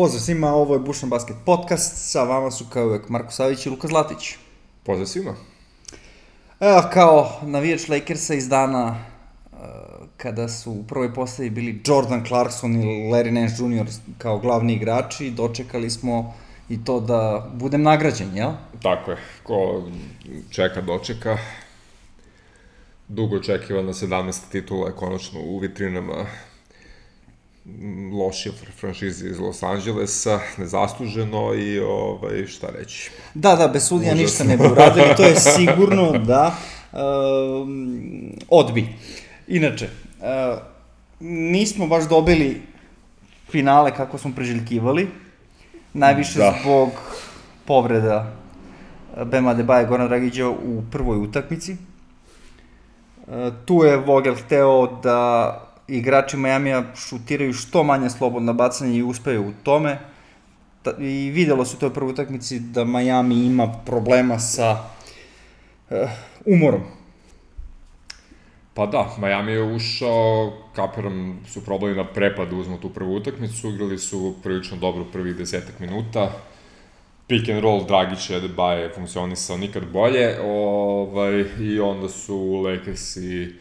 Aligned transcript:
Pozdrav 0.00 0.20
svima, 0.20 0.54
ovo 0.54 0.74
je 0.74 0.80
Bušan 0.80 1.10
Basket 1.10 1.36
Podcast, 1.46 2.10
sa 2.10 2.22
vama 2.22 2.50
su 2.50 2.64
kao 2.72 2.86
uvek 2.86 3.08
Marko 3.08 3.32
Savić 3.32 3.66
i 3.66 3.70
Luka 3.70 3.88
Zlatić. 3.88 4.34
Pozdrav 4.82 5.06
svima. 5.06 5.34
Evo, 6.60 6.82
kao 6.92 7.40
navijač 7.42 7.88
Lakersa 7.88 8.34
iz 8.34 8.48
dana 8.48 9.04
uh, 9.52 9.58
kada 10.16 10.48
su 10.48 10.72
u 10.72 10.84
prvoj 10.88 11.14
postavi 11.14 11.50
bili 11.50 11.82
Jordan 11.86 12.24
Clarkson 12.26 12.82
i 12.82 13.12
Larry 13.12 13.30
Nance 13.30 13.64
Jr. 13.64 13.86
kao 14.18 14.38
glavni 14.38 14.74
igrači, 14.74 15.30
dočekali 15.30 15.90
smo 15.90 16.34
i 16.68 16.84
to 16.84 17.00
da 17.00 17.50
budem 17.54 17.82
nagrađen, 17.82 18.36
jel? 18.36 18.50
Tako 18.82 19.10
je, 19.10 19.16
ko 19.42 19.90
čeka, 20.50 20.80
dočeka. 20.80 21.38
Dugo 23.08 23.36
očekivana 23.36 23.92
17. 23.92 24.40
titula 24.52 24.86
je 24.86 24.96
konačno 24.96 25.40
u 25.40 25.58
vitrinama 25.58 26.26
lošije 28.12 28.52
franšize 28.80 29.28
iz 29.28 29.38
Los 29.38 29.62
Angelesa, 29.62 30.40
nezasluženo 30.58 31.54
i 31.54 31.78
ovaj, 31.78 32.46
šta 32.46 32.66
reći. 32.78 33.10
Da, 33.34 33.56
da, 33.56 33.68
bez 33.68 33.88
sudija 33.88 34.14
ništa 34.14 34.44
ne 34.44 34.56
bi 34.56 34.66
uradili, 34.66 35.16
to 35.16 35.22
je 35.22 35.36
sigurno 35.36 36.12
da 36.30 36.56
um, 36.92 38.32
odbi. 38.48 38.88
Inače, 39.48 39.88
uh, 40.18 40.58
nismo 41.20 41.86
baš 41.86 42.08
dobili 42.08 42.62
finale 43.50 43.96
kako 43.96 44.18
smo 44.18 44.32
preželjkivali, 44.36 45.08
najviše 45.92 46.38
da. 46.38 46.54
zbog 46.62 46.88
povreda 47.64 48.32
Bema 49.24 49.54
Debaje 49.54 49.86
Goran 49.86 50.08
Dragića 50.08 50.48
u 50.48 50.82
prvoj 50.92 51.18
utakmici. 51.18 51.72
Uh, 51.72 53.34
tu 53.64 53.84
je 53.84 53.96
Vogel 53.96 54.34
hteo 54.34 55.00
da 55.02 55.69
igrači 55.90 56.36
Majamija 56.36 56.84
šutiraju 56.94 57.52
što 57.52 57.82
manje 57.82 58.10
slobodna 58.10 58.52
bacanja 58.52 58.92
i 58.92 59.02
uspeju 59.02 59.48
u 59.48 59.52
tome. 59.64 59.98
I 60.98 61.30
videlo 61.30 61.64
se 61.64 61.76
u 61.76 61.80
toj 61.80 61.94
prvoj 61.94 62.12
utakmici 62.12 62.58
da 62.60 62.84
Miami 62.84 63.34
ima 63.34 63.72
problema 63.86 64.38
sa 64.38 64.84
uh, 65.90 65.96
umorom. 66.46 66.82
Pa 68.74 68.86
da, 68.86 69.16
Miami 69.18 69.52
je 69.52 69.74
ušao, 69.74 70.52
kapiram 70.74 71.40
su 71.46 71.64
probali 71.64 71.94
na 71.94 72.04
prepad 72.04 72.50
da 72.50 72.56
uzmu 72.56 72.80
tu 72.80 72.88
prvu 72.90 73.14
utakmicu, 73.14 73.68
igrali 73.68 73.98
su 73.98 74.34
prilično 74.42 74.76
dobro 74.76 75.04
prvih 75.12 75.36
desetak 75.36 75.78
minuta, 75.78 76.32
pick 77.26 77.48
and 77.48 77.62
roll 77.62 77.84
Dragića 77.86 78.34
je 78.34 78.92
funkcionisao 78.94 79.56
nikad 79.56 79.86
bolje, 79.92 80.40
ovaj, 80.42 81.44
i 81.60 81.80
onda 81.80 82.08
su 82.08 82.62
Lakersi 82.62 83.54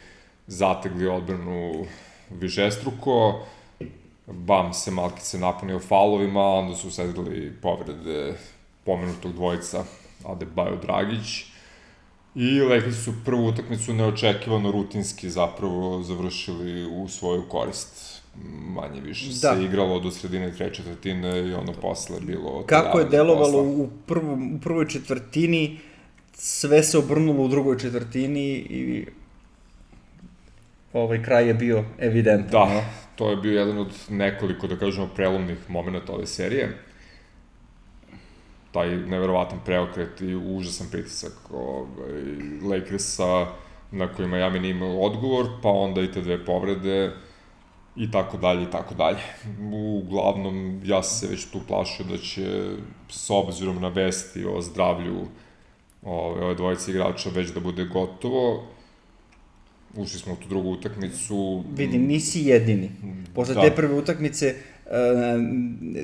zategli 0.47 1.07
odbranu 1.07 1.85
višestruko, 2.31 3.45
Bam 4.31 4.73
se 4.73 4.91
malkice 4.91 5.39
napunio 5.39 5.79
faulovima, 5.79 6.41
onda 6.41 6.75
su 6.75 6.91
sedeli 6.91 7.53
povrede 7.61 8.33
pomenutog 8.83 9.33
dvojica 9.33 9.83
Adebayo 10.23 10.81
Dragić. 10.81 11.45
I 12.35 12.59
Lakers 12.59 13.03
su 13.03 13.13
prvu 13.25 13.45
utakmicu 13.45 13.93
neočekivano 13.93 14.71
rutinski 14.71 15.29
zapravo 15.29 16.03
završili 16.03 16.85
u 16.85 17.07
svoju 17.07 17.43
korist. 17.49 18.21
Manje 18.75 19.01
više 19.01 19.27
da. 19.27 19.55
se 19.55 19.63
igralo 19.63 19.99
do 19.99 20.11
sredine 20.11 20.53
treće 20.53 20.75
četvrtine 20.75 21.47
i 21.47 21.53
ono 21.53 21.73
posle 21.73 22.19
bilo... 22.21 22.63
Kako 22.65 22.99
je 22.99 23.05
delovalo 23.05 23.63
posla. 23.63 23.83
u, 23.83 23.89
prvom, 24.05 24.55
u 24.55 24.59
prvoj 24.59 24.87
četvrtini, 24.87 25.79
sve 26.33 26.83
se 26.83 26.97
obrnulo 26.97 27.43
u 27.43 27.47
drugoj 27.47 27.79
četvrtini 27.79 28.49
i 28.49 29.05
ovaj 30.93 31.23
kraj 31.23 31.47
je 31.47 31.53
bio 31.53 31.83
evidentan. 31.99 32.51
Da, 32.51 32.73
no? 32.73 32.81
to 33.15 33.29
je 33.29 33.35
bio 33.35 33.59
jedan 33.59 33.77
od 33.77 33.93
nekoliko, 34.09 34.67
da 34.67 34.75
kažemo, 34.75 35.09
prelomnih 35.15 35.69
momenta 35.69 36.13
ove 36.13 36.25
serije. 36.25 36.77
Taj 38.71 38.97
neverovatan 38.97 39.59
preokret 39.65 40.21
i 40.21 40.35
užasan 40.35 40.87
pritisak 40.91 41.33
ovaj, 41.51 42.21
Lakersa 42.69 43.47
na 43.91 44.13
koji 44.13 44.27
Miami 44.27 44.59
nije 44.59 44.71
imao 44.71 44.99
odgovor, 44.99 45.45
pa 45.63 45.69
onda 45.69 46.01
i 46.01 46.11
te 46.11 46.21
dve 46.21 46.45
povrede 46.45 47.11
i 47.95 48.11
tako 48.11 48.37
dalje 48.37 48.63
i 48.63 48.71
tako 48.71 48.95
dalje. 48.95 49.17
Uglavnom, 49.73 50.81
ja 50.83 51.03
se 51.03 51.27
već 51.27 51.45
tu 51.45 51.59
plašio 51.67 52.05
da 52.05 52.17
će 52.17 52.71
s 53.09 53.29
obzirom 53.29 53.81
na 53.81 53.87
vesti 53.87 54.45
o 54.45 54.61
zdravlju 54.61 55.27
ove, 56.03 56.45
ove 56.45 56.55
dvojice 56.55 56.91
igrača 56.91 57.29
već 57.29 57.49
da 57.49 57.59
bude 57.59 57.85
gotovo 57.85 58.63
ušli 59.95 60.19
smo 60.19 60.33
u 60.33 60.35
tu 60.35 60.49
drugu 60.49 60.69
utakmicu. 60.69 61.63
Vidi, 61.75 61.97
nisi 61.97 62.41
jedini. 62.41 62.91
Posle 63.35 63.55
da. 63.55 63.61
te 63.61 63.71
prve 63.75 63.93
utakmice 63.93 64.55
uh, 64.85 64.91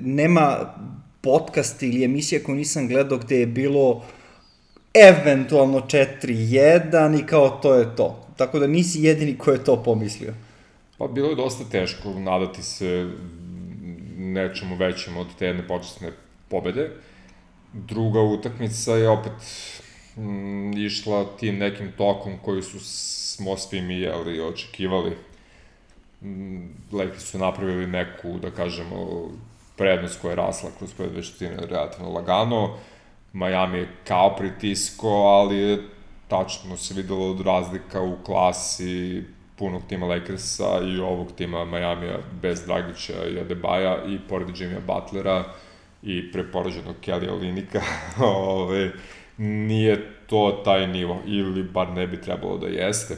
nema 0.01 0.73
podcast 1.21 1.83
ili 1.83 2.03
emisija 2.03 2.43
koju 2.43 2.55
nisam 2.55 2.87
gledao 2.87 3.17
gde 3.17 3.39
je 3.39 3.47
bilo 3.47 4.03
eventualno 4.93 5.79
4-1 5.79 7.23
i 7.23 7.25
kao 7.25 7.49
to 7.49 7.73
je 7.73 7.95
to. 7.95 8.27
Tako 8.37 8.59
da 8.59 8.67
nisi 8.67 9.03
jedini 9.03 9.37
ko 9.37 9.51
je 9.51 9.63
to 9.63 9.83
pomislio. 9.83 10.33
Pa 10.97 11.07
bilo 11.07 11.29
je 11.29 11.35
dosta 11.35 11.63
teško 11.71 12.09
nadati 12.09 12.63
se 12.63 13.09
nečemu 14.17 14.75
većem 14.75 15.17
od 15.17 15.27
te 15.39 15.45
jedne 15.45 15.67
počasne 15.67 16.11
pobede. 16.49 16.91
Druga 17.73 18.21
utakmica 18.21 18.95
je 18.95 19.09
opet 19.09 19.31
mm, 20.17 20.77
išla 20.77 21.25
tim 21.39 21.57
nekim 21.57 21.91
tokom 21.97 22.33
koji 22.41 22.61
su 22.61 22.79
smo 23.35 23.57
svi 23.57 23.81
mi 23.81 23.99
jeli, 23.99 24.41
očekivali. 24.41 25.17
Mm, 26.21 26.65
Lakers 26.91 27.23
su 27.31 27.37
napravili 27.37 27.87
neku, 27.87 28.39
da 28.39 28.51
kažemo, 28.51 29.29
prednost 29.77 30.21
koja 30.21 30.31
je 30.31 30.35
rasla 30.35 30.69
kroz 30.77 30.93
prve 30.93 31.09
dve 31.09 31.21
relativno 31.69 32.11
lagano. 32.11 32.77
Miami 33.33 33.77
je 33.77 33.89
kao 34.07 34.35
pritisko, 34.35 35.09
ali 35.09 35.57
je 35.57 35.83
tačno 36.27 36.77
se 36.77 36.93
videlo 36.93 37.31
od 37.31 37.41
razlika 37.41 38.01
u 38.01 38.17
klasi 38.23 39.23
punog 39.55 39.81
tima 39.89 40.05
Lakersa 40.05 40.79
i 40.83 40.99
ovog 40.99 41.31
tima 41.37 41.65
Majamija 41.65 42.17
bez 42.41 42.65
Dragića 42.65 43.27
i 43.27 43.39
Adebaja 43.39 44.05
i 44.05 44.19
pored 44.29 44.47
Jimmya 44.47 44.79
Butlera 44.79 45.43
i 46.03 46.31
preporađenog 46.31 46.95
Kelly 47.05 47.29
Olinika. 47.31 47.81
ove, 48.23 48.91
nije 49.37 50.11
to 50.27 50.61
taj 50.65 50.87
nivo, 50.87 51.21
ili 51.25 51.63
bar 51.63 51.89
ne 51.89 52.07
bi 52.07 52.21
trebalo 52.21 52.57
da 52.57 52.67
jeste. 52.67 53.17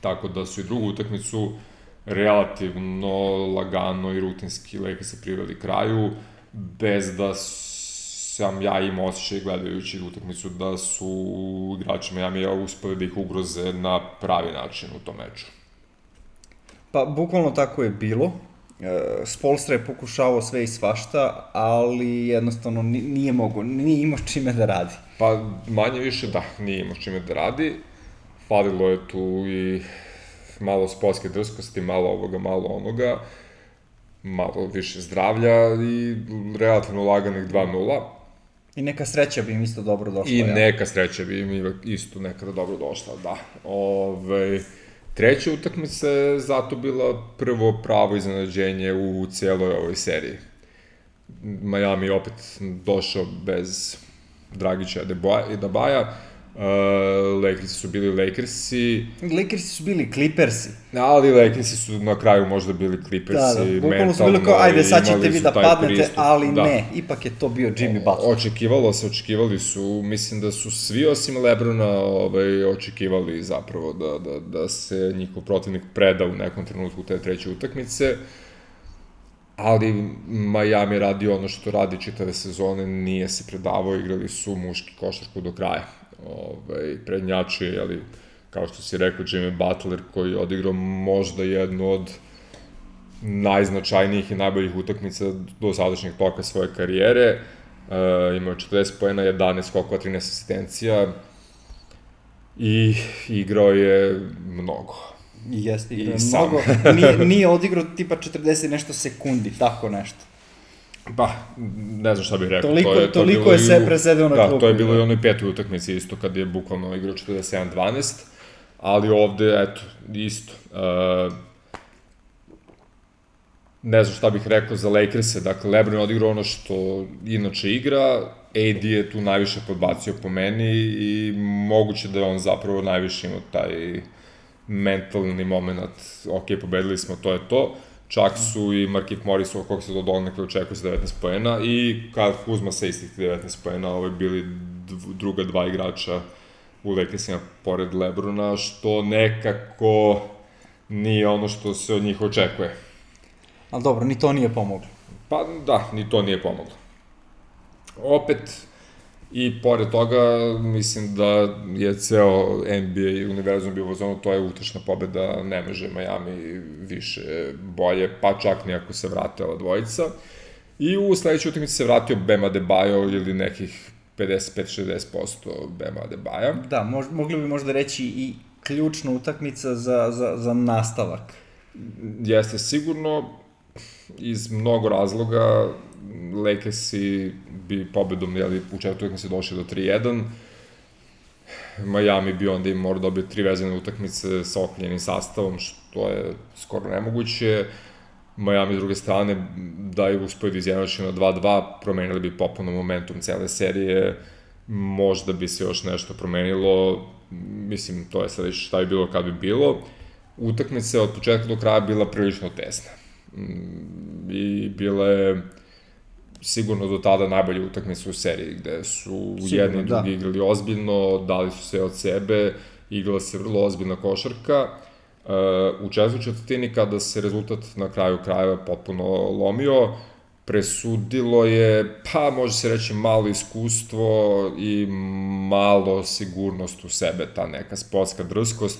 Tako 0.00 0.28
da 0.28 0.46
su 0.46 0.60
i 0.60 0.64
drugu 0.64 0.88
utakmicu 0.88 1.52
relativno 2.06 3.36
lagano 3.36 4.12
i 4.12 4.20
rutinski 4.20 4.78
leke 4.78 5.04
se 5.04 5.20
priveli 5.22 5.60
kraju, 5.60 6.10
bez 6.52 7.16
da 7.16 7.34
sam 7.34 8.62
ja 8.62 8.80
imao 8.80 9.06
osjećaj 9.06 9.40
gledajući 9.40 10.00
utakmicu 10.02 10.48
da 10.48 10.78
su 10.78 11.78
igrači 11.80 12.14
Miami 12.14 12.46
uspeli 12.46 12.96
da 12.96 13.04
ih 13.04 13.16
ugroze 13.16 13.72
na 13.72 14.00
pravi 14.20 14.52
način 14.52 14.88
u 14.96 15.04
tom 15.04 15.16
meču. 15.16 15.46
Pa, 16.92 17.04
bukvalno 17.04 17.50
tako 17.50 17.82
je 17.82 17.90
bilo. 17.90 18.32
E, 18.82 19.26
Spolstra 19.26 19.74
je 19.74 19.84
pokušavao 19.84 20.42
sve 20.42 20.64
i 20.64 20.66
svašta, 20.66 21.50
ali 21.52 22.28
jednostavno 22.28 22.82
nije 22.82 23.32
mogo, 23.32 23.62
nije 23.62 24.02
imao 24.02 24.18
čime 24.18 24.52
da 24.52 24.66
radi. 24.66 24.94
Pa 25.18 25.44
manje 25.68 26.00
više 26.00 26.26
da, 26.26 26.42
nije 26.58 26.80
imao 26.80 26.94
čime 26.94 27.20
da 27.20 27.34
radi. 27.34 27.74
Falilo 28.48 28.88
je 28.88 29.08
tu 29.08 29.44
i 29.46 29.82
malo 30.60 30.88
sportske 30.88 31.28
drskosti, 31.28 31.80
malo 31.80 32.08
ovoga, 32.08 32.38
malo 32.38 32.68
onoga, 32.68 33.20
malo 34.22 34.70
više 34.72 35.00
zdravlja 35.00 35.74
i 35.74 36.16
relativno 36.58 37.04
laganih 37.04 37.44
2-0. 37.44 38.02
I 38.76 38.82
neka 38.82 39.06
sreća 39.06 39.42
bi 39.42 39.52
im 39.52 39.62
isto 39.62 39.82
dobro 39.82 40.10
došla. 40.10 40.32
I 40.32 40.38
ja. 40.38 40.54
neka 40.54 40.86
sreća 40.86 41.24
bi 41.24 41.40
im 41.40 41.80
isto 41.84 42.20
nekada 42.20 42.52
dobro 42.52 42.76
došla, 42.76 43.16
da. 43.22 43.36
Ove, 43.64 44.60
treća 45.14 45.52
utakmica 45.52 46.08
je 46.08 46.40
zato 46.40 46.76
bila 46.76 47.22
prvo 47.38 47.80
pravo 47.82 48.16
iznenađenje 48.16 48.92
u 48.92 49.26
cijeloj 49.30 49.74
ovoj 49.74 49.96
seriji. 49.96 50.38
Miami 51.42 52.10
opet 52.10 52.32
došao 52.60 53.24
bez 53.44 53.96
Dragića 54.54 55.02
i 55.52 55.56
Dabaja. 55.56 56.16
Uh, 56.54 57.44
Lakersi 57.44 57.74
su 57.74 57.88
bili 57.88 58.26
Lakersi. 58.26 59.06
Lakersi 59.22 59.68
su 59.68 59.82
bili 59.82 60.12
Clippersi. 60.12 60.68
Ali 60.92 61.30
Lakersi 61.30 61.76
su 61.76 61.98
na 61.98 62.18
kraju 62.18 62.46
možda 62.46 62.72
bili 62.72 62.98
Clippersi. 63.08 63.58
Da, 63.58 63.64
da. 63.64 63.80
Bukvalno 63.80 64.14
su 64.14 64.24
bili 64.24 64.44
kao, 64.44 64.56
ajde, 64.60 64.84
sad 64.84 65.06
ćete 65.06 65.28
vi 65.28 65.40
da 65.40 65.52
padnete, 65.52 65.94
pristup. 65.94 66.14
ali 66.16 66.52
da. 66.52 66.62
ne, 66.62 66.84
ipak 66.94 67.24
je 67.24 67.30
to 67.38 67.48
bio 67.48 67.68
Jimmy 67.68 68.04
Butler. 68.04 68.36
Očekivalo 68.36 68.92
se, 68.92 69.06
očekivali 69.06 69.58
su, 69.58 70.02
mislim 70.04 70.40
da 70.40 70.52
su 70.52 70.70
svi 70.70 71.06
osim 71.06 71.42
Lebrona 71.42 71.88
ovaj, 71.88 72.64
očekivali 72.64 73.42
zapravo 73.42 73.92
da, 73.92 74.30
da, 74.30 74.40
da 74.40 74.68
se 74.68 75.12
njihov 75.16 75.42
protivnik 75.42 75.82
preda 75.94 76.24
u 76.24 76.34
nekom 76.34 76.66
trenutku 76.66 77.02
te 77.02 77.18
treće 77.18 77.50
utakmice. 77.50 78.16
Ali 79.56 79.92
Miami 80.28 80.98
radi 80.98 81.28
ono 81.28 81.48
što 81.48 81.70
radi 81.70 82.00
čitave 82.00 82.32
sezone, 82.32 82.86
nije 82.86 83.28
se 83.28 83.44
predavao, 83.46 83.96
igrali 83.96 84.28
su 84.28 84.56
muški 84.56 84.92
košarku 85.00 85.40
do 85.40 85.52
kraja 85.52 85.99
ovaj, 86.26 86.96
prednjačuje, 87.06 87.80
ali 87.80 88.02
kao 88.50 88.66
što 88.66 88.82
si 88.82 88.98
rekao, 88.98 89.24
Jimmy 89.24 89.56
Butler 89.56 90.00
koji 90.14 90.30
je 90.30 90.38
odigrao 90.38 90.72
možda 90.72 91.42
jednu 91.42 91.90
od 91.90 92.10
najznačajnijih 93.22 94.30
i 94.30 94.34
najboljih 94.34 94.76
utakmica 94.76 95.24
do 95.60 95.74
sadašnjeg 95.74 96.14
toka 96.18 96.42
svoje 96.42 96.68
karijere. 96.76 97.38
Uh, 97.88 98.36
imao 98.36 98.54
40 98.54 98.92
pojena, 99.00 99.22
11 99.22 99.62
skokova, 99.62 100.00
13 100.00 100.16
asistencija 100.16 101.12
i 102.58 102.94
igrao 103.28 103.70
je 103.70 104.20
mnogo. 104.46 104.94
Jeste, 105.50 105.94
igrao 105.94 106.12
je 106.12 106.18
mnogo. 106.28 106.60
nije, 106.94 107.18
nije 107.26 107.48
odigrao 107.48 107.84
tipa 107.96 108.16
40 108.16 108.68
nešto 108.68 108.92
sekundi, 108.92 109.52
tako 109.58 109.88
nešto. 109.88 110.18
Pa, 111.16 111.32
ne 112.02 112.14
znam 112.14 112.24
šta 112.24 112.36
bih 112.36 112.48
rekao. 112.48 112.70
Toliko, 112.70 112.94
to 112.94 113.00
je, 113.00 113.06
to 113.06 113.12
toliko 113.12 113.52
je 113.52 113.58
se 113.58 113.82
presedeo 113.86 114.28
na 114.28 114.36
da, 114.36 114.42
klupu. 114.42 114.56
Da, 114.56 114.60
to 114.60 114.68
je 114.68 114.74
bilo 114.74 114.94
i 114.94 115.00
onoj 115.00 115.22
petoj 115.22 115.48
utakmici 115.48 115.96
isto, 115.96 116.16
kad 116.16 116.36
je 116.36 116.46
bukvalno 116.46 116.94
igrao 116.94 117.14
47-12, 117.14 118.24
ali 118.78 119.08
ovde, 119.08 119.62
eto, 119.62 119.80
isto. 120.12 120.52
Uh, 120.70 121.32
ne 123.82 124.04
znam 124.04 124.16
šta 124.16 124.30
bih 124.30 124.46
rekao 124.46 124.76
za 124.76 124.88
Lakers-e, 124.88 125.40
dakle, 125.40 125.70
Lebron 125.70 125.94
je 125.94 126.02
odigrao 126.02 126.30
ono 126.30 126.44
što 126.44 127.06
inače 127.26 127.70
igra, 127.70 128.20
AD 128.50 128.84
je 128.84 129.10
tu 129.10 129.20
najviše 129.20 129.60
podbacio 129.66 130.14
po 130.22 130.28
meni 130.28 130.76
i 130.80 131.32
moguće 131.68 132.08
da 132.08 132.18
je 132.18 132.24
on 132.24 132.38
zapravo 132.38 132.82
najviše 132.82 133.26
imao 133.26 133.40
taj 133.52 134.00
mentalni 134.66 135.44
moment, 135.44 135.90
ok, 136.28 136.46
pobedili 136.60 136.98
smo, 136.98 137.16
to 137.16 137.32
je 137.32 137.38
to. 137.48 137.76
Čak 138.10 138.38
su 138.38 138.72
i 138.74 138.86
Markif 138.86 139.24
Morris, 139.24 139.54
od 139.54 139.66
kog 139.66 139.82
se 139.82 139.92
do 139.92 140.02
donekle 140.02 140.44
očekuje 140.44 140.76
sa 140.76 140.88
19 140.88 141.12
poena 141.20 141.58
i 141.62 142.02
Kyle 142.14 142.34
Kuzma 142.44 142.72
sa 142.72 142.86
istih 142.86 143.18
19 143.18 143.64
poena, 143.64 143.88
ovo 143.88 144.04
je 144.04 144.10
bili 144.10 144.44
druga 145.14 145.44
dva 145.44 145.66
igrača 145.66 146.20
u 146.84 146.90
Lakersima 146.90 147.38
pored 147.64 147.94
Lebrona, 147.94 148.56
što 148.56 149.02
nekako 149.02 150.20
nije 150.88 151.28
ono 151.28 151.48
što 151.48 151.74
se 151.74 151.94
od 151.94 152.02
njih 152.02 152.20
očekuje. 152.20 152.76
Ali 153.70 153.82
dobro, 153.82 154.04
ni 154.04 154.18
to 154.18 154.32
nije 154.32 154.48
pomoglo. 154.48 154.88
Pa 155.28 155.46
da, 155.66 155.88
ni 155.92 156.10
to 156.10 156.22
nije 156.22 156.42
pomoglo. 156.42 156.74
Opet, 158.02 158.66
i 159.32 159.62
pored 159.62 159.90
toga, 159.90 160.18
mislim 160.58 161.14
da 161.14 161.54
je 161.76 161.98
ceo 161.98 162.56
NBA 162.56 163.10
i 163.10 163.26
univerzum 163.26 163.74
bio 163.74 163.86
u 163.86 163.94
zonu, 163.94 164.18
to 164.22 164.32
je 164.32 164.40
utešna 164.40 164.80
pobeda, 164.86 165.42
ne 165.42 165.62
može 165.62 165.88
Miami 165.88 166.60
više 166.80 167.52
bolje, 167.62 168.10
pa 168.20 168.38
čak 168.38 168.66
ni 168.66 168.74
ako 168.74 168.92
se 168.92 169.08
vrate 169.08 169.44
ova 169.44 169.56
dvojica. 169.56 170.02
I 170.78 170.96
u 170.96 171.14
sledećoj 171.16 171.48
utakmici 171.48 171.74
se 171.74 171.84
vratio 171.84 172.16
Bema 172.16 172.48
Debajo 172.48 173.02
ili 173.02 173.34
nekih 173.34 173.90
55-60% 174.18 175.68
Bema 175.78 176.06
Debaja. 176.10 176.52
Da, 176.52 176.82
mož, 176.82 177.06
mogli 177.10 177.36
bi 177.36 177.46
možda 177.46 177.72
reći 177.72 178.04
i 178.04 178.34
ključna 178.62 179.10
utakmica 179.10 179.74
za, 179.74 180.10
za, 180.10 180.36
za 180.36 180.54
nastavak. 180.54 181.32
Jeste 182.20 182.58
sigurno, 182.58 183.30
iz 184.18 184.52
mnogo 184.52 184.88
razloga 184.88 185.68
Lakersi 186.44 187.32
bi 187.68 187.92
pobedom 187.92 188.36
jeli, 188.36 188.62
u 188.72 188.78
četvrtu 188.78 189.04
utakmici 189.04 189.28
došli 189.28 189.56
do 189.56 189.64
3-1. 189.64 190.22
Miami 191.84 192.32
bi 192.32 192.48
onda 192.48 192.68
im 192.68 192.78
mora 192.78 192.98
dobio 192.98 193.22
tri 193.22 193.42
vezane 193.42 193.76
utakmice 193.76 194.44
sa 194.44 194.64
okljenim 194.64 194.98
sastavom, 194.98 195.58
što 195.58 196.08
je 196.08 196.32
skoro 196.56 196.90
nemoguće. 196.90 197.64
Miami 198.36 198.74
s 198.74 198.78
druge 198.78 198.94
strane, 198.94 199.46
da 199.94 200.08
je 200.08 200.18
uspio 200.18 200.50
da 200.50 200.56
na 200.76 200.86
2-2, 200.86 201.62
promenili 201.82 202.20
bi 202.20 202.36
popuno 202.36 202.72
momentum 202.72 203.20
cele 203.20 203.48
serije, 203.48 204.18
možda 204.68 205.32
bi 205.32 205.48
se 205.48 205.64
još 205.64 205.84
nešto 205.84 206.14
promenilo, 206.14 207.08
mislim, 207.68 208.04
to 208.10 208.22
je 208.22 208.28
sad 208.28 208.52
šta 208.52 208.78
bi 208.78 208.86
bilo 208.86 209.10
kad 209.10 209.24
bi 209.24 209.32
bilo. 209.32 209.82
Utakmica 210.36 211.02
od 211.02 211.14
početka 211.14 211.48
do 211.48 211.56
kraja 211.56 211.80
bila 211.80 212.10
prilično 212.10 212.48
tesna. 212.48 212.90
I 214.30 214.68
bila 214.68 215.06
je 215.06 215.42
sigurno 216.40 216.86
do 216.86 216.98
tada 216.98 217.28
najbolje 217.28 217.60
utakmice 217.60 218.10
u 218.10 218.12
seriji, 218.12 218.54
gde 218.54 218.84
su 218.84 219.36
sigurno, 219.48 219.62
jedni 219.62 219.80
i 219.80 219.84
da. 219.84 219.94
drugi 219.94 220.10
da. 220.10 220.16
igrali 220.16 220.40
ozbiljno, 220.40 221.18
dali 221.18 221.50
su 221.50 221.62
sve 221.62 221.82
od 221.82 221.94
sebe, 221.94 222.54
igrala 222.90 223.20
se 223.20 223.38
vrlo 223.38 223.64
ozbiljna 223.64 223.96
košarka. 223.96 224.68
Uh, 225.24 225.86
u 225.86 225.90
četvrtoj 225.90 226.22
četvrtini 226.22 226.72
kada 226.72 227.00
se 227.00 227.20
rezultat 227.20 227.58
na 227.76 227.92
kraju 227.92 228.18
krajeva 228.24 228.56
potpuno 228.56 229.04
lomio, 229.30 229.88
presudilo 230.44 231.44
je, 231.44 232.00
pa 232.12 232.30
može 232.30 232.52
se 232.52 232.68
reći, 232.68 232.94
malo 232.94 233.28
iskustvo 233.28 234.50
i 234.58 234.86
malo 235.48 236.02
sigurnost 236.02 236.84
u 236.84 236.88
sebe, 236.88 237.28
ta 237.34 237.46
neka 237.46 237.76
sportska 237.76 238.22
drskost. 238.22 238.78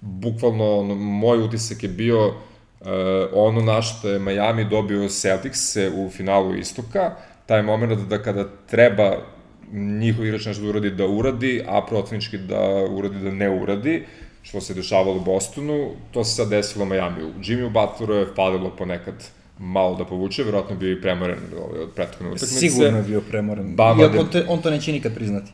Bukvalno, 0.00 0.78
ono, 0.78 0.94
moj 0.94 1.38
utisak 1.38 1.82
je 1.82 1.88
bio 1.88 2.34
uh, 2.84 2.86
Uh, 2.86 3.28
ono 3.32 3.60
na 3.60 3.82
što 3.82 4.08
je 4.08 4.18
Miami 4.18 4.64
dobio 4.64 5.08
Celtics 5.08 5.76
u 5.94 6.10
finalu 6.10 6.54
istoka, 6.54 7.14
taj 7.46 7.62
moment 7.62 8.00
da 8.08 8.22
kada 8.22 8.48
treba 8.66 9.16
njihov 9.72 10.26
igrač 10.26 10.46
nešto 10.46 10.62
da 10.62 10.68
uradi 10.68 10.90
da 10.90 11.06
uradi, 11.06 11.62
a 11.68 11.82
protivnički 11.86 12.38
da 12.38 12.60
uradi 12.90 13.18
da 13.18 13.30
ne 13.30 13.50
uradi, 13.50 14.04
što 14.42 14.60
se 14.60 14.74
dešavalo 14.74 15.16
u 15.16 15.24
Bostonu, 15.24 15.90
to 16.10 16.24
se 16.24 16.34
sad 16.34 16.48
desilo 16.48 16.84
Miami. 16.84 17.24
U 17.24 17.30
Jimmy 17.42 17.70
Butleru 17.70 18.14
je 18.14 18.34
falilo 18.36 18.70
ponekad 18.70 19.14
malo 19.58 19.96
da 19.96 20.04
povuče, 20.04 20.42
verovatno 20.42 20.76
bio 20.76 20.92
i 20.92 21.00
premoren 21.00 21.38
ovaj, 21.66 21.80
od 21.80 21.90
prethodne 21.94 22.28
utakmice. 22.28 22.68
Sigurno 22.68 22.98
je 22.98 23.04
bio 23.04 23.20
premoren, 23.20 23.76
Bama 23.76 24.02
iako 24.02 24.24
te, 24.24 24.44
on 24.48 24.62
to 24.62 24.70
neće 24.70 24.92
nikad 24.92 25.14
priznati. 25.14 25.52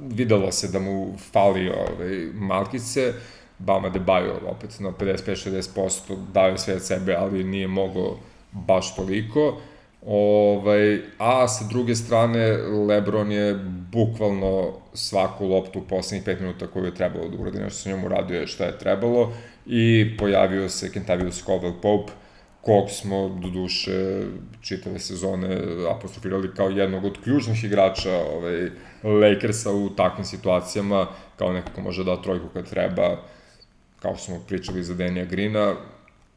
Videlo 0.00 0.52
se 0.52 0.68
da 0.68 0.78
mu 0.78 1.14
fali 1.32 1.68
ovaj, 1.68 2.28
malkice, 2.34 3.12
Bama 3.58 3.88
de 3.88 3.98
Bajo 3.98 4.40
opet 4.46 4.80
na 4.80 4.90
55-60% 4.90 6.16
daje 6.32 6.58
sve 6.58 6.74
od 6.74 6.82
sebe, 6.82 7.14
ali 7.18 7.44
nije 7.44 7.68
mogo 7.68 8.18
baš 8.52 8.96
toliko. 8.96 9.60
Ovaj, 10.06 11.00
a 11.18 11.48
sa 11.48 11.64
druge 11.68 11.94
strane, 11.94 12.56
Lebron 12.88 13.32
je 13.32 13.54
bukvalno 13.92 14.72
svaku 14.94 15.46
loptu 15.46 15.78
u 15.78 15.82
poslednjih 15.82 16.26
5 16.26 16.40
minuta 16.40 16.66
koju 16.66 16.84
je 16.84 16.94
trebalo 16.94 17.28
da 17.28 17.36
uradi, 17.38 17.58
nešto 17.58 17.78
sa 17.78 17.90
njom 17.90 18.04
uradio 18.04 18.40
je 18.40 18.46
šta 18.46 18.64
je 18.64 18.78
trebalo 18.78 19.32
i 19.66 20.16
pojavio 20.18 20.68
se 20.68 20.92
Kentavius 20.92 21.44
Caldwell 21.46 21.80
Pope, 21.82 22.12
kog 22.60 22.90
smo 22.90 23.28
do 23.28 23.48
duše 23.48 24.22
čitave 24.60 24.98
sezone 24.98 25.58
apostrofirali 25.90 26.54
kao 26.54 26.68
jednog 26.68 27.04
od 27.04 27.18
ključnih 27.24 27.64
igrača 27.64 28.10
ovaj, 28.34 28.70
Lakersa 29.02 29.72
u 29.72 29.90
takvim 29.90 30.24
situacijama, 30.24 31.06
kao 31.36 31.52
nekako 31.52 31.80
može 31.80 32.04
da 32.04 32.22
trojku 32.22 32.46
kad 32.52 32.70
treba, 32.70 33.16
kao 34.00 34.16
što 34.16 34.24
smo 34.24 34.40
pričali 34.48 34.84
za 34.84 34.94
Denija 34.94 35.24
Grina, 35.24 35.74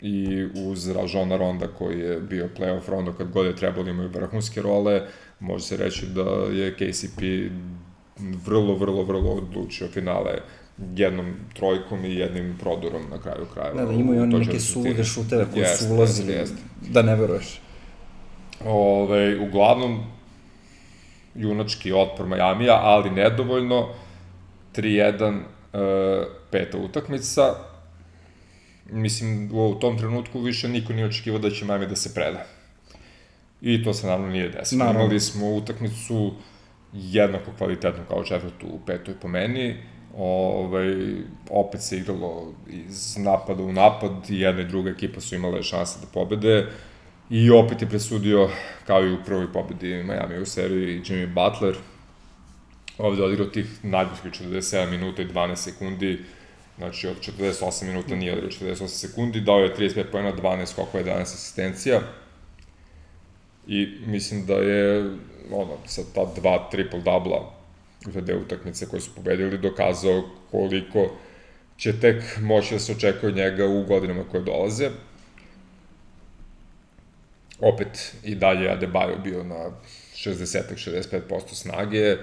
i 0.02 0.48
uz 0.56 0.90
Ražona 0.90 1.38
Ronda 1.38 1.68
koji 1.68 2.00
je 2.00 2.20
bio 2.20 2.50
playoff 2.58 2.90
Rondo 2.90 3.14
kad 3.14 3.32
god 3.32 3.46
je 3.46 3.56
trebalo 3.56 3.90
imaju 3.90 4.10
vrhunske 4.10 4.62
role, 4.62 5.02
može 5.40 5.64
se 5.64 5.78
reći 5.78 6.06
da 6.06 6.22
je 6.52 6.74
KCP 6.74 7.22
vrlo, 8.46 8.76
vrlo, 8.76 9.04
vrlo 9.04 9.32
odlučio 9.32 9.88
finale 9.88 10.32
jednom 10.96 11.34
trojkom 11.54 12.06
i 12.06 12.16
jednim 12.16 12.58
prodorom 12.60 13.02
na 13.12 13.22
kraju 13.22 13.46
krajeva. 13.54 13.82
Da, 13.82 13.86
da 13.86 13.94
imaju 13.94 14.22
oni 14.22 14.40
neke 14.40 14.60
sulude 14.60 15.04
šuteve 15.04 15.46
koje 15.54 15.68
su 15.68 15.94
ulazili, 15.94 16.34
jest, 16.34 16.54
jest. 16.54 16.92
da 16.92 17.02
ne 17.02 17.16
veruješ. 17.16 17.62
Ove, 18.66 19.40
uglavnom, 19.40 20.04
junački 21.36 21.94
otpor 21.94 22.28
Majamija, 22.28 22.80
ali 22.84 23.10
nedovoljno, 23.10 23.90
3-1, 24.76 25.40
uh, 25.74 25.80
peta 26.52 26.78
utakmica. 26.78 27.56
Mislim, 28.90 29.50
u 29.54 29.80
tom 29.80 29.98
trenutku 29.98 30.40
više 30.40 30.70
niko 30.70 30.94
nije 30.94 31.06
očekivao 31.06 31.40
da 31.40 31.50
će 31.50 31.66
Miami 31.66 31.88
da 31.88 31.96
se 31.96 32.14
preda. 32.14 32.46
I 33.62 33.84
to 33.84 33.94
se 33.94 34.08
naravno 34.08 34.28
nije 34.28 34.50
desilo. 34.50 34.80
Naravno. 34.80 35.02
Imali 35.02 35.20
smo 35.20 35.56
utakmicu 35.56 36.34
jednako 36.94 37.52
kvalitetnu 37.58 38.04
kao 38.08 38.24
četvrtu 38.24 38.68
u 38.68 38.80
petoj 38.86 39.14
po 39.22 39.28
meni. 39.28 39.76
Ovaj, 40.18 40.96
opet 41.50 41.82
se 41.82 41.98
igralo 41.98 42.54
iz 42.70 43.18
napada 43.18 43.64
u 43.64 43.72
napad 43.72 44.30
i 44.30 44.40
jedna 44.40 44.62
i 44.62 44.68
druga 44.68 44.90
ekipa 44.90 45.22
su 45.22 45.36
imale 45.36 45.64
šanse 45.64 46.00
da 46.00 46.08
pobede. 46.14 46.68
I 47.30 47.52
opet 47.52 47.82
je 47.82 47.90
presudio, 47.90 48.50
kao 48.88 49.06
i 49.06 49.14
u 49.14 49.24
prvoj 49.26 49.54
pobedi 49.54 50.04
Miami 50.04 50.40
u 50.42 50.46
seriji, 50.46 51.02
Jimmy 51.02 51.28
Butler, 51.28 51.76
ovde 53.02 53.24
odigrao 53.24 53.48
tih 53.48 53.66
najboljih 53.84 54.22
47 54.24 54.90
minuta 54.90 55.22
i 55.22 55.28
12 55.28 55.56
sekundi, 55.56 56.20
znači 56.78 57.08
od 57.08 57.16
48 57.40 57.86
minuta 57.86 58.16
nije 58.16 58.34
odigrao 58.34 58.52
48 58.52 58.88
sekundi, 58.88 59.42
dao 59.42 59.60
je 59.60 59.76
35 59.76 60.04
pojena, 60.12 60.34
12 60.34 60.66
skokova, 60.66 61.04
11 61.04 61.22
asistencija. 61.22 62.02
I 63.68 63.88
mislim 64.06 64.46
da 64.46 64.54
je 64.54 65.12
ono, 65.52 65.78
sa 65.86 66.02
ta 66.16 66.26
dva 66.42 66.70
triple-dubla 66.72 67.62
u 68.08 68.26
te 68.26 68.36
utakmice 68.36 68.86
koje 68.86 69.02
su 69.02 69.16
pobedili 69.16 69.58
dokazao 69.58 70.24
koliko 70.52 71.12
će 71.78 72.00
tek 72.00 72.24
moći 72.42 72.74
da 72.74 72.80
se 72.80 72.92
očekuje 72.92 73.30
od 73.30 73.36
njega 73.36 73.66
u 73.66 73.84
godinama 73.84 74.24
koje 74.32 74.44
dolaze. 74.44 74.90
Opet 77.60 78.16
i 78.24 78.36
dalje 78.36 78.70
Adebayo 78.70 79.24
bio 79.24 79.44
na 79.44 79.72
60-65% 80.16 81.54
snage, 81.54 82.18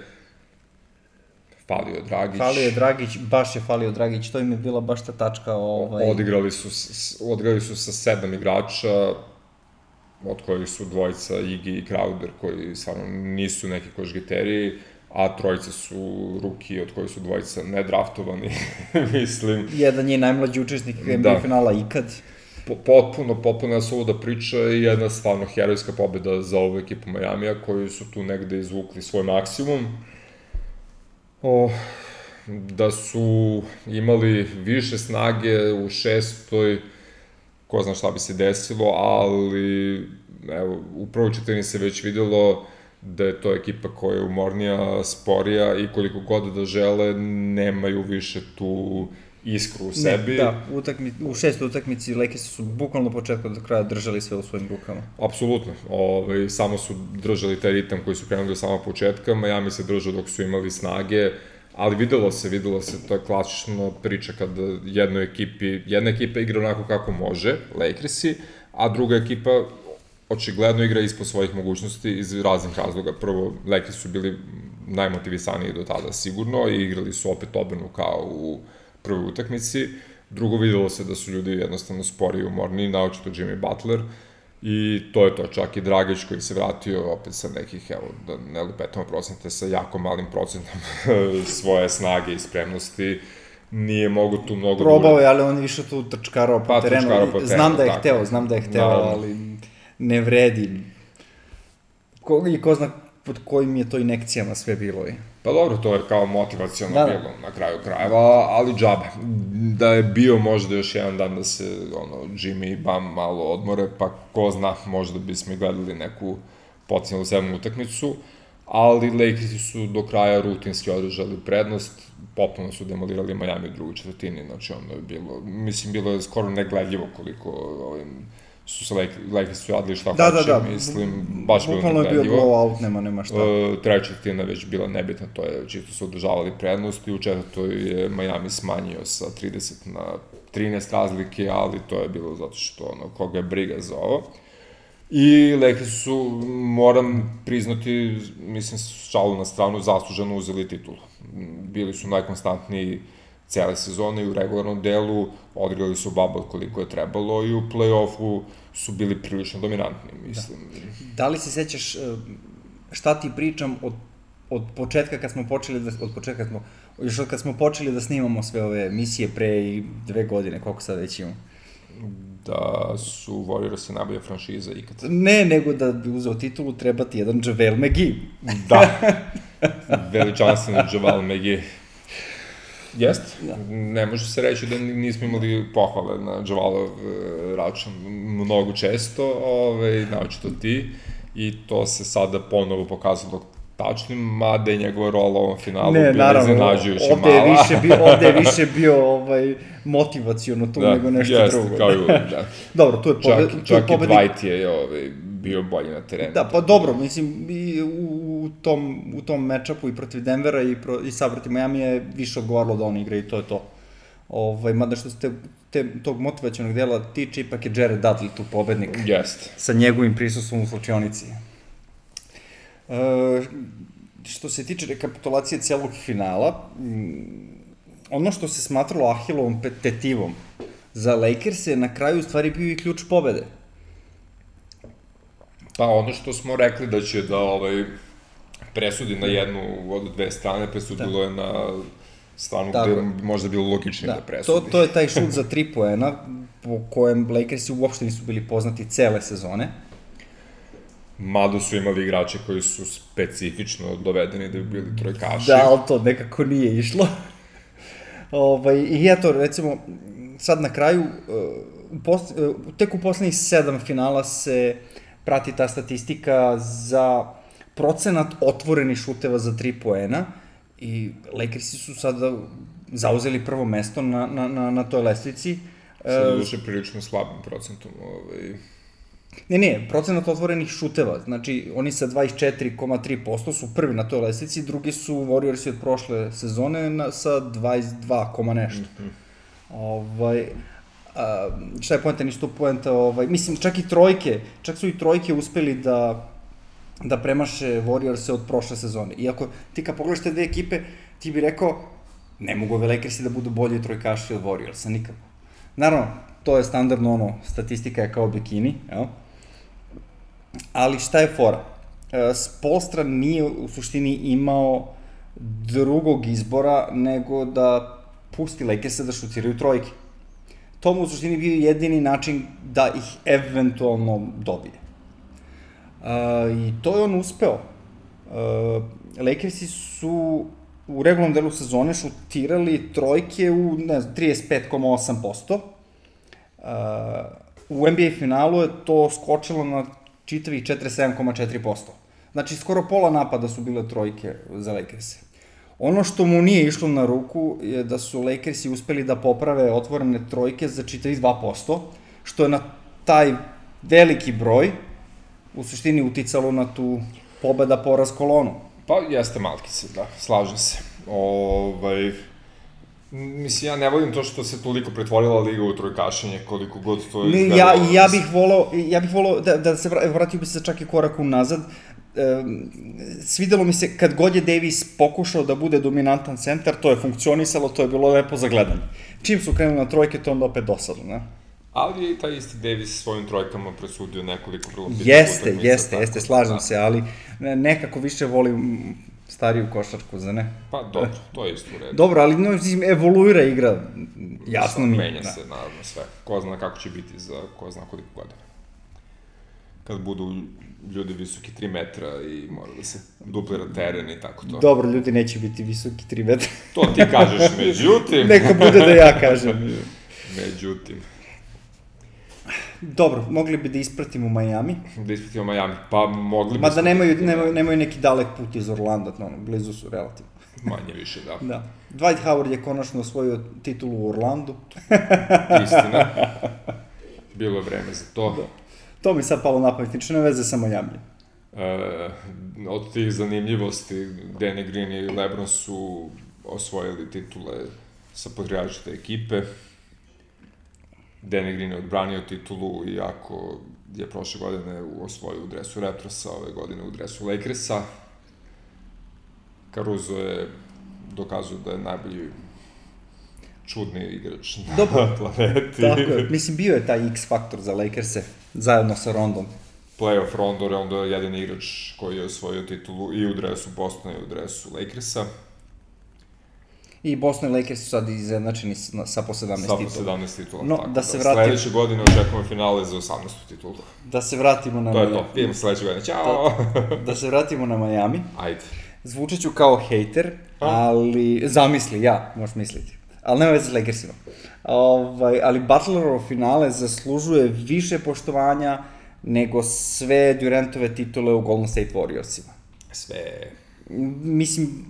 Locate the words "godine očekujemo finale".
471.71-472.85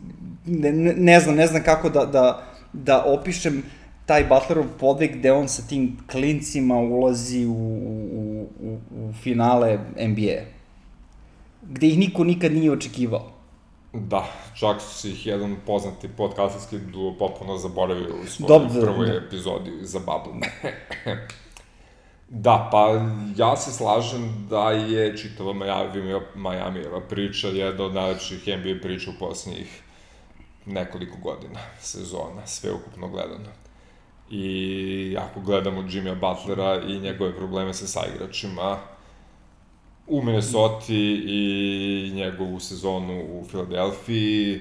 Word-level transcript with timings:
ne, 0.47 0.73
ne 0.97 1.21
znam, 1.21 1.37
ne 1.37 1.47
znam 1.47 1.63
kako 1.63 1.89
da, 1.89 2.05
da, 2.05 2.47
da 2.73 3.05
opišem 3.07 3.63
taj 4.07 4.25
Butlerov 4.25 4.65
podvig 4.81 5.19
gde 5.19 5.33
on 5.33 5.49
sa 5.49 5.63
tim 5.69 5.97
klincima 6.11 6.79
ulazi 6.79 7.47
u, 7.47 7.53
u, 7.53 8.47
u, 8.61 8.79
u 8.91 9.13
finale 9.23 9.79
NBA. 10.09 10.41
Gde 11.63 11.87
ih 11.87 11.99
niko 11.99 12.25
nikad 12.25 12.53
nije 12.53 12.73
očekivao. 12.73 13.33
Da, 13.93 14.25
čak 14.55 14.81
su 14.81 15.09
ih 15.09 15.27
jedan 15.27 15.57
poznati 15.67 16.09
podcastarski 16.09 16.79
duo 16.79 17.15
popuno 17.19 17.59
zaboravio 17.59 18.15
u 18.23 18.27
svojoj 18.27 18.49
Dobre, 18.49 18.81
prvoj 18.81 19.07
da. 19.07 19.27
epizodi 19.27 19.71
za 19.81 19.99
Bubble. 19.99 20.49
da, 22.29 22.69
pa 22.73 23.01
ja 23.37 23.57
se 23.57 23.73
slažem 23.73 24.47
da 24.51 24.71
je 24.71 25.17
čitava 25.17 25.53
Miami, 25.53 26.21
Miami-eva 26.35 27.01
priča 27.09 27.49
jedna 27.49 27.85
od 27.85 27.95
najlepših 27.95 28.47
NBA 28.47 28.81
priča 28.83 29.11
u 29.11 29.19
poslednjih 29.19 29.83
nekoliko 30.67 31.17
godina, 31.23 31.61
sezona, 31.81 32.47
sve 32.47 32.73
ukupno 32.73 33.09
gledano. 33.09 33.51
I 34.31 35.17
ako 35.19 35.41
gledamo 35.41 35.85
Jimmya 35.88 36.14
Butlera 36.14 36.83
i 36.88 37.01
njegove 37.01 37.37
probleme 37.37 37.75
sa 37.75 37.87
saigračima, 37.87 38.79
u 40.07 40.23
Minnesota 40.23 40.85
i 40.88 42.11
njegovu 42.14 42.61
sezonu 42.61 43.25
u 43.25 43.45
Filadelfiji, 43.51 44.61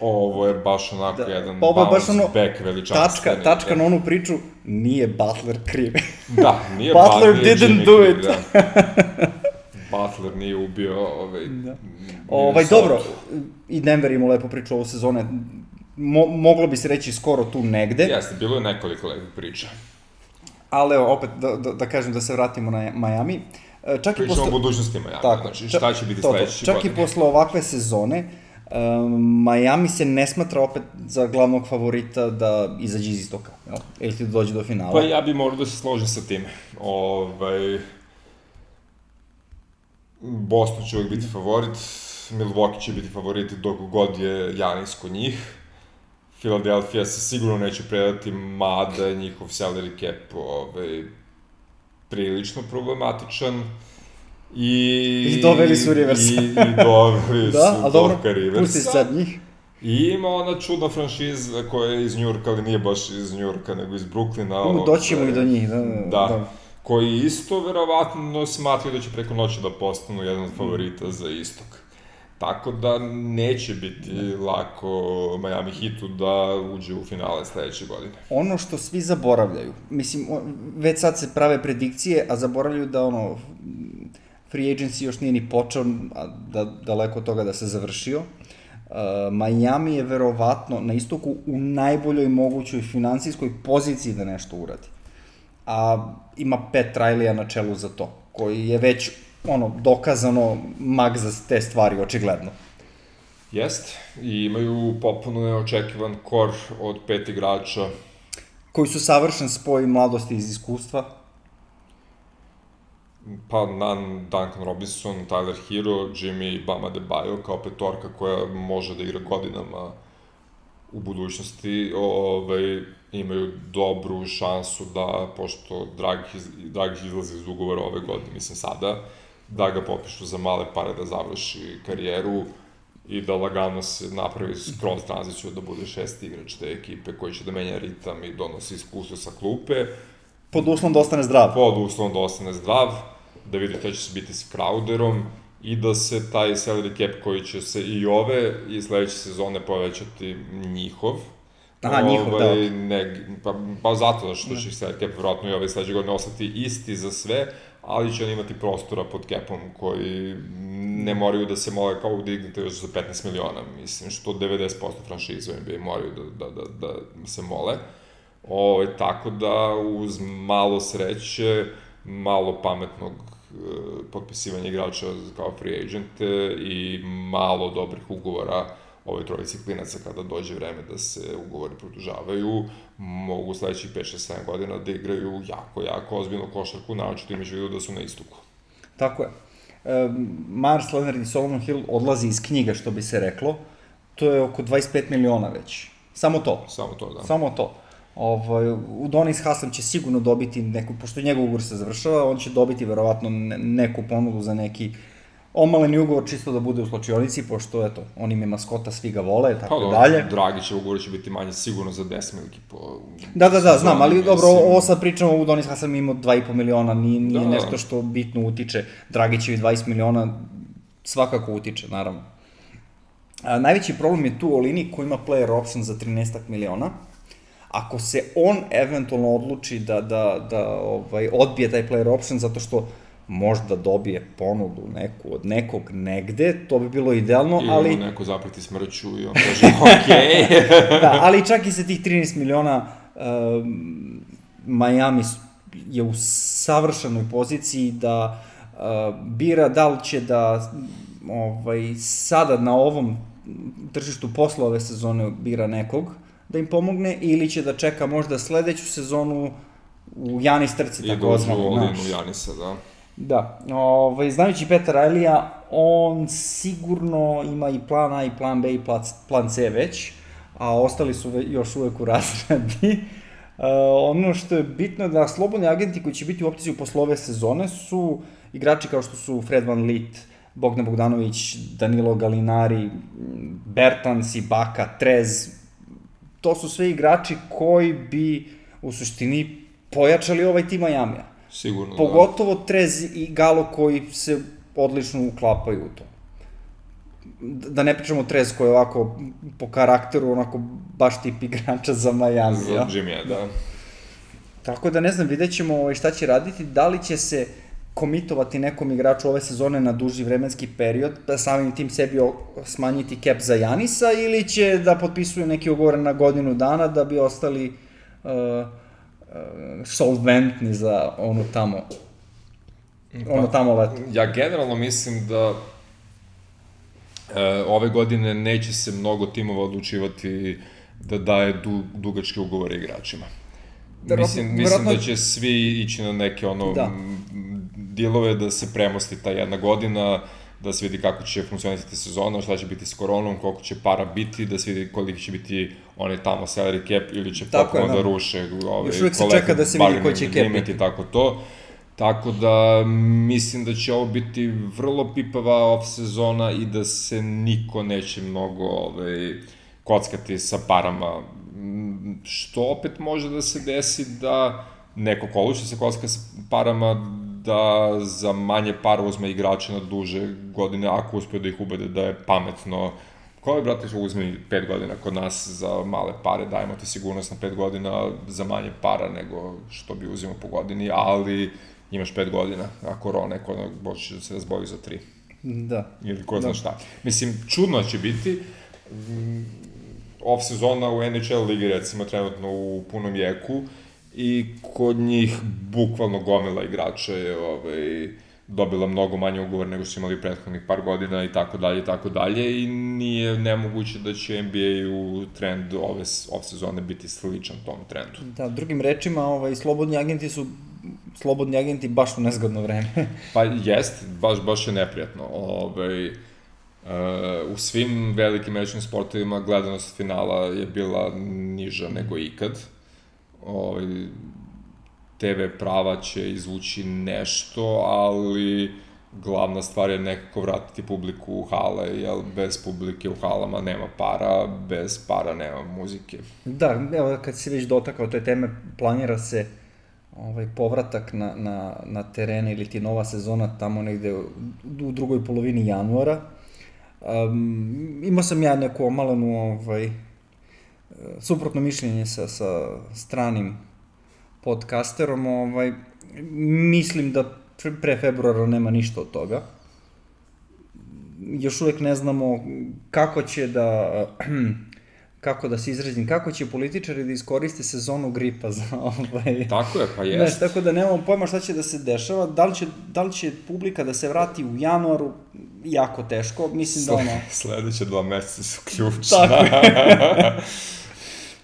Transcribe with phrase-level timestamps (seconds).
[0.00, 3.36] ovo je baš onako da, jedan pa bounce baš ono, back veličanstveni.
[3.36, 3.76] Tačka, tačka da.
[3.76, 4.34] na onu priču,
[4.64, 5.92] nije Butler kriv.
[6.28, 8.24] Da, nije Butler nije didn't do kriv, it.
[8.24, 8.36] Da.
[9.90, 11.46] Butler nije ubio ovaj...
[11.46, 11.76] Da.
[12.28, 13.02] Ovaj, dobro,
[13.68, 15.24] i Denver imao lepo priču ovo sezone.
[15.96, 18.04] Mo, moglo bi se reći skoro tu negde.
[18.04, 19.66] Jeste, bilo je nekoliko lepih priča.
[20.70, 23.40] Ali evo, opet, da, da, da kažem da se vratimo na Miami.
[23.86, 24.48] E, čak Pričamo i posle...
[24.48, 26.94] o budućnosti Miami, tako, znači šta će biti sledeći Čak godine.
[26.94, 28.28] i posle ovakve sezone,
[28.70, 33.76] um, Miami se ne smatra opet za glavnog favorita da izađe iz istoka, jel?
[34.00, 34.92] Ili ti dođe do finala.
[34.92, 36.48] Pa ja bi morao da se složim sa time.
[36.80, 37.78] Ovaj,
[40.20, 41.76] Boston će uvijek biti favorit,
[42.30, 45.56] Milwaukee će biti favorit dok god je Janis kod njih.
[46.38, 51.04] Philadelphia se sigurno neće predati, mada je njihov salary cap ovaj,
[52.08, 53.62] prilično problematičan.
[54.54, 56.30] I, I doveli su Rivers.
[56.30, 58.60] I, i doveli da, su a dobro, Riversa.
[58.60, 59.38] pusti sad njih.
[59.82, 63.94] I ima ona čudna franšiza koja je iz Njurka, ali nije baš iz Njurka, nego
[63.94, 64.74] iz Brooklyna.
[64.74, 65.76] No, doćemo i do njih, da.
[65.76, 66.26] Da.
[66.28, 66.52] da.
[66.82, 71.66] Koji isto verovatno smatraju da će preko noći da postanu jedan od favorita za istok.
[72.38, 74.10] Tako da neće biti
[74.40, 78.12] lako Miami Heatu da uđe u finale sledeće godine.
[78.30, 80.26] Ono što svi zaboravljaju, mislim,
[80.76, 83.38] već sad se prave predikcije, a zaboravljaju da ono,
[84.50, 85.84] free agency još nije ni počeo,
[86.14, 88.18] a da, daleko od toga da se završio.
[88.18, 88.96] Uh,
[89.32, 94.88] Miami je verovatno na istoku u najboljoj mogućoj financijskoj poziciji da nešto uradi.
[95.66, 99.10] A ima Pet Riley na čelu za to, koji je već
[99.48, 102.50] ono, dokazano mag za te stvari, očigledno.
[103.52, 107.86] Jest, i imaju popuno neočekivan kor od pet igrača.
[108.72, 111.19] Koji su savršen spoj mladosti iz iskustva.
[113.48, 119.02] Pa Nan, Duncan Robinson, Tyler Hero, Jimmy Bama de Bayo kao petorka koja može da
[119.02, 119.92] igra godinama
[120.92, 121.92] u budućnosti.
[121.96, 129.04] Ove, imaju dobru šansu da, pošto Dragih, Dragih izlazi iz ugovora ove godine, mislim sada,
[129.48, 132.44] da ga popišu za male pare da završi karijeru
[133.08, 137.44] i da lagano se napravi skroz tranziciju da bude šesti igrač te ekipe koji će
[137.44, 139.86] da menja ritam i donosi iskustvo sa klupe.
[140.50, 141.54] Pod uslovom da ostane zdrav.
[141.54, 142.88] Pod uslovom da ostane zdrav,
[143.52, 145.22] da vidi šta će se biti s Crowderom
[145.62, 150.36] i da se taj salary cap koji će se i ove i sledeće sezone povećati
[150.52, 151.14] njihov.
[151.82, 152.44] Aha, njihov, da.
[152.44, 156.12] Ovaj, ne, pa, pa zato da što će salary cap vjerojatno i ove sledeće godine
[156.12, 157.46] ostati isti za sve,
[157.82, 160.34] ali će on imati prostora pod capom koji
[161.04, 164.68] ne moraju da se mole kao ignete još za 15 miliona, mislim, što 90%
[165.06, 166.86] franšiza u NBA moraju da, da, da,
[167.20, 167.72] da se mole.
[167.72, 167.78] Ove,
[168.50, 171.64] ovaj, tako da uz malo sreće,
[172.04, 173.56] malo pametnog e,
[174.12, 176.20] potpisivanja igrača kao free agent
[176.60, 178.66] i malo dobrih ugovora
[179.04, 182.64] ove trojici klinaca kada dođe vreme da se ugovori produžavaju,
[182.98, 187.92] mogu sledećih 5-6-7 godina da igraju jako, jako ozbiljnu košarku, naočito imaš vidu da su
[187.92, 188.36] na istoku.
[188.96, 189.30] Tako je.
[189.84, 190.08] E,
[190.48, 193.58] Mars Leonard i Solomon Hill odlazi iz knjiga, što bi se reklo.
[194.14, 195.88] To je oko 25 miliona već.
[196.14, 196.64] Samo to.
[196.68, 197.22] Samo to, da.
[197.22, 197.74] Samo to.
[198.20, 198.76] Ovaj,
[199.08, 203.30] Donis Hasan će sigurno dobiti neku, pošto njegov ugovor se završava, on će dobiti verovatno
[203.58, 204.90] neku ponudu za neki
[205.54, 209.20] omaleni ugovor čisto da bude u slučionici, pošto, eto, on im je maskota, svi ga
[209.20, 210.22] vole, tako pa, dalje.
[210.30, 213.00] Dragićev ugovor će biti manje sigurno za 10 miliki po...
[213.34, 216.94] Da, da, da, znam, ali dobro, ovo sad pričamo, u Donis Hasan imao 2,5 miliona,
[216.94, 218.84] nije, nije da, da, nešto što bitno utiče.
[219.08, 220.40] Dragićevi 20 miliona
[221.04, 222.22] svakako utiče, naravno.
[223.42, 226.90] A, najveći problem je tu Olini koji ima player option za 13 miliona.
[227.70, 232.88] Ako se on eventualno odluči da, da, da ovaj, odbije taj player option zato što
[233.28, 237.88] možda dobije ponudu neku od nekog negde, to bi bilo idealno, Ili ali...
[237.88, 240.46] Ili neko zapreti smrću i on kaže, okej.
[240.50, 241.00] Okay.
[241.02, 243.22] da, ali čak i sa tih 13 miliona, uh,
[244.66, 245.22] Miami
[245.90, 248.80] je u savršenoj poziciji da uh,
[249.26, 250.72] bira da li će da
[251.30, 253.16] ovaj, sada na ovom
[253.92, 256.04] tržištu posle ove sezone bira nekog
[256.52, 259.50] da im pomogne ili će da čeka možda sledeću sezonu
[260.16, 261.74] u Janis trci tako zvano.
[261.74, 262.76] I da u Janisa, da.
[263.16, 268.80] Da, ovaj, znajući Petar Ajlija, on sigurno ima i plan A i plan B i
[269.28, 270.12] plan C već,
[270.58, 273.00] a ostali su još uvek u razradi.
[273.58, 273.64] Uh,
[274.10, 277.16] ono što je bitno je da slobodni agenti koji će biti u opciji posle ove
[277.16, 278.20] sezone su
[278.52, 280.18] igrači kao što su Fred Van Lit,
[280.54, 282.90] Bogdan Bogdanović, Danilo Galinari,
[283.66, 285.59] Bertans, Ibaka, Trez.
[286.40, 288.48] To su sve igrači koji bi
[288.82, 291.26] u suštini pojačali ovaj tim Majamija.
[291.50, 291.96] Sigurno, da.
[291.96, 292.66] Pogotovo da.
[292.66, 294.40] Trez i Galo koji se
[294.76, 296.04] odlično uklapaju u to.
[297.70, 299.20] Da ne pričamo Trez koji je ovako
[299.58, 300.60] po karakteru onako
[300.96, 302.56] baš tip igrača za Miami.
[302.56, 302.86] Za?
[302.90, 303.46] Jimmy, da.
[304.62, 307.46] Tako da ne znam, vidjet ćemo ovaj, šta će raditi, da li će se
[307.94, 312.18] komitovati nekom igraču ove sezone na duži vremenski period, da samim tim sebi
[312.64, 317.18] smanjiti cap za Janisa ili će da potpisuje neki ugovor na godinu dana da bi
[317.18, 317.72] ostali
[318.24, 318.30] uh,
[319.30, 321.76] Uh, solventni za onu tamo
[323.26, 323.96] pa, ono tamo leto.
[324.12, 325.54] Ja generalno mislim da
[327.34, 330.58] e, ove godine neće se mnogo timova odlučivati
[331.00, 333.26] da daje du, dugačke ugovore igračima.
[334.06, 336.90] Da, mislim, mislim da će svi ići na neke ono da.
[338.00, 340.20] Dilove da se premosti ta jedna godina,
[340.60, 344.04] da se vidi kako će funkcionisati sezona, šta će biti s koronom, koliko će para
[344.04, 347.94] biti, da se vidi koliko će biti onaj tamo salary cap ili će potpuno da.
[347.94, 350.78] da ruše ovaj, Još uvijek se čeka da se vidi koji će cap biti.
[350.78, 351.42] Tako to.
[351.96, 352.84] Tako da
[353.26, 358.64] mislim da će ovo biti vrlo pipava off sezona i da se niko neće mnogo
[358.64, 359.34] ovaj,
[359.84, 361.22] kockati sa parama,
[362.22, 368.32] što opet može da se desi da neko koluše se kocka sa parama, da za
[368.32, 372.92] manje para uzme igrače na duže godine, ako uspe da ih ubede da je pametno.
[373.40, 377.48] Ko je, brate, uzme 5 godina kod nas za male pare, dajemo ti sigurnost na
[377.48, 381.50] 5 godina za manje para nego što bi uzimo po godini, ali
[381.90, 384.98] imaš 5 godina, a korona je kod boće da se razboji za 3.
[385.42, 385.90] Da.
[386.04, 386.54] Ili ko zna da.
[386.54, 386.78] šta.
[387.02, 388.42] Mislim, čudno će biti,
[390.24, 393.62] off sezona u NHL ligi recimo trenutno u punom jeku
[394.20, 395.36] i kod njih
[395.70, 398.08] bukvalno gomila igrača je ovaj,
[398.46, 402.08] dobila mnogo manje ugovor nego su imali prethodnih par godina i tako dalje i tako
[402.08, 406.02] dalje i nije nemoguće da će NBA u trend ove
[406.32, 408.18] off sezone biti sličan tom trendu.
[408.36, 410.46] Da, drugim rečima, ovaj, slobodni agenti su
[411.14, 412.88] slobodni agenti baš u nezgodno vreme.
[413.34, 415.24] pa jest, baš, baš je neprijatno.
[415.32, 416.10] Ovaj,
[416.84, 421.12] Uh, u svim velikim američkim sportovima gledanost finala je bila
[421.56, 422.58] niža nego ikad.
[423.46, 423.84] Ovaj,
[425.18, 428.70] TV prava će izvući nešto, ali
[429.22, 434.46] glavna stvar je nekako vratiti publiku u hale, jer bez publike u halama nema para,
[434.68, 436.18] bez para nema muzike.
[436.44, 438.48] Da, evo kad si već dotakao te teme,
[438.78, 439.46] planira se
[440.16, 444.24] ovaj povratak na, na, na terene ili ti nova sezona tamo negde u,
[444.82, 446.20] u drugoj polovini januara
[447.00, 449.90] Um, imao sam ja neku omalenu ovaj,
[451.20, 453.56] suprotno mišljenje sa, sa stranim
[454.40, 455.72] podcasterom, ovaj,
[456.70, 457.24] mislim da
[457.82, 459.42] pre februara nema ništa od toga.
[461.20, 462.44] Još uvek ne znamo
[462.90, 463.90] kako će da
[465.20, 469.48] kako da se izrazim, kako će političari da iskoriste sezonu gripa za ovaj...
[469.48, 470.16] Tako je, pa jest.
[470.16, 473.12] Znaš, tako da nemamo pojma šta će da se dešava, da li će, da li
[473.12, 475.12] će publika da se vrati u januaru,
[475.64, 477.10] jako teško, mislim da ono...
[477.30, 479.28] Sledeće dva meseca su ključna.
[479.28, 480.36] Tako je.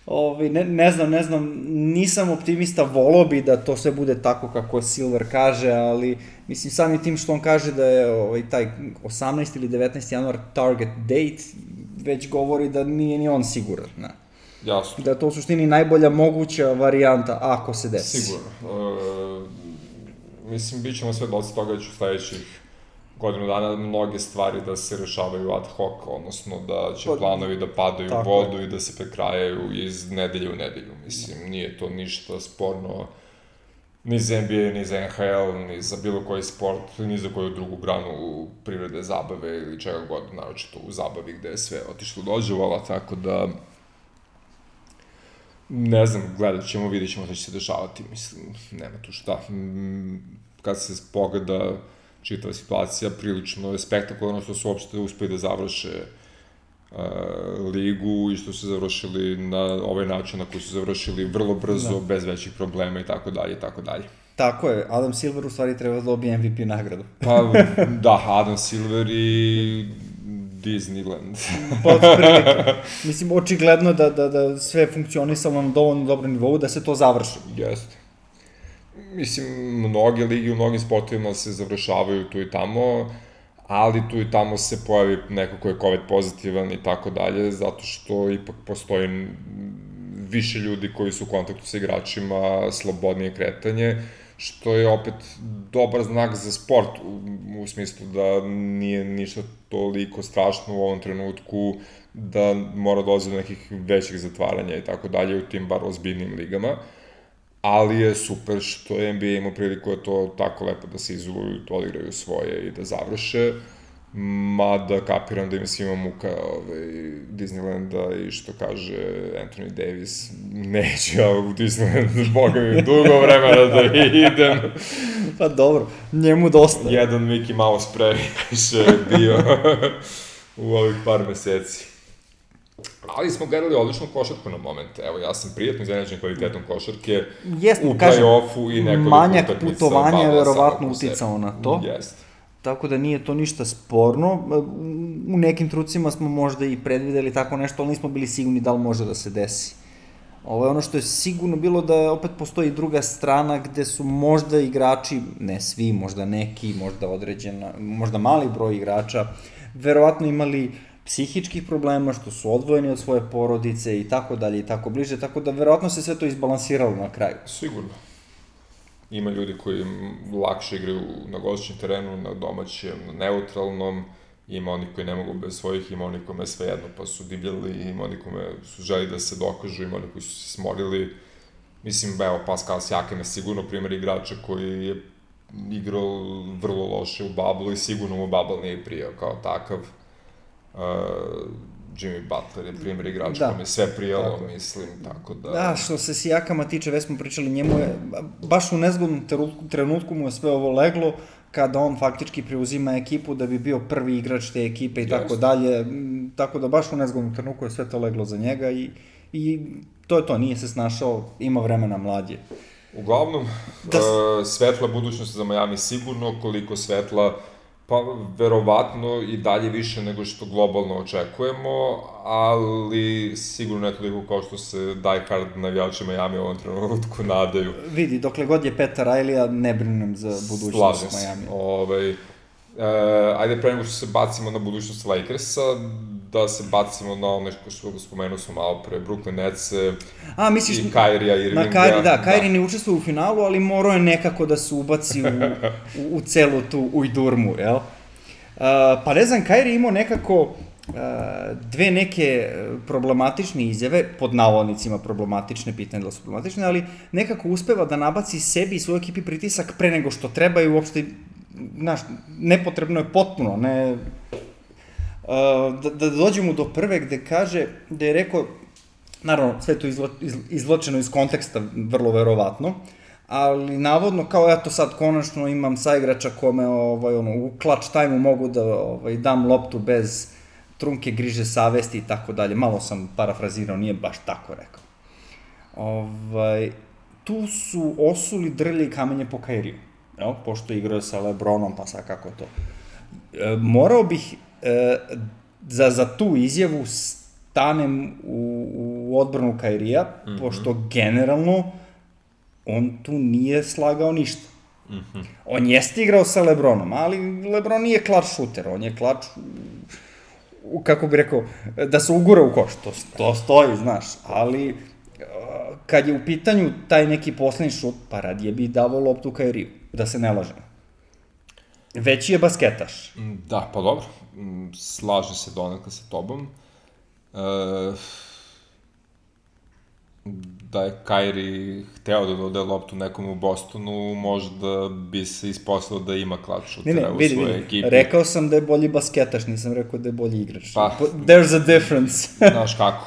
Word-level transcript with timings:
Ovi, 0.07 0.49
ne, 0.51 0.65
ne 0.65 0.93
znam, 0.93 1.11
ne 1.11 1.23
znam, 1.23 1.65
nisam 1.69 2.31
optimista, 2.31 2.83
volo 2.83 3.25
bi 3.25 3.43
da 3.43 3.57
to 3.57 3.77
sve 3.77 3.93
bude 3.93 4.23
tako 4.23 4.51
kako 4.53 4.83
Silver 4.83 5.25
kaže, 5.31 5.71
ali 5.71 6.19
mislim 6.49 6.71
samim 6.71 7.03
tim 7.03 7.17
što 7.17 7.33
on 7.33 7.41
kaže 7.41 7.73
da 7.73 7.85
je 7.85 8.07
ovaj, 8.07 8.51
taj 8.51 8.71
18 9.05 9.57
ili 9.57 9.69
19. 9.69 10.13
januar 10.13 10.39
target 10.55 10.89
date, 11.09 11.43
već 11.97 12.29
govori 12.29 12.69
da 12.69 12.85
nije 12.85 13.19
ni 13.19 13.29
on 13.29 13.45
siguran. 13.45 13.89
Ne? 13.99 14.09
Jasno. 14.65 15.05
Da 15.05 15.11
je 15.11 15.19
to 15.19 15.27
u 15.27 15.31
suštini 15.31 15.67
najbolja 15.67 16.11
moguća 16.11 16.73
varijanta 16.73 17.39
ako 17.43 17.75
se 17.75 17.89
desi. 17.89 18.21
Sigurno. 18.21 18.47
E, 20.47 20.51
mislim, 20.51 20.83
bit 20.83 20.99
ćemo 20.99 21.13
sve 21.13 21.27
dosta 21.27 21.55
toga 21.55 21.73
već 21.73 21.89
u 21.89 21.93
sledećih 21.97 22.61
godinu 23.19 23.47
dana 23.47 23.77
mnoge 23.77 24.19
stvari 24.19 24.61
da 24.67 24.77
se 24.77 24.97
rešavaju 24.97 25.53
ad 25.53 25.67
hoc, 25.77 25.93
odnosno 26.07 26.61
da 26.61 26.95
će 26.97 27.09
pa, 27.09 27.17
planovi 27.17 27.57
da 27.57 27.67
padaju 27.67 28.11
u 28.13 28.31
vodu 28.31 28.59
je. 28.59 28.65
i 28.65 28.69
da 28.69 28.81
se 28.81 28.97
prekrajaju 28.97 29.73
iz 29.73 30.11
nedelje 30.11 30.51
u 30.51 30.57
nedelju. 30.57 30.93
Mislim, 31.05 31.51
nije 31.51 31.79
to 31.79 31.91
ništa 31.91 32.41
sporno 32.41 33.07
ni 34.05 34.19
za 34.19 34.41
NBA, 34.41 34.73
ni 34.79 34.85
za 34.85 35.01
NHL, 35.01 35.67
ni 35.67 35.83
za 35.83 35.97
bilo 36.03 36.25
koji 36.25 36.43
sport, 36.43 36.99
ni 36.99 37.19
za 37.19 37.29
koju 37.35 37.51
drugu 37.51 37.77
granu 37.77 38.47
privrede, 38.65 39.03
zabave 39.03 39.57
ili 39.57 39.81
čega 39.81 39.99
god, 40.09 40.23
naročito 40.35 40.79
u 40.87 40.93
zabavi 40.93 41.33
gde 41.33 41.49
je 41.49 41.59
sve 41.59 41.81
otišlo 41.91 42.23
dođevala, 42.23 42.85
tako 42.85 43.17
da 43.17 43.49
ne 45.69 46.07
znam, 46.07 46.35
gledat 46.37 46.67
ćemo, 46.67 46.89
vidit 46.89 47.13
ćemo 47.13 47.27
šta 47.27 47.35
će 47.35 47.43
se 47.43 47.53
dešavati, 47.53 48.03
mislim, 48.11 48.43
nema 48.71 49.03
tu 49.03 49.13
šta. 49.13 49.41
Kad 50.63 50.83
se 50.83 51.03
pogleda 51.13 51.73
čitava 52.27 52.55
situacija, 52.55 53.11
prilično 53.11 53.73
je 53.73 53.79
spektakularno 53.79 54.41
što 54.41 54.55
su 54.55 54.69
uopšte 54.69 54.99
uspeli 54.99 55.31
da 55.31 55.39
završe 55.39 55.89
uh, 56.91 56.99
ligu 57.75 58.31
i 58.33 58.37
što 58.37 58.53
su 58.53 58.67
završili 58.67 59.37
na 59.37 59.63
ovaj 59.63 60.07
način 60.07 60.39
na 60.39 60.45
koji 60.45 60.61
su 60.61 60.73
završili 60.73 61.25
vrlo 61.25 61.55
brzo, 61.55 62.01
da. 62.01 62.07
bez 62.07 62.25
većih 62.25 62.53
problema 62.57 63.01
i 63.01 63.07
tako 63.07 63.31
dalje 63.31 63.53
i 63.53 63.61
tako 63.61 63.83
dalje. 63.83 64.05
Tako 64.37 64.69
je, 64.69 64.87
Adam 64.91 65.15
Silver 65.15 65.47
u 65.47 65.51
stvari 65.51 65.79
treba 65.79 65.95
da 65.95 66.01
dobije 66.01 66.39
MVP 66.39 66.59
nagradu. 66.59 67.05
pa 67.21 67.53
da, 68.03 68.23
Adam 68.27 68.59
Silver 68.59 69.07
i 69.11 69.85
Disneyland. 70.65 71.37
pa, 71.85 71.99
Mislim, 73.05 73.33
očigledno 73.33 73.93
da, 73.93 74.11
da, 74.11 74.29
da 74.29 74.59
sve 74.59 74.87
funkcionisalo 74.87 75.63
na 75.63 75.69
dovoljno 75.69 76.05
dobrom 76.05 76.33
nivou 76.33 76.59
da 76.59 76.69
se 76.69 76.85
to 76.85 76.95
završi. 76.95 77.39
Jeste 77.57 78.06
mislim, 79.13 79.47
mnoge 79.81 80.25
ligi 80.25 80.51
u 80.51 80.55
mnogim 80.55 80.81
sportovima 80.81 81.35
se 81.35 81.53
završavaju 81.53 82.25
tu 82.31 82.41
i 82.41 82.51
tamo, 82.51 83.11
ali 83.67 84.03
tu 84.11 84.21
i 84.21 84.31
tamo 84.31 84.57
se 84.57 84.85
pojavi 84.87 85.19
neko 85.31 85.57
ko 85.61 85.69
je 85.69 85.79
COVID 85.81 86.01
pozitivan 86.09 86.73
i 86.73 86.83
tako 86.83 87.11
dalje, 87.11 87.53
zato 87.53 87.83
što 87.83 88.31
ipak 88.31 88.57
postoji 88.67 89.29
više 90.31 90.59
ljudi 90.59 90.93
koji 90.97 91.13
su 91.13 91.25
u 91.25 91.27
kontaktu 91.27 91.67
sa 91.67 91.77
igračima, 91.77 92.73
slobodnije 92.73 93.35
kretanje, 93.35 93.97
što 94.37 94.75
je 94.75 94.89
opet 94.89 95.15
dobar 95.73 96.03
znak 96.03 96.35
za 96.35 96.53
sport, 96.53 96.99
u, 97.05 97.21
u 97.63 97.67
smislu 97.67 98.07
da 98.07 98.49
nije 98.49 99.05
ništa 99.05 99.41
toliko 99.69 100.23
strašno 100.23 100.75
u 100.75 100.83
ovom 100.83 101.01
trenutku, 101.01 101.77
da 102.13 102.55
mora 102.75 103.03
dolazi 103.03 103.31
do 103.31 103.37
nekih 103.37 103.59
većih 103.71 104.19
zatvaranja 104.19 104.77
i 104.77 104.85
tako 104.85 105.09
dalje 105.09 105.37
u 105.37 105.47
tim 105.47 105.69
bar 105.69 105.81
ozbiljnim 105.85 106.35
ligama. 106.37 106.69
Uh, 106.69 106.79
ali 107.67 108.01
je 108.01 108.15
super 108.15 108.61
što 108.61 108.95
je 108.95 109.13
NBA 109.13 109.27
imao 109.27 109.55
priliku 109.55 109.91
da 109.91 110.03
to 110.03 110.35
tako 110.39 110.65
lepo 110.65 110.87
da 110.93 110.99
se 110.99 111.15
izoluju, 111.15 111.65
to 111.65 111.75
odigraju 111.75 112.13
svoje 112.13 112.67
i 112.67 112.71
da 112.71 112.85
završe. 112.85 113.53
Mada 114.57 115.01
kapiram 115.01 115.51
da 115.51 115.57
im 115.57 115.67
svima 115.67 115.95
muka 115.95 116.29
ovaj, 116.29 116.87
Disneylanda 117.31 118.27
i 118.27 118.31
što 118.31 118.53
kaže 118.59 118.97
Anthony 119.45 119.71
Davis, 119.71 120.33
neću 120.53 121.19
ja 121.21 121.31
u 121.31 121.53
Disneyland, 121.53 122.33
boga 122.33 122.61
mi, 122.61 122.83
dugo 122.83 123.21
vremena 123.21 123.65
da 123.65 123.83
idem. 124.05 124.59
pa 125.39 125.49
dobro, 125.49 125.87
njemu 126.13 126.51
dosta. 126.51 126.89
Jedan 126.89 127.29
Mickey 127.29 127.55
Mouse 127.55 127.89
previše 127.95 128.85
bio 129.17 129.39
u 130.67 130.75
ovih 130.75 130.97
par 131.05 131.29
meseci. 131.29 131.96
Ali 133.17 133.31
smo 133.31 133.47
gledali 133.47 133.75
odličnu 133.75 134.07
košarku 134.13 134.51
na 134.51 134.57
moment. 134.57 134.99
Evo, 134.99 135.19
ja 135.19 135.35
sam 135.35 135.53
prijatno 135.55 135.83
iznenađen 135.83 136.21
kvalitetom 136.21 136.63
košarke 136.69 137.23
Jest, 137.61 137.83
u 137.85 137.95
play-offu 137.95 138.79
i 138.79 138.83
nekoliko 138.83 139.11
manjak 139.11 139.47
putovanja 139.61 140.19
je 140.19 140.35
verovatno 140.35 140.89
uticao 140.89 141.39
na 141.39 141.53
to. 141.63 141.81
Jeste. 141.85 142.17
Tako 142.63 142.89
da 142.89 142.99
nije 142.99 143.25
to 143.25 143.35
ništa 143.35 143.65
sporno. 143.65 144.33
U 145.29 145.39
nekim 145.39 145.69
trucima 145.69 146.11
smo 146.11 146.29
možda 146.29 146.67
i 146.67 146.77
predvideli 146.77 147.33
tako 147.33 147.57
nešto, 147.57 147.83
ali 147.83 147.91
nismo 147.91 148.09
bili 148.09 148.27
sigurni 148.27 148.61
da 148.61 148.73
li 148.73 148.79
može 148.79 149.05
da 149.05 149.15
se 149.15 149.31
desi. 149.31 149.75
Ovo 150.45 150.65
je 150.65 150.71
ono 150.71 150.81
što 150.81 150.97
je 150.97 151.03
sigurno 151.03 151.57
bilo 151.57 151.83
da 151.83 152.13
opet 152.13 152.31
postoji 152.39 152.71
druga 152.71 153.03
strana 153.03 153.59
gde 153.59 153.85
su 153.85 154.05
možda 154.05 154.61
igrači, 154.61 155.21
ne 155.41 155.61
svi, 155.61 155.93
možda 155.93 156.25
neki, 156.25 156.75
možda 156.79 157.09
određena, 157.09 157.73
možda 157.79 158.19
mali 158.19 158.49
broj 158.55 158.77
igrača, 158.77 159.27
verovatno 159.75 160.27
imali 160.27 160.73
psihičkih 161.07 161.63
problema, 161.63 162.13
što 162.13 162.31
su 162.31 162.55
odvojeni 162.55 162.89
od 162.89 162.99
svoje 162.99 163.23
porodice 163.31 164.01
i 164.01 164.09
tako 164.09 164.37
dalje 164.37 164.59
i 164.59 164.67
tako 164.67 164.91
bliže, 164.91 165.21
tako 165.21 165.41
da 165.41 165.51
verovatno 165.51 165.91
se 165.91 166.03
sve 166.03 166.19
to 166.19 166.27
izbalansiralo 166.27 166.97
na 166.97 167.13
kraju. 167.13 167.37
Sigurno. 167.47 167.91
Ima 169.11 169.31
ljudi 169.31 169.55
koji 169.59 169.85
lakše 170.33 170.77
igraju 170.77 171.01
na 171.29 171.39
gostičnom 171.39 171.79
terenu, 171.79 172.17
na 172.17 172.35
domaćem, 172.35 172.99
na 173.07 173.13
neutralnom, 173.13 174.05
ima 174.49 174.73
oni 174.73 174.87
koji 174.95 175.07
ne 175.07 175.15
mogu 175.15 175.35
bez 175.35 175.59
svojih, 175.59 175.93
ima 175.93 176.05
oni 176.05 176.19
kome 176.27 176.43
je 176.43 176.47
svejedno, 176.47 176.89
pa 176.97 177.07
su 177.07 177.25
divljali, 177.25 177.91
ima 177.91 178.05
oni 178.05 178.17
kome 178.25 178.41
su 178.65 178.83
želi 178.83 179.07
da 179.07 179.19
se 179.19 179.37
dokažu, 179.37 179.83
ima 179.83 179.97
oni 179.97 180.07
koji 180.13 180.23
su 180.23 180.35
se 180.35 180.49
smorili. 180.49 181.15
Mislim, 181.83 182.23
evo, 182.23 182.41
Pascal 182.47 182.81
Siakam 182.81 183.19
je 183.19 183.25
sigurno 183.25 183.63
primjer 183.69 183.93
igrača 183.93 184.35
koji 184.47 184.87
je 184.87 185.03
igrao 185.71 186.43
vrlo 186.63 186.99
loše 186.99 187.25
u 187.25 187.29
Bablu 187.37 187.73
i 187.73 187.77
sigurno 187.77 188.17
mu 188.17 188.27
Babel 188.27 188.61
nije 188.63 188.85
prijao 188.85 189.13
kao 189.19 189.41
takav. 189.43 189.79
Uh, 190.77 190.83
Jimmy 191.99 192.23
Butler 192.29 192.67
je 192.67 192.81
primjer 192.81 193.07
igrača 193.07 193.47
da. 193.47 193.53
kome 193.53 193.67
sve 193.67 193.97
prijalo, 193.97 194.25
tako. 194.25 194.53
mislim, 194.53 194.87
tako 195.05 195.35
da... 195.35 195.51
Da, 195.51 195.77
što 195.77 195.99
se 195.99 196.15
Sijakama 196.15 196.69
tiče, 196.69 196.91
već 196.91 197.05
smo 197.05 197.19
pričali, 197.19 197.49
njemu 197.49 197.79
je, 197.79 197.99
baš 198.43 198.73
u 198.73 198.79
nezgodnom 198.79 199.23
trenutku 199.71 200.15
mu 200.15 200.27
je 200.27 200.33
sve 200.33 200.51
ovo 200.51 200.73
leglo, 200.73 201.13
kada 201.51 201.79
on 201.79 201.99
faktički 201.99 202.43
preuzima 202.43 202.97
ekipu 202.97 203.35
da 203.35 203.47
bi 203.47 203.59
bio 203.59 203.81
prvi 203.89 204.19
igrač 204.19 204.51
te 204.51 204.65
ekipe 204.65 205.03
i 205.03 205.09
tako 205.09 205.37
dalje, 205.37 205.87
tako 206.37 206.59
da 206.59 206.69
baš 206.69 206.93
u 206.93 206.97
nezgodnom 206.97 207.35
trenutku 207.35 207.65
je 207.65 207.71
sve 207.71 207.91
to 207.91 207.99
leglo 207.99 208.25
za 208.25 208.37
njega 208.37 208.71
i, 208.71 208.91
i 209.33 209.61
to 210.07 210.17
je 210.17 210.27
to, 210.27 210.39
nije 210.39 210.57
se 210.57 210.69
snašao, 210.69 211.25
ima 211.39 211.61
vremena 211.61 211.97
mlađe. 211.97 212.37
Uglavnom, 212.97 213.47
da... 213.93 213.99
uh, 213.99 214.47
svetla 214.47 214.89
budućnost 214.89 215.35
za 215.35 215.45
Miami 215.45 215.77
sigurno, 215.77 216.35
koliko 216.43 216.77
svetla 216.77 217.37
Pa, 217.89 218.05
verovatno 218.39 219.23
i 219.23 219.37
dalje 219.37 219.71
više 219.71 220.03
nego 220.03 220.25
što 220.25 220.47
globalno 220.47 220.95
očekujemo, 220.95 222.03
ali 222.25 223.37
sigurno 223.37 223.91
ne 223.91 223.97
toliko 223.97 224.29
kao 224.29 224.43
što 224.43 224.59
se 224.59 224.79
die 224.95 225.25
hard 225.29 225.57
navijači 225.57 226.05
Miami 226.05 226.39
u 226.39 226.43
ovom 226.43 226.59
trenutku 226.59 227.23
nadaju. 227.35 227.73
Vidi, 227.91 228.19
dokle 228.19 228.47
god 228.47 228.65
je 228.65 228.77
Petar 228.77 229.07
Riley, 229.07 229.51
ne 229.51 229.75
brinem 229.75 230.17
za 230.17 230.39
budućnost 230.49 231.21
Miami. 231.21 231.47
Ovaj, 231.53 232.11
e, 232.11 232.17
ajde 233.39 233.61
pre 233.61 233.71
nego 233.71 233.85
što 233.85 233.93
se 233.93 234.07
bacimo 234.07 234.51
na 234.51 234.59
budućnost 234.59 235.07
Lakersa, 235.07 235.61
da 236.33 236.49
se 236.49 236.65
bacimo 236.71 237.17
na 237.17 237.27
ono 237.27 237.51
što 237.69 237.99
spomenuo 237.99 238.39
smo 238.39 238.55
malo 238.55 238.83
pre, 238.83 239.01
Brooklyn 239.01 239.35
Nets 239.35 239.73
A, 240.37 240.51
misliš, 240.51 240.79
i 240.79 240.91
Kairija 240.93 241.37
Irvinga. 241.37 241.65
Na 241.65 241.71
Kairi, 241.71 242.03
da, 242.03 242.23
Kairi 242.23 242.47
da. 242.47 242.53
ne 242.53 242.61
učestvuje 242.61 242.99
u 242.99 243.01
finalu, 243.01 243.41
ali 243.41 243.61
morao 243.61 243.93
je 243.93 243.99
nekako 243.99 244.47
da 244.47 244.57
se 244.57 244.75
ubaci 244.75 245.23
u, 245.23 245.27
u, 246.01 246.17
u 246.17 246.21
celu 246.21 246.63
tu 246.71 246.91
ujdurmu, 246.93 247.55
jel? 247.59 247.75
Uh, 247.75 247.83
pa 249.05 249.15
ne 249.15 249.27
znam, 249.27 249.45
Kairi 249.45 249.75
imao 249.75 249.91
nekako 249.91 250.41
uh, 250.43 250.95
dve 251.73 251.91
neke 251.91 252.51
problematične 252.87 253.63
izjave, 253.63 254.05
pod 254.19 254.35
navodnicima 254.35 254.99
problematične, 254.99 255.77
pitanje 255.77 256.05
da 256.05 256.11
su 256.11 256.23
problematične, 256.23 256.65
ali 256.65 256.85
nekako 257.13 257.49
uspeva 257.49 257.85
da 257.85 257.97
nabaci 257.97 258.41
sebi 258.41 258.77
i 258.77 258.81
svoj 258.81 258.99
ekipi 258.99 259.23
pritisak 259.23 259.75
pre 259.79 259.91
nego 259.91 260.11
što 260.11 260.29
treba 260.29 260.63
i 260.63 260.69
uopšte, 260.69 261.05
znaš, 261.79 262.01
nepotrebno 262.39 263.01
je 263.01 263.13
potpuno, 263.13 263.57
ne 263.57 263.97
da, 265.83 265.91
da 265.91 266.11
dođemo 266.11 266.53
do 266.53 266.65
prve 266.65 267.01
gde 267.01 267.25
kaže, 267.25 267.67
da 267.91 268.05
je 268.05 268.13
rekao, 268.13 268.47
naravno, 269.23 269.63
sve 269.63 269.79
to 269.79 269.87
izlo, 269.87 270.11
iz, 270.21 270.37
izločeno 270.51 270.99
iz 270.99 271.11
konteksta, 271.11 271.63
vrlo 271.77 272.11
verovatno, 272.13 272.75
ali 273.27 273.79
navodno 273.79 274.29
kao 274.29 274.51
eto 274.51 274.71
sad 274.71 274.97
konačno 274.99 275.49
imam 275.49 275.77
saigrača 275.77 276.31
kome 276.41 276.67
ovaj, 276.67 277.15
ono, 277.15 277.31
u 277.31 277.53
clutch 277.63 277.93
time 277.93 278.19
mogu 278.19 278.49
da 278.49 278.65
ovaj, 278.65 279.17
dam 279.17 279.47
loptu 279.47 279.79
bez 279.79 280.29
trunke 280.79 281.11
griže 281.11 281.45
savesti 281.45 281.99
i 281.99 282.03
tako 282.09 282.33
dalje. 282.33 282.55
Malo 282.55 282.81
sam 282.81 283.11
parafrazirao, 283.17 283.77
nije 283.77 283.95
baš 283.95 284.17
tako 284.25 284.55
rekao. 284.55 284.81
Ovaj, 285.77 286.73
tu 287.25 287.47
su 287.47 287.95
osuli 287.99 288.51
drlje 288.51 288.87
i 288.87 288.91
kamenje 288.91 289.27
po 289.31 289.39
Kairiju. 289.39 289.75
Evo, 290.19 290.37
pošto 290.45 290.73
igrao 290.73 291.01
sa 291.01 291.21
Lebronom, 291.21 291.77
pa 291.77 291.87
sad 291.87 292.07
kako 292.07 292.31
to. 292.31 292.45
E, 293.33 293.57
morao 293.57 294.03
bih 294.03 294.35
za, 295.69 295.91
za 295.91 296.17
tu 296.17 296.37
izjavu 296.37 296.87
stanem 296.87 298.15
u, 298.25 298.69
u 299.09 299.19
odbranu 299.19 299.59
Kairija, 299.61 300.03
mm 300.03 300.31
-hmm. 300.31 300.39
pošto 300.39 300.83
generalno 300.93 301.73
on 302.67 302.99
tu 303.03 303.13
nije 303.13 303.63
slagao 303.63 304.13
ništa. 304.13 304.49
Mm 304.91 304.95
-hmm. 304.95 305.25
On 305.45 305.67
jeste 305.67 306.03
igrao 306.03 306.25
sa 306.25 306.43
Lebronom, 306.43 306.93
ali 306.93 307.49
Lebron 307.51 307.83
nije 307.83 308.05
klač 308.05 308.25
šuter, 308.37 308.69
on 308.69 308.83
je 308.83 308.97
klač 308.97 309.27
kako 310.83 311.07
bi 311.07 311.17
rekao, 311.17 311.43
da 311.89 312.01
se 312.01 312.13
ugura 312.13 312.43
u 312.43 312.53
koš, 312.53 312.73
to, 312.85 312.93
to 313.17 313.35
stoji, 313.35 313.77
znaš, 313.77 314.05
ali 314.27 314.75
kad 315.87 316.09
je 316.09 316.15
u 316.15 316.25
pitanju 316.27 316.71
taj 316.89 317.07
neki 317.07 317.33
poslednji 317.33 317.71
šut, 317.71 317.95
pa 318.11 318.21
radije 318.21 318.53
bi 318.53 318.69
davao 318.69 319.01
loptu 319.01 319.31
Kairiju, 319.31 319.69
da 319.93 320.07
se 320.07 320.19
ne 320.19 320.33
lažemo. 320.33 320.66
Veći 321.97 322.33
je 322.33 322.39
basketaš. 322.39 323.13
Da, 323.49 323.71
pa 323.75 323.81
dobro. 323.81 324.05
Mm, 324.37 324.73
slaže 324.75 325.35
se 325.35 325.51
donekle 325.55 325.93
sa 325.93 326.03
tobom. 326.11 326.49
E, 327.35 327.39
da 330.73 330.83
je 330.83 331.01
Kairi 331.05 331.85
hteo 331.97 332.27
da 332.27 332.35
dode 332.35 332.61
loptu 332.61 332.97
nekom 332.97 333.29
u 333.29 333.35
Bostonu, 333.35 334.15
možda 334.15 334.89
bi 334.89 335.25
se 335.27 335.51
isposlao 335.51 336.01
da 336.01 336.15
ima 336.15 336.43
klač 336.43 336.63
šutera 336.67 337.01
ne, 337.01 337.09
ne, 337.09 337.17
vidi, 337.19 337.35
u 337.35 337.39
svojoj 337.39 337.59
ekipi. 337.59 337.91
Rekao 337.91 338.25
sam 338.25 338.49
da 338.49 338.57
je 338.57 338.63
bolji 338.63 338.89
basketaš, 338.89 339.47
nisam 339.47 339.73
rekao 339.73 339.99
da 339.99 340.09
je 340.09 340.13
bolji 340.13 340.41
igrač. 340.41 340.75
Pa, 340.75 340.97
There's 341.27 341.57
a 341.57 341.59
difference. 341.59 342.29
znaš 342.53 342.75
kako. 342.75 343.07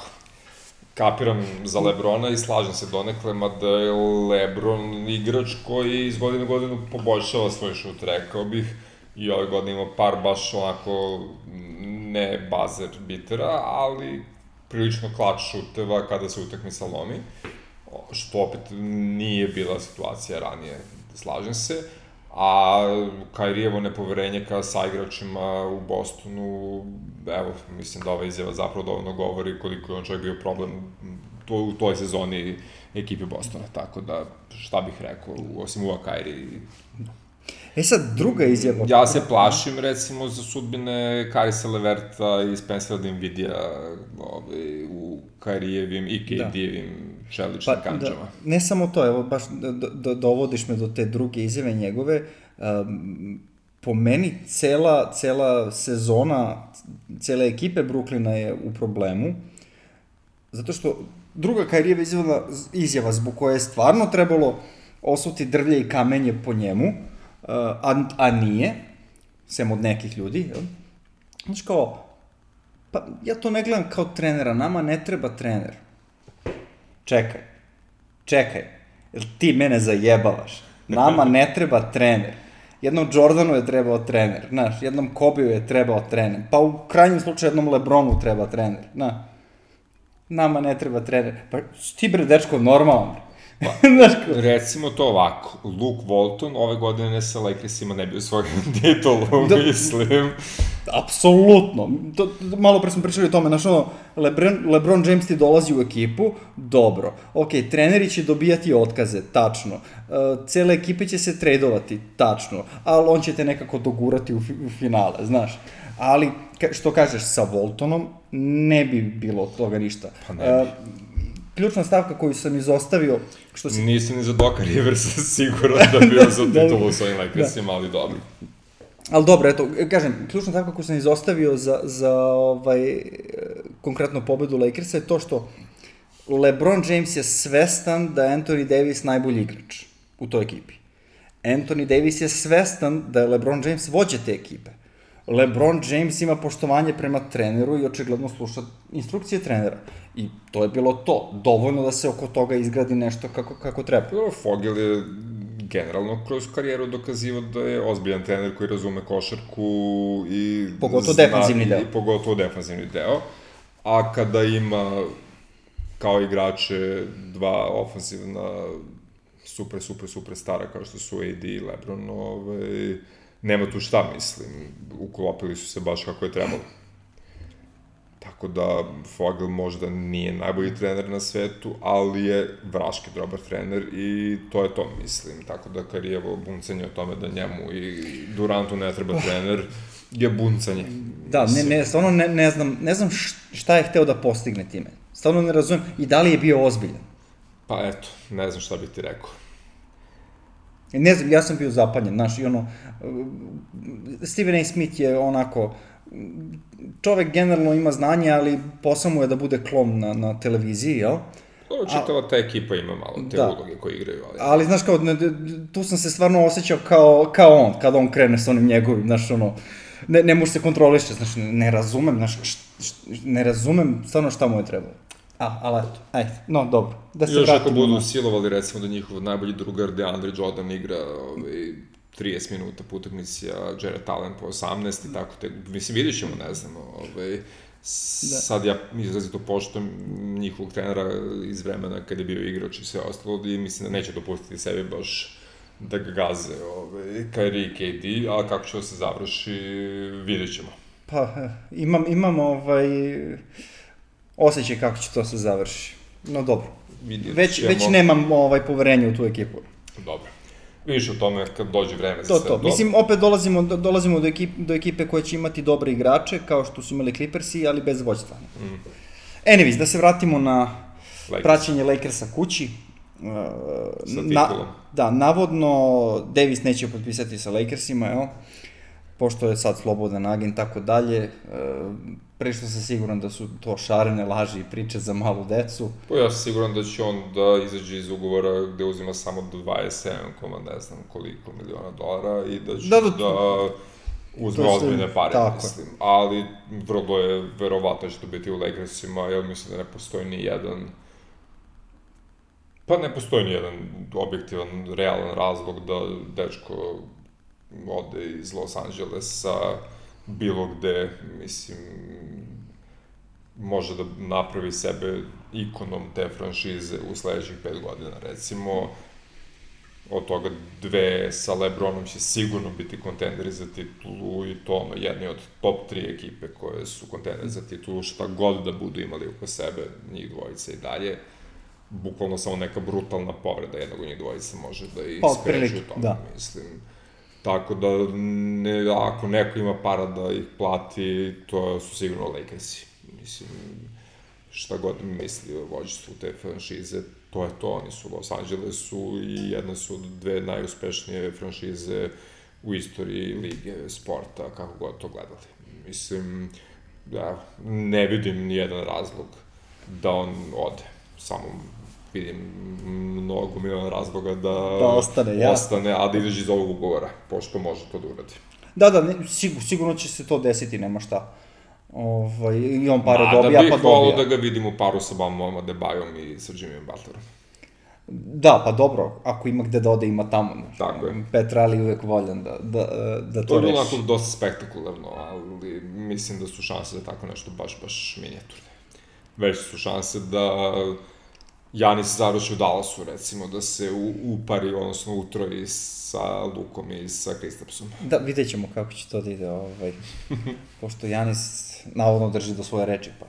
Kapiram 0.99 1.45
za 1.63 1.79
Lebrona 1.79 2.29
i 2.29 2.37
slažem 2.37 2.73
se 2.73 2.85
donekle, 2.91 3.33
mada 3.33 3.67
je 3.67 3.91
Lebron 4.29 5.09
igrač 5.09 5.55
koji 5.67 6.07
iz 6.07 6.17
godine 6.17 6.43
u 6.43 6.47
godinu 6.47 6.87
poboljšava 6.91 7.51
svoj 7.51 7.73
šut, 7.73 8.03
rekao 8.03 8.45
bih 8.45 8.75
i 9.15 9.31
ove 9.31 9.45
godine 9.45 9.71
ima 9.71 9.91
par 9.97 10.15
baš 10.23 10.53
onako 10.53 11.19
ne 11.87 12.47
bazer 12.51 12.89
bitera, 12.99 13.61
ali 13.63 14.25
prilično 14.69 15.09
klač 15.15 15.41
šuteva 15.51 16.07
kada 16.07 16.29
se 16.29 16.41
utakmica 16.41 16.85
lomi, 16.85 17.15
što 18.11 18.37
opet 18.37 18.61
nije 19.17 19.47
bila 19.47 19.79
situacija 19.79 20.39
ranije, 20.39 20.79
slažem 21.15 21.53
se. 21.53 21.89
A 22.41 22.83
Kairijevo 23.33 23.79
nepoverenje 23.79 24.45
ka 24.45 24.63
saigračima 24.63 25.67
u 25.67 25.81
Bostonu, 25.87 26.85
evo, 27.27 27.53
mislim 27.77 28.03
da 28.03 28.11
ova 28.11 28.25
izjava 28.25 28.53
zapravo 28.53 28.85
dovoljno 28.85 29.13
govori 29.13 29.59
koliko 29.59 29.91
je 29.91 29.97
on 29.97 30.03
čovjek 30.03 30.23
bio 30.23 30.35
problem 30.41 30.71
to, 31.45 31.55
u 31.55 31.73
toj 31.73 31.95
sezoni 31.95 32.57
ekipe 32.93 33.25
Bostona, 33.25 33.63
tako 33.73 34.01
da 34.01 34.25
šta 34.49 34.81
bih 34.81 34.93
rekao, 35.01 35.35
osim 35.57 35.85
Ua 35.85 35.97
Kairi, 36.05 36.61
E 37.75 37.83
sad, 37.83 38.01
druga 38.17 38.45
izjava... 38.45 38.85
Ja 38.87 39.07
se 39.07 39.21
plašim, 39.27 39.79
recimo, 39.79 40.27
za 40.27 40.43
sudbine 40.43 41.29
Karisa 41.33 41.67
Leverta 41.67 42.43
i 42.53 42.57
Spencera 42.57 42.97
Dinvidija 42.97 43.55
ovaj, 44.19 44.85
u 44.91 45.19
Kairijevim 45.39 46.07
i 46.07 46.25
KD-evim 46.25 46.89
da. 46.89 47.18
Čeličnim 47.29 47.75
pa, 47.75 47.81
kančama. 47.81 48.15
Da, 48.15 48.31
ne 48.45 48.59
samo 48.59 48.87
to, 48.87 49.05
evo, 49.05 49.23
baš 49.23 49.43
do, 49.49 49.71
do, 49.71 50.15
dovodiš 50.15 50.67
me 50.67 50.75
do 50.75 50.87
te 50.87 51.05
druge 51.05 51.43
izjave 51.43 51.73
njegove. 51.73 52.21
Um, 52.57 53.39
po 53.81 53.93
meni 53.93 54.33
cela, 54.47 55.11
cela 55.13 55.71
sezona, 55.71 56.67
cele 57.19 57.47
ekipe 57.47 57.83
Bruklina 57.83 58.31
je 58.31 58.53
u 58.53 58.73
problemu, 58.73 59.35
zato 60.51 60.73
što 60.73 61.05
druga 61.33 61.67
Kairijeva 61.67 62.01
izjava, 62.01 62.47
izjava 62.73 63.11
zbog 63.11 63.35
koje 63.35 63.53
je 63.53 63.59
stvarno 63.59 64.05
trebalo 64.05 64.59
osuti 65.01 65.45
drvlje 65.45 65.79
i 65.79 65.89
kamenje 65.89 66.33
po 66.45 66.53
njemu, 66.53 66.93
a, 67.47 68.03
a 68.17 68.31
nije, 68.31 68.75
sem 69.47 69.71
od 69.71 69.81
nekih 69.81 70.17
ljudi, 70.17 70.39
jel? 70.39 70.61
Znači 71.45 71.65
kao, 71.65 72.05
pa 72.91 73.07
ja 73.25 73.35
to 73.35 73.49
ne 73.49 73.63
gledam 73.63 73.89
kao 73.89 74.05
trenera, 74.05 74.53
nama 74.53 74.81
ne 74.81 75.03
treba 75.05 75.29
trener. 75.29 75.75
Čekaj, 77.09 77.41
čekaj, 78.25 78.65
jel 79.13 79.23
ti 79.37 79.53
mene 79.53 79.79
zajebavaš? 79.79 80.61
Nama 80.87 81.25
ne 81.25 81.51
treba 81.55 81.81
trener. 81.91 82.33
Jednom 82.81 83.07
Jordanu 83.13 83.55
je 83.55 83.65
trebao 83.65 83.97
trener, 83.97 84.45
znaš, 84.49 84.81
jednom 84.81 85.09
Kobiju 85.13 85.49
je 85.49 85.67
trebao 85.67 86.03
trener, 86.09 86.41
pa 86.51 86.59
u 86.59 86.73
krajnjem 86.87 87.19
slučaju 87.19 87.49
jednom 87.49 87.69
Lebronu 87.69 88.19
treba 88.21 88.45
trener, 88.45 88.83
znaš. 88.93 89.13
Nama 90.29 90.61
ne 90.61 90.77
treba 90.77 90.99
trener. 90.99 91.35
Pa 91.51 91.57
ti 91.99 92.07
bre, 92.07 92.25
dečko, 92.25 92.59
normalno. 92.59 93.15
Pa, 93.59 93.73
recimo 94.49 94.89
to 94.89 95.07
ovako, 95.07 95.57
Luke 95.63 96.05
Walton 96.07 96.51
ove 96.55 96.75
godine 96.75 97.21
sa 97.21 97.39
Lakersima 97.39 97.95
ne 97.95 98.05
bi 98.05 98.17
osvojio 98.17 98.45
titulu, 98.81 99.47
da, 99.47 99.57
mislim. 99.57 100.31
Apsolutno. 100.93 101.89
To, 102.15 102.31
malo 102.57 102.81
pre 102.81 102.91
smo 102.91 103.01
pričali 103.03 103.27
o 103.27 103.31
tome, 103.31 103.47
znaš 103.47 103.65
ono, 103.65 103.85
Lebron, 104.15 104.71
Lebron 104.71 105.05
James 105.05 105.27
ti 105.27 105.35
dolazi 105.35 105.73
u 105.73 105.81
ekipu, 105.81 106.31
dobro. 106.55 107.13
Ok, 107.33 107.49
treneri 107.71 108.09
će 108.09 108.23
dobijati 108.23 108.73
otkaze, 108.73 109.21
tačno. 109.33 109.75
Uh, 109.75 110.47
cele 110.47 110.73
ekipe 110.73 111.07
će 111.07 111.17
se 111.17 111.39
tradovati, 111.39 111.99
tačno. 112.17 112.63
Ali 112.83 113.07
on 113.07 113.21
će 113.21 113.33
te 113.33 113.45
nekako 113.45 113.77
dogurati 113.77 114.33
u, 114.33 114.37
u 114.37 114.69
finale, 114.79 115.25
znaš. 115.25 115.59
Ali, 115.97 116.31
što 116.71 116.91
kažeš, 116.91 117.21
sa 117.21 117.43
Voltonom 117.43 118.07
ne 118.31 118.85
bi 118.85 119.01
bilo 119.01 119.45
toga 119.57 119.79
ništa. 119.79 120.09
Pa 120.27 120.33
ne. 120.33 120.61
Uh, 120.61 120.67
ključna 121.59 121.83
stavka 121.83 122.17
koju 122.17 122.33
sam 122.33 122.55
izostavio, 122.55 123.19
što 123.53 123.69
si... 123.69 123.81
Nisi 123.81 124.15
ni 124.15 124.23
za 124.23 124.33
Doka 124.33 124.63
Riversa 124.63 125.21
siguran 125.35 125.87
da 125.91 125.99
bio 125.99 126.29
za 126.29 126.45
da. 126.45 126.61
titulu 126.61 126.85
da, 126.85 126.91
sa 126.91 127.03
ovim 127.03 127.17
Lakersima, 127.17 127.71
da. 127.71 127.77
ali 127.77 127.89
dobro. 127.91 128.17
Ali 129.11 129.25
dobro, 129.25 129.49
eto, 129.49 129.67
kažem, 129.89 130.27
ključna 130.31 130.51
stavka 130.51 130.73
koju 130.73 130.85
sam 130.85 130.97
izostavio 130.97 131.57
za, 131.57 131.79
za 131.83 132.13
ovaj, 132.23 133.01
konkretno 133.81 134.25
pobedu 134.25 134.57
Lakersa 134.57 134.97
je 134.97 135.07
to 135.07 135.19
što 135.19 135.49
LeBron 136.27 136.83
James 136.89 137.15
je 137.15 137.23
svestan 137.23 138.13
da 138.13 138.23
je 138.23 138.37
Anthony 138.37 138.63
Davis 138.63 139.03
najbolji 139.03 139.41
igrač 139.41 139.83
u 140.19 140.27
toj 140.27 140.43
ekipi. 140.43 140.73
Anthony 141.43 141.85
Davis 141.85 142.21
je 142.21 142.29
svestan 142.29 143.03
da 143.07 143.21
je 143.21 143.27
LeBron 143.27 143.63
James 143.65 143.87
vođa 143.87 144.17
te 144.25 144.31
ekipe. 144.31 144.71
LeBron 145.27 145.81
James 145.89 146.21
ima 146.21 146.35
poštovanje 146.35 146.93
prema 146.93 147.19
treneru 147.19 147.77
i 147.77 147.85
očigledno 147.85 148.29
sluša 148.29 148.61
instrukcije 148.91 149.41
trenera. 149.41 149.77
I 150.15 150.29
to 150.51 150.63
je 150.63 150.69
bilo 150.69 150.93
to. 150.93 151.41
Dovoljno 151.43 151.83
da 151.83 151.91
se 151.91 152.09
oko 152.09 152.27
toga 152.27 152.55
izgradi 152.55 152.95
nešto 152.95 153.27
kako, 153.35 153.55
kako 153.55 153.83
treba. 153.83 154.07
Fogel 154.43 154.77
je 154.77 155.03
generalno 155.69 156.25
kroz 156.27 156.47
karijeru 156.55 156.87
dokazivao 156.87 157.41
da 157.41 157.59
je 157.59 157.81
ozbiljan 157.81 158.23
trener 158.23 158.55
koji 158.57 158.69
razume 158.69 159.05
košarku 159.05 160.25
i... 160.29 160.67
Pogotovo 160.79 161.13
zna, 161.13 161.25
defanzivni 161.25 161.65
deo. 161.65 161.79
I 161.79 161.85
pogotovo 161.93 162.35
defanzivni 162.35 162.85
deo. 162.85 163.21
A 163.83 164.13
kada 164.13 164.43
ima 164.43 165.03
kao 165.97 166.21
igrače 166.21 167.03
dva 167.33 167.67
ofensivna 167.67 168.67
super, 169.45 169.81
super, 169.81 170.09
super 170.09 170.35
stara 170.35 170.67
kao 170.71 170.85
što 170.85 170.99
su 170.99 171.17
AD 171.17 171.43
i 171.43 171.59
LeBron, 171.59 172.09
ovaj, 172.09 172.95
nema 173.41 173.71
tu 173.71 173.79
šta, 173.79 174.11
mislim, 174.13 174.49
uklopili 174.99 175.55
su 175.55 175.67
se 175.67 175.79
baš 175.79 176.05
kako 176.05 176.25
je 176.25 176.31
trebalo. 176.31 176.59
Tako 178.19 178.47
da 178.47 178.83
Fogel 179.17 179.47
možda 179.47 179.89
nije 179.89 180.33
najbolji 180.33 180.75
trener 180.75 181.09
na 181.09 181.19
svetu, 181.19 181.75
ali 181.81 182.25
je 182.25 182.57
vraški 182.63 183.09
dobar 183.15 183.39
trener 183.39 183.83
i 183.93 184.37
to 184.51 184.63
je 184.63 184.75
to, 184.75 184.91
mislim. 185.01 185.43
Tako 185.47 185.69
da 185.69 185.83
Karijevo 185.83 186.35
buncanje 186.35 186.85
o 186.85 186.95
tome 186.95 187.15
da 187.15 187.27
njemu 187.27 187.71
i 187.71 188.03
Durantu 188.35 188.75
ne 188.75 188.93
treba 188.93 189.13
oh. 189.13 189.23
trener 189.23 189.65
je 190.11 190.29
buncanje. 190.29 190.85
Da, 191.29 191.45
ne, 191.45 191.63
ne, 191.63 191.85
stvarno 191.85 192.11
ne, 192.11 192.27
ne 192.27 192.51
znam, 192.51 192.77
ne 192.81 192.93
znam 192.93 193.09
šta 193.53 193.77
je 193.77 193.83
hteo 193.83 194.05
da 194.05 194.15
postigne 194.15 194.69
time. 194.69 194.89
Stvarno 195.13 195.41
ne 195.41 195.51
razumem. 195.51 195.83
I 195.97 196.05
da 196.05 196.21
li 196.21 196.31
je 196.31 196.37
bio 196.37 196.63
ozbiljan? 196.63 197.01
Pa 197.67 197.87
eto, 197.87 198.07
ne 198.29 198.51
znam 198.51 198.61
šta 198.61 198.77
bih 198.77 198.89
ti 198.89 199.01
rekao. 199.01 199.29
Ne 200.93 201.15
znam, 201.15 201.31
ja 201.31 201.41
sam 201.41 201.57
bio 201.57 201.71
zapanjen, 201.71 202.13
znaš, 202.13 202.39
i 202.39 202.45
ono, 202.45 202.67
Steven 204.23 204.55
A. 204.55 204.63
Smith 204.63 204.99
je 204.99 205.17
onako, 205.17 205.75
čovek 207.01 207.33
generalno 207.33 207.73
ima 207.73 207.91
znanje, 207.91 208.31
ali 208.31 208.59
posao 208.83 209.11
mu 209.11 209.21
je 209.21 209.27
da 209.27 209.35
bude 209.35 209.63
klon 209.69 209.99
na, 209.99 210.13
na 210.13 210.39
televiziji, 210.39 210.97
jel? 210.97 211.17
Ovo 211.69 211.85
čitava 211.85 212.27
ta 212.27 212.37
ekipa 212.37 212.75
ima 212.75 212.95
malo 212.95 213.29
te 213.31 213.37
da. 213.37 213.55
uloge 213.57 213.75
koje 213.75 213.95
igraju, 213.95 214.23
ali... 214.29 214.37
Ali, 214.41 214.65
znaš, 214.65 214.83
kao, 214.83 214.97
ne, 214.97 215.15
tu 215.71 215.83
sam 215.83 215.97
se 215.97 216.09
stvarno 216.09 216.45
osjećao 216.45 216.77
kao, 216.87 217.31
kao 217.35 217.57
on, 217.57 217.73
kada 217.81 217.97
on 217.97 218.11
krene 218.11 218.37
sa 218.37 218.51
onim 218.51 218.65
njegovim, 218.65 219.03
znaš, 219.05 219.31
ono, 219.31 219.55
ne, 220.07 220.23
ne 220.23 220.35
može 220.35 220.51
se 220.51 220.61
kontroliše, 220.61 221.13
znaš, 221.13 221.29
ne 221.35 221.71
razumem, 221.71 222.17
znaš, 222.17 222.39
št, 222.43 222.59
št, 222.79 222.95
ne 223.23 223.43
razumem 223.43 224.03
stvarno 224.07 224.31
šta 224.31 224.47
mu 224.47 224.57
je 224.57 224.65
trebalo. 224.65 224.93
A, 225.39 225.59
ali 225.61 225.79
eto, 225.79 225.99
ajde, 226.11 226.29
no, 226.47 226.65
dobro. 226.65 226.97
Da 227.13 227.27
se 227.27 227.33
Još 227.33 227.49
ako 227.49 227.71
budu 227.71 227.93
na... 227.93 228.01
silovali, 228.01 228.49
recimo, 228.49 228.79
da 228.79 228.87
njihov 228.87 229.23
najbolji 229.23 229.53
drugar 229.53 229.91
DeAndre 229.91 230.31
Jordan 230.37 230.71
igra 230.71 230.97
ovaj, 230.97 231.73
30 232.17 232.51
minuta 232.51 232.83
po 232.89 232.95
utakmici, 232.95 233.49
a 233.51 233.75
Jared 233.83 234.01
Allen 234.09 234.33
po 234.39 234.47
18 234.47 235.09
i 235.09 235.13
tako 235.13 235.35
te, 235.41 235.49
mislim, 235.67 235.95
vidit 235.95 236.19
ćemo, 236.19 236.31
ne 236.47 236.53
znam, 236.53 236.77
ovaj, 236.77 237.31
da. 237.31 238.39
sad 238.41 238.65
ja 238.65 238.77
izrazito 238.99 239.39
poštom 239.39 239.89
njihovog 240.39 240.73
trenera 240.73 241.11
iz 241.45 241.65
vremena 241.65 242.05
kada 242.05 242.21
je 242.21 242.25
bio 242.25 242.49
igrač 242.49 242.79
i 242.79 242.85
sve 242.85 243.01
ostalo 243.01 243.45
i 243.45 243.57
mislim 243.57 243.91
da 243.91 243.97
neće 243.97 244.11
dopustiti 244.11 244.57
sebi 244.57 244.83
baš 244.83 245.39
da 245.79 245.97
ga 245.97 246.11
gaze 246.11 246.63
ovaj, 246.75 247.03
Kyrie 247.05 247.65
i 247.65 247.73
KD, 247.73 248.27
a 248.29 248.47
kako 248.49 248.65
će 248.65 248.77
da 248.77 248.83
se 248.83 248.95
završi, 248.95 249.51
vidjet 250.25 250.55
ćemo. 250.55 250.69
Pa, 251.05 251.49
imam, 251.71 252.05
imam 252.07 252.39
ovaj, 252.39 252.87
osjećaj 254.37 254.79
kako 254.79 254.97
će 254.97 255.09
to 255.13 255.25
se 255.25 255.37
završi. 255.37 255.95
No 256.23 256.41
dobro. 256.41 256.67
Vidjet 257.03 257.35
već, 257.35 257.55
ćemo... 257.55 257.67
već 257.67 257.87
nemam 257.89 258.31
ovaj 258.31 258.65
poverenje 258.65 259.07
u 259.07 259.15
tu 259.15 259.25
ekipu. 259.25 259.57
Dobro. 260.05 260.27
Vidiš 260.89 261.09
o 261.09 261.13
tome 261.13 261.45
kad 261.57 261.71
dođe 261.71 261.95
vreme 261.95 262.23
za 262.23 262.27
to, 262.27 262.39
sve. 262.39 262.47
To, 262.47 262.57
to. 262.57 262.63
Mislim, 262.63 262.95
opet 262.95 263.19
dolazimo, 263.19 263.61
dolazimo 263.61 264.19
do, 264.19 264.27
ekip, 264.27 264.49
do 264.57 264.73
ekipe 264.73 265.07
koja 265.07 265.23
će 265.23 265.35
imati 265.35 265.61
dobre 265.61 265.91
igrače, 265.91 266.39
kao 266.45 266.65
što 266.65 266.81
su 266.81 266.93
imali 266.93 267.13
Clippersi, 267.13 267.67
ali 267.67 267.81
bez 267.81 268.01
vođstva. 268.01 268.37
Mm. 268.37 268.79
Anyways, 269.45 269.77
da 269.77 269.85
se 269.85 269.97
vratimo 269.97 270.39
na 270.39 270.59
Lakers. 271.29 271.43
praćenje 271.43 271.83
Lakersa 271.83 272.27
kući. 272.35 272.69
Uh, 273.21 273.27
sa 274.05 274.21
na, 274.21 274.49
da, 274.93 275.11
navodno 275.11 275.71
Davis 276.33 276.63
neće 276.63 276.87
potpisati 276.87 277.37
sa 277.37 277.51
Lakersima, 277.51 278.11
evo, 278.11 278.29
pošto 279.17 279.49
je 279.49 279.57
sad 279.57 279.77
slobodan 279.77 280.25
agent, 280.25 280.55
tako 280.55 280.79
dalje. 280.79 281.29
Prišto 282.39 282.67
sam 282.67 282.81
siguran 282.81 283.19
da 283.19 283.29
su 283.29 283.47
to 283.59 283.77
šarene 283.77 284.25
laži 284.25 284.59
i 284.59 284.69
priče 284.71 284.99
za 284.99 285.13
malu 285.13 285.45
decu. 285.45 285.89
Pa 286.09 286.15
ja 286.15 286.29
sam 286.29 286.43
siguran 286.43 286.73
da 286.73 286.83
će 286.83 287.03
on 287.03 287.15
da 287.35 287.63
izađe 287.65 287.97
iz 287.97 288.09
ugovora 288.09 288.61
gde 288.73 288.83
uzima 288.83 289.13
samo 289.13 289.41
do 289.51 289.57
27, 289.57 290.11
ne 290.73 290.79
znam 290.79 290.99
koliko 291.11 291.51
miliona 291.51 291.91
dolara 291.91 292.45
i 292.45 292.59
da 292.59 292.77
će 292.77 292.87
da, 292.87 293.01
da, 293.01 293.09
da 293.09 293.69
uzme 294.37 294.69
ozbiljne 294.69 295.13
pare, 295.13 295.31
tako. 295.31 295.55
mislim. 295.55 295.87
Ali 295.99 296.45
vrlo 296.87 297.19
je 297.19 297.49
verovatno 297.59 298.07
da 298.07 298.13
će 298.13 298.19
to 298.19 298.27
biti 298.27 298.51
u 298.51 298.57
Lakersima, 298.57 299.21
jer 299.21 299.45
mislim 299.45 299.77
da 299.77 299.83
ne 299.83 299.91
postoji 299.91 300.25
ni 300.25 300.43
jedan 300.43 300.89
Pa 302.89 302.97
ne 302.97 303.13
postoji 303.13 303.43
ni 303.43 303.51
jedan 303.51 303.73
objektivan, 304.13 304.93
realan 304.93 305.35
razlog 305.35 305.85
da 305.85 305.99
dečko 306.43 306.99
ode 307.87 308.25
iz 308.25 308.53
Los 308.53 308.75
Angelesa 308.75 309.77
bilo 310.29 310.67
gde, 310.67 311.09
mislim, 311.41 311.77
može 313.57 313.95
da 313.95 314.03
napravi 314.17 314.71
sebe 314.71 315.21
ikonom 315.53 316.03
te 316.15 316.29
franšize 316.37 316.97
u 317.11 317.15
sledećih 317.15 317.55
pet 317.63 317.81
godina, 317.81 318.19
recimo, 318.21 318.89
od 320.09 320.25
toga 320.25 320.49
dve 320.81 321.31
sa 321.31 321.53
Lebronom 321.53 322.05
će 322.05 322.19
sigurno 322.19 322.69
biti 322.77 322.99
kontenderi 322.99 323.51
za 323.51 323.65
titulu 323.75 324.45
i 324.45 324.55
to 324.65 324.73
ono 324.73 324.95
jedni 324.95 325.27
od 325.27 325.37
top 325.61 325.89
tri 325.89 326.01
ekipe 326.01 326.47
koje 326.47 326.85
su 326.85 327.05
kontenderi 327.11 327.49
za 327.49 327.61
titulu, 327.61 328.03
šta 328.03 328.27
god 328.27 328.63
da 328.63 328.71
budu 328.71 329.01
imali 329.01 329.27
oko 329.27 329.47
sebe, 329.47 329.81
njih 330.13 330.29
dvojica 330.29 330.71
i 330.71 330.75
dalje, 330.75 331.17
bukvalno 331.89 332.37
samo 332.37 332.55
neka 332.55 332.79
brutalna 332.79 333.33
povreda 333.33 333.77
jednog 333.77 333.99
od 333.99 334.07
njih 334.07 334.17
dvojica 334.17 334.57
može 334.57 334.85
da 334.95 335.05
ih 335.05 335.19
pa, 335.21 335.29
spreči 335.29 335.77
u 335.77 335.93
tome, 335.93 336.01
da. 336.01 336.19
mislim. 336.33 336.65
Tako 337.41 337.75
da, 337.75 337.87
ne, 338.13 338.91
ako 338.91 339.27
neko 339.27 339.59
ima 339.59 339.81
para 339.83 340.05
da 340.05 340.31
ih 340.31 340.43
plati, 340.57 341.35
to 341.47 341.79
su 341.79 341.95
sigurno 341.95 342.27
Lakersi. 342.27 342.85
Mislim, 343.21 343.49
šta 344.51 344.77
god 344.77 344.95
misli 345.03 345.57
o 345.57 345.65
vođstvu 345.65 346.13
te 346.21 346.33
franšize, 346.41 347.01
to 347.29 347.43
je 347.43 347.49
to. 347.61 347.69
Oni 347.69 347.91
su 347.91 348.09
Los 348.15 348.31
Angelesu 348.31 349.19
i 349.23 349.51
jedna 349.51 349.75
su 349.75 349.97
dve 350.21 350.41
najuspešnije 350.41 351.31
franšize 351.31 352.09
u 352.63 352.73
istoriji 352.73 353.33
lige 353.33 353.89
sporta, 353.89 354.49
kako 354.57 354.73
god 354.79 354.97
to 354.97 355.07
gledali. 355.07 355.47
Mislim, 355.87 356.49
da, 357.05 357.45
ne 357.65 358.07
vidim 358.07 358.47
ni 358.47 358.55
jedan 358.55 358.85
razlog 358.85 359.27
da 360.01 360.11
on 360.11 360.35
ode. 360.55 360.83
Samo 361.17 361.63
vidim 362.13 362.37
mnogo 362.85 363.59
miliona 363.59 363.89
razloga 363.89 364.35
da, 364.35 364.49
da 364.79 364.87
ostane, 364.87 365.37
ja. 365.37 365.51
ostane, 365.51 365.91
a 365.91 366.07
da 366.07 366.17
izađe 366.17 366.41
iz 366.41 366.49
ovog 366.49 366.69
ugovora, 366.69 367.09
pošto 367.29 367.59
može 367.59 367.81
to 367.91 367.99
da 367.99 368.07
uradi. 368.07 368.33
Da, 368.75 368.89
da, 368.89 369.01
ne, 369.01 369.13
sigur, 369.27 369.63
sigurno 369.63 369.93
će 369.93 370.07
se 370.07 370.27
to 370.27 370.39
desiti, 370.39 370.77
nema 370.77 370.99
šta. 370.99 371.33
Ovaj, 371.93 372.57
I 372.57 372.89
on 372.89 373.05
pare 373.05 373.23
Ma, 373.23 373.31
dobija, 373.31 373.63
da 373.63 373.69
pa 373.69 373.77
dobija. 373.77 374.15
Da 374.15 374.17
bih 374.17 374.29
da 374.29 374.35
ga 374.35 374.41
vidim 374.41 374.65
u 374.65 374.71
paru 374.77 374.99
sa 374.99 375.15
Bamom, 375.15 375.65
Debajom 375.65 376.15
i 376.17 376.39
sa 376.39 376.53
Jimmyem 376.53 376.85
Butlerom. 376.85 377.21
Da, 378.11 378.61
pa 378.65 378.71
dobro, 378.71 379.11
ako 379.23 379.47
ima 379.47 379.63
gde 379.63 379.79
da 379.79 379.89
ode, 379.89 380.07
ima 380.07 380.29
tamo. 380.29 380.53
Znači, 380.53 380.77
Tako 380.77 381.07
je. 381.07 381.25
Petrali 381.31 381.81
uvek 381.81 382.03
voljan 382.03 382.43
da, 382.43 382.57
da, 382.59 382.85
da 383.21 383.41
to, 383.41 383.47
to 383.47 383.47
reši. 383.47 383.47
To 383.47 383.55
je 383.55 383.61
bilo 383.61 383.81
onako 383.81 383.97
dosta 383.97 384.37
spektakularno, 384.37 385.07
ali 385.17 385.81
mislim 385.81 386.39
da 386.39 386.47
su 386.47 386.61
šanse 386.61 386.95
za 386.95 387.03
tako 387.03 387.27
nešto 387.27 387.51
baš, 387.57 387.77
baš 387.81 388.17
minijaturne. 388.21 388.69
Već 389.37 389.57
su 389.57 389.77
šanse 389.77 390.19
da 390.19 390.73
Janis 391.73 392.17
završi 392.17 392.53
u 392.53 392.55
Dallasu, 392.55 393.03
recimo, 393.03 393.47
da 393.47 393.61
se 393.61 393.91
u, 393.91 394.13
upari, 394.23 394.73
odnosno 394.73 395.15
utroji 395.15 395.67
sa 395.67 396.43
Lukom 396.43 396.91
i 396.91 397.09
sa 397.09 397.33
Kristapsom. 397.33 397.91
Da, 398.03 398.17
vidjet 398.17 398.49
ćemo 398.49 398.67
kako 398.73 398.93
će 398.93 399.09
to 399.09 399.21
da 399.21 399.31
ide, 399.31 399.49
ovaj, 399.49 399.93
pošto 400.81 401.07
Janis 401.07 401.73
navodno 401.85 402.29
drži 402.29 402.53
do 402.53 402.63
svoje 402.63 402.85
reči, 402.85 403.09
pa 403.19 403.25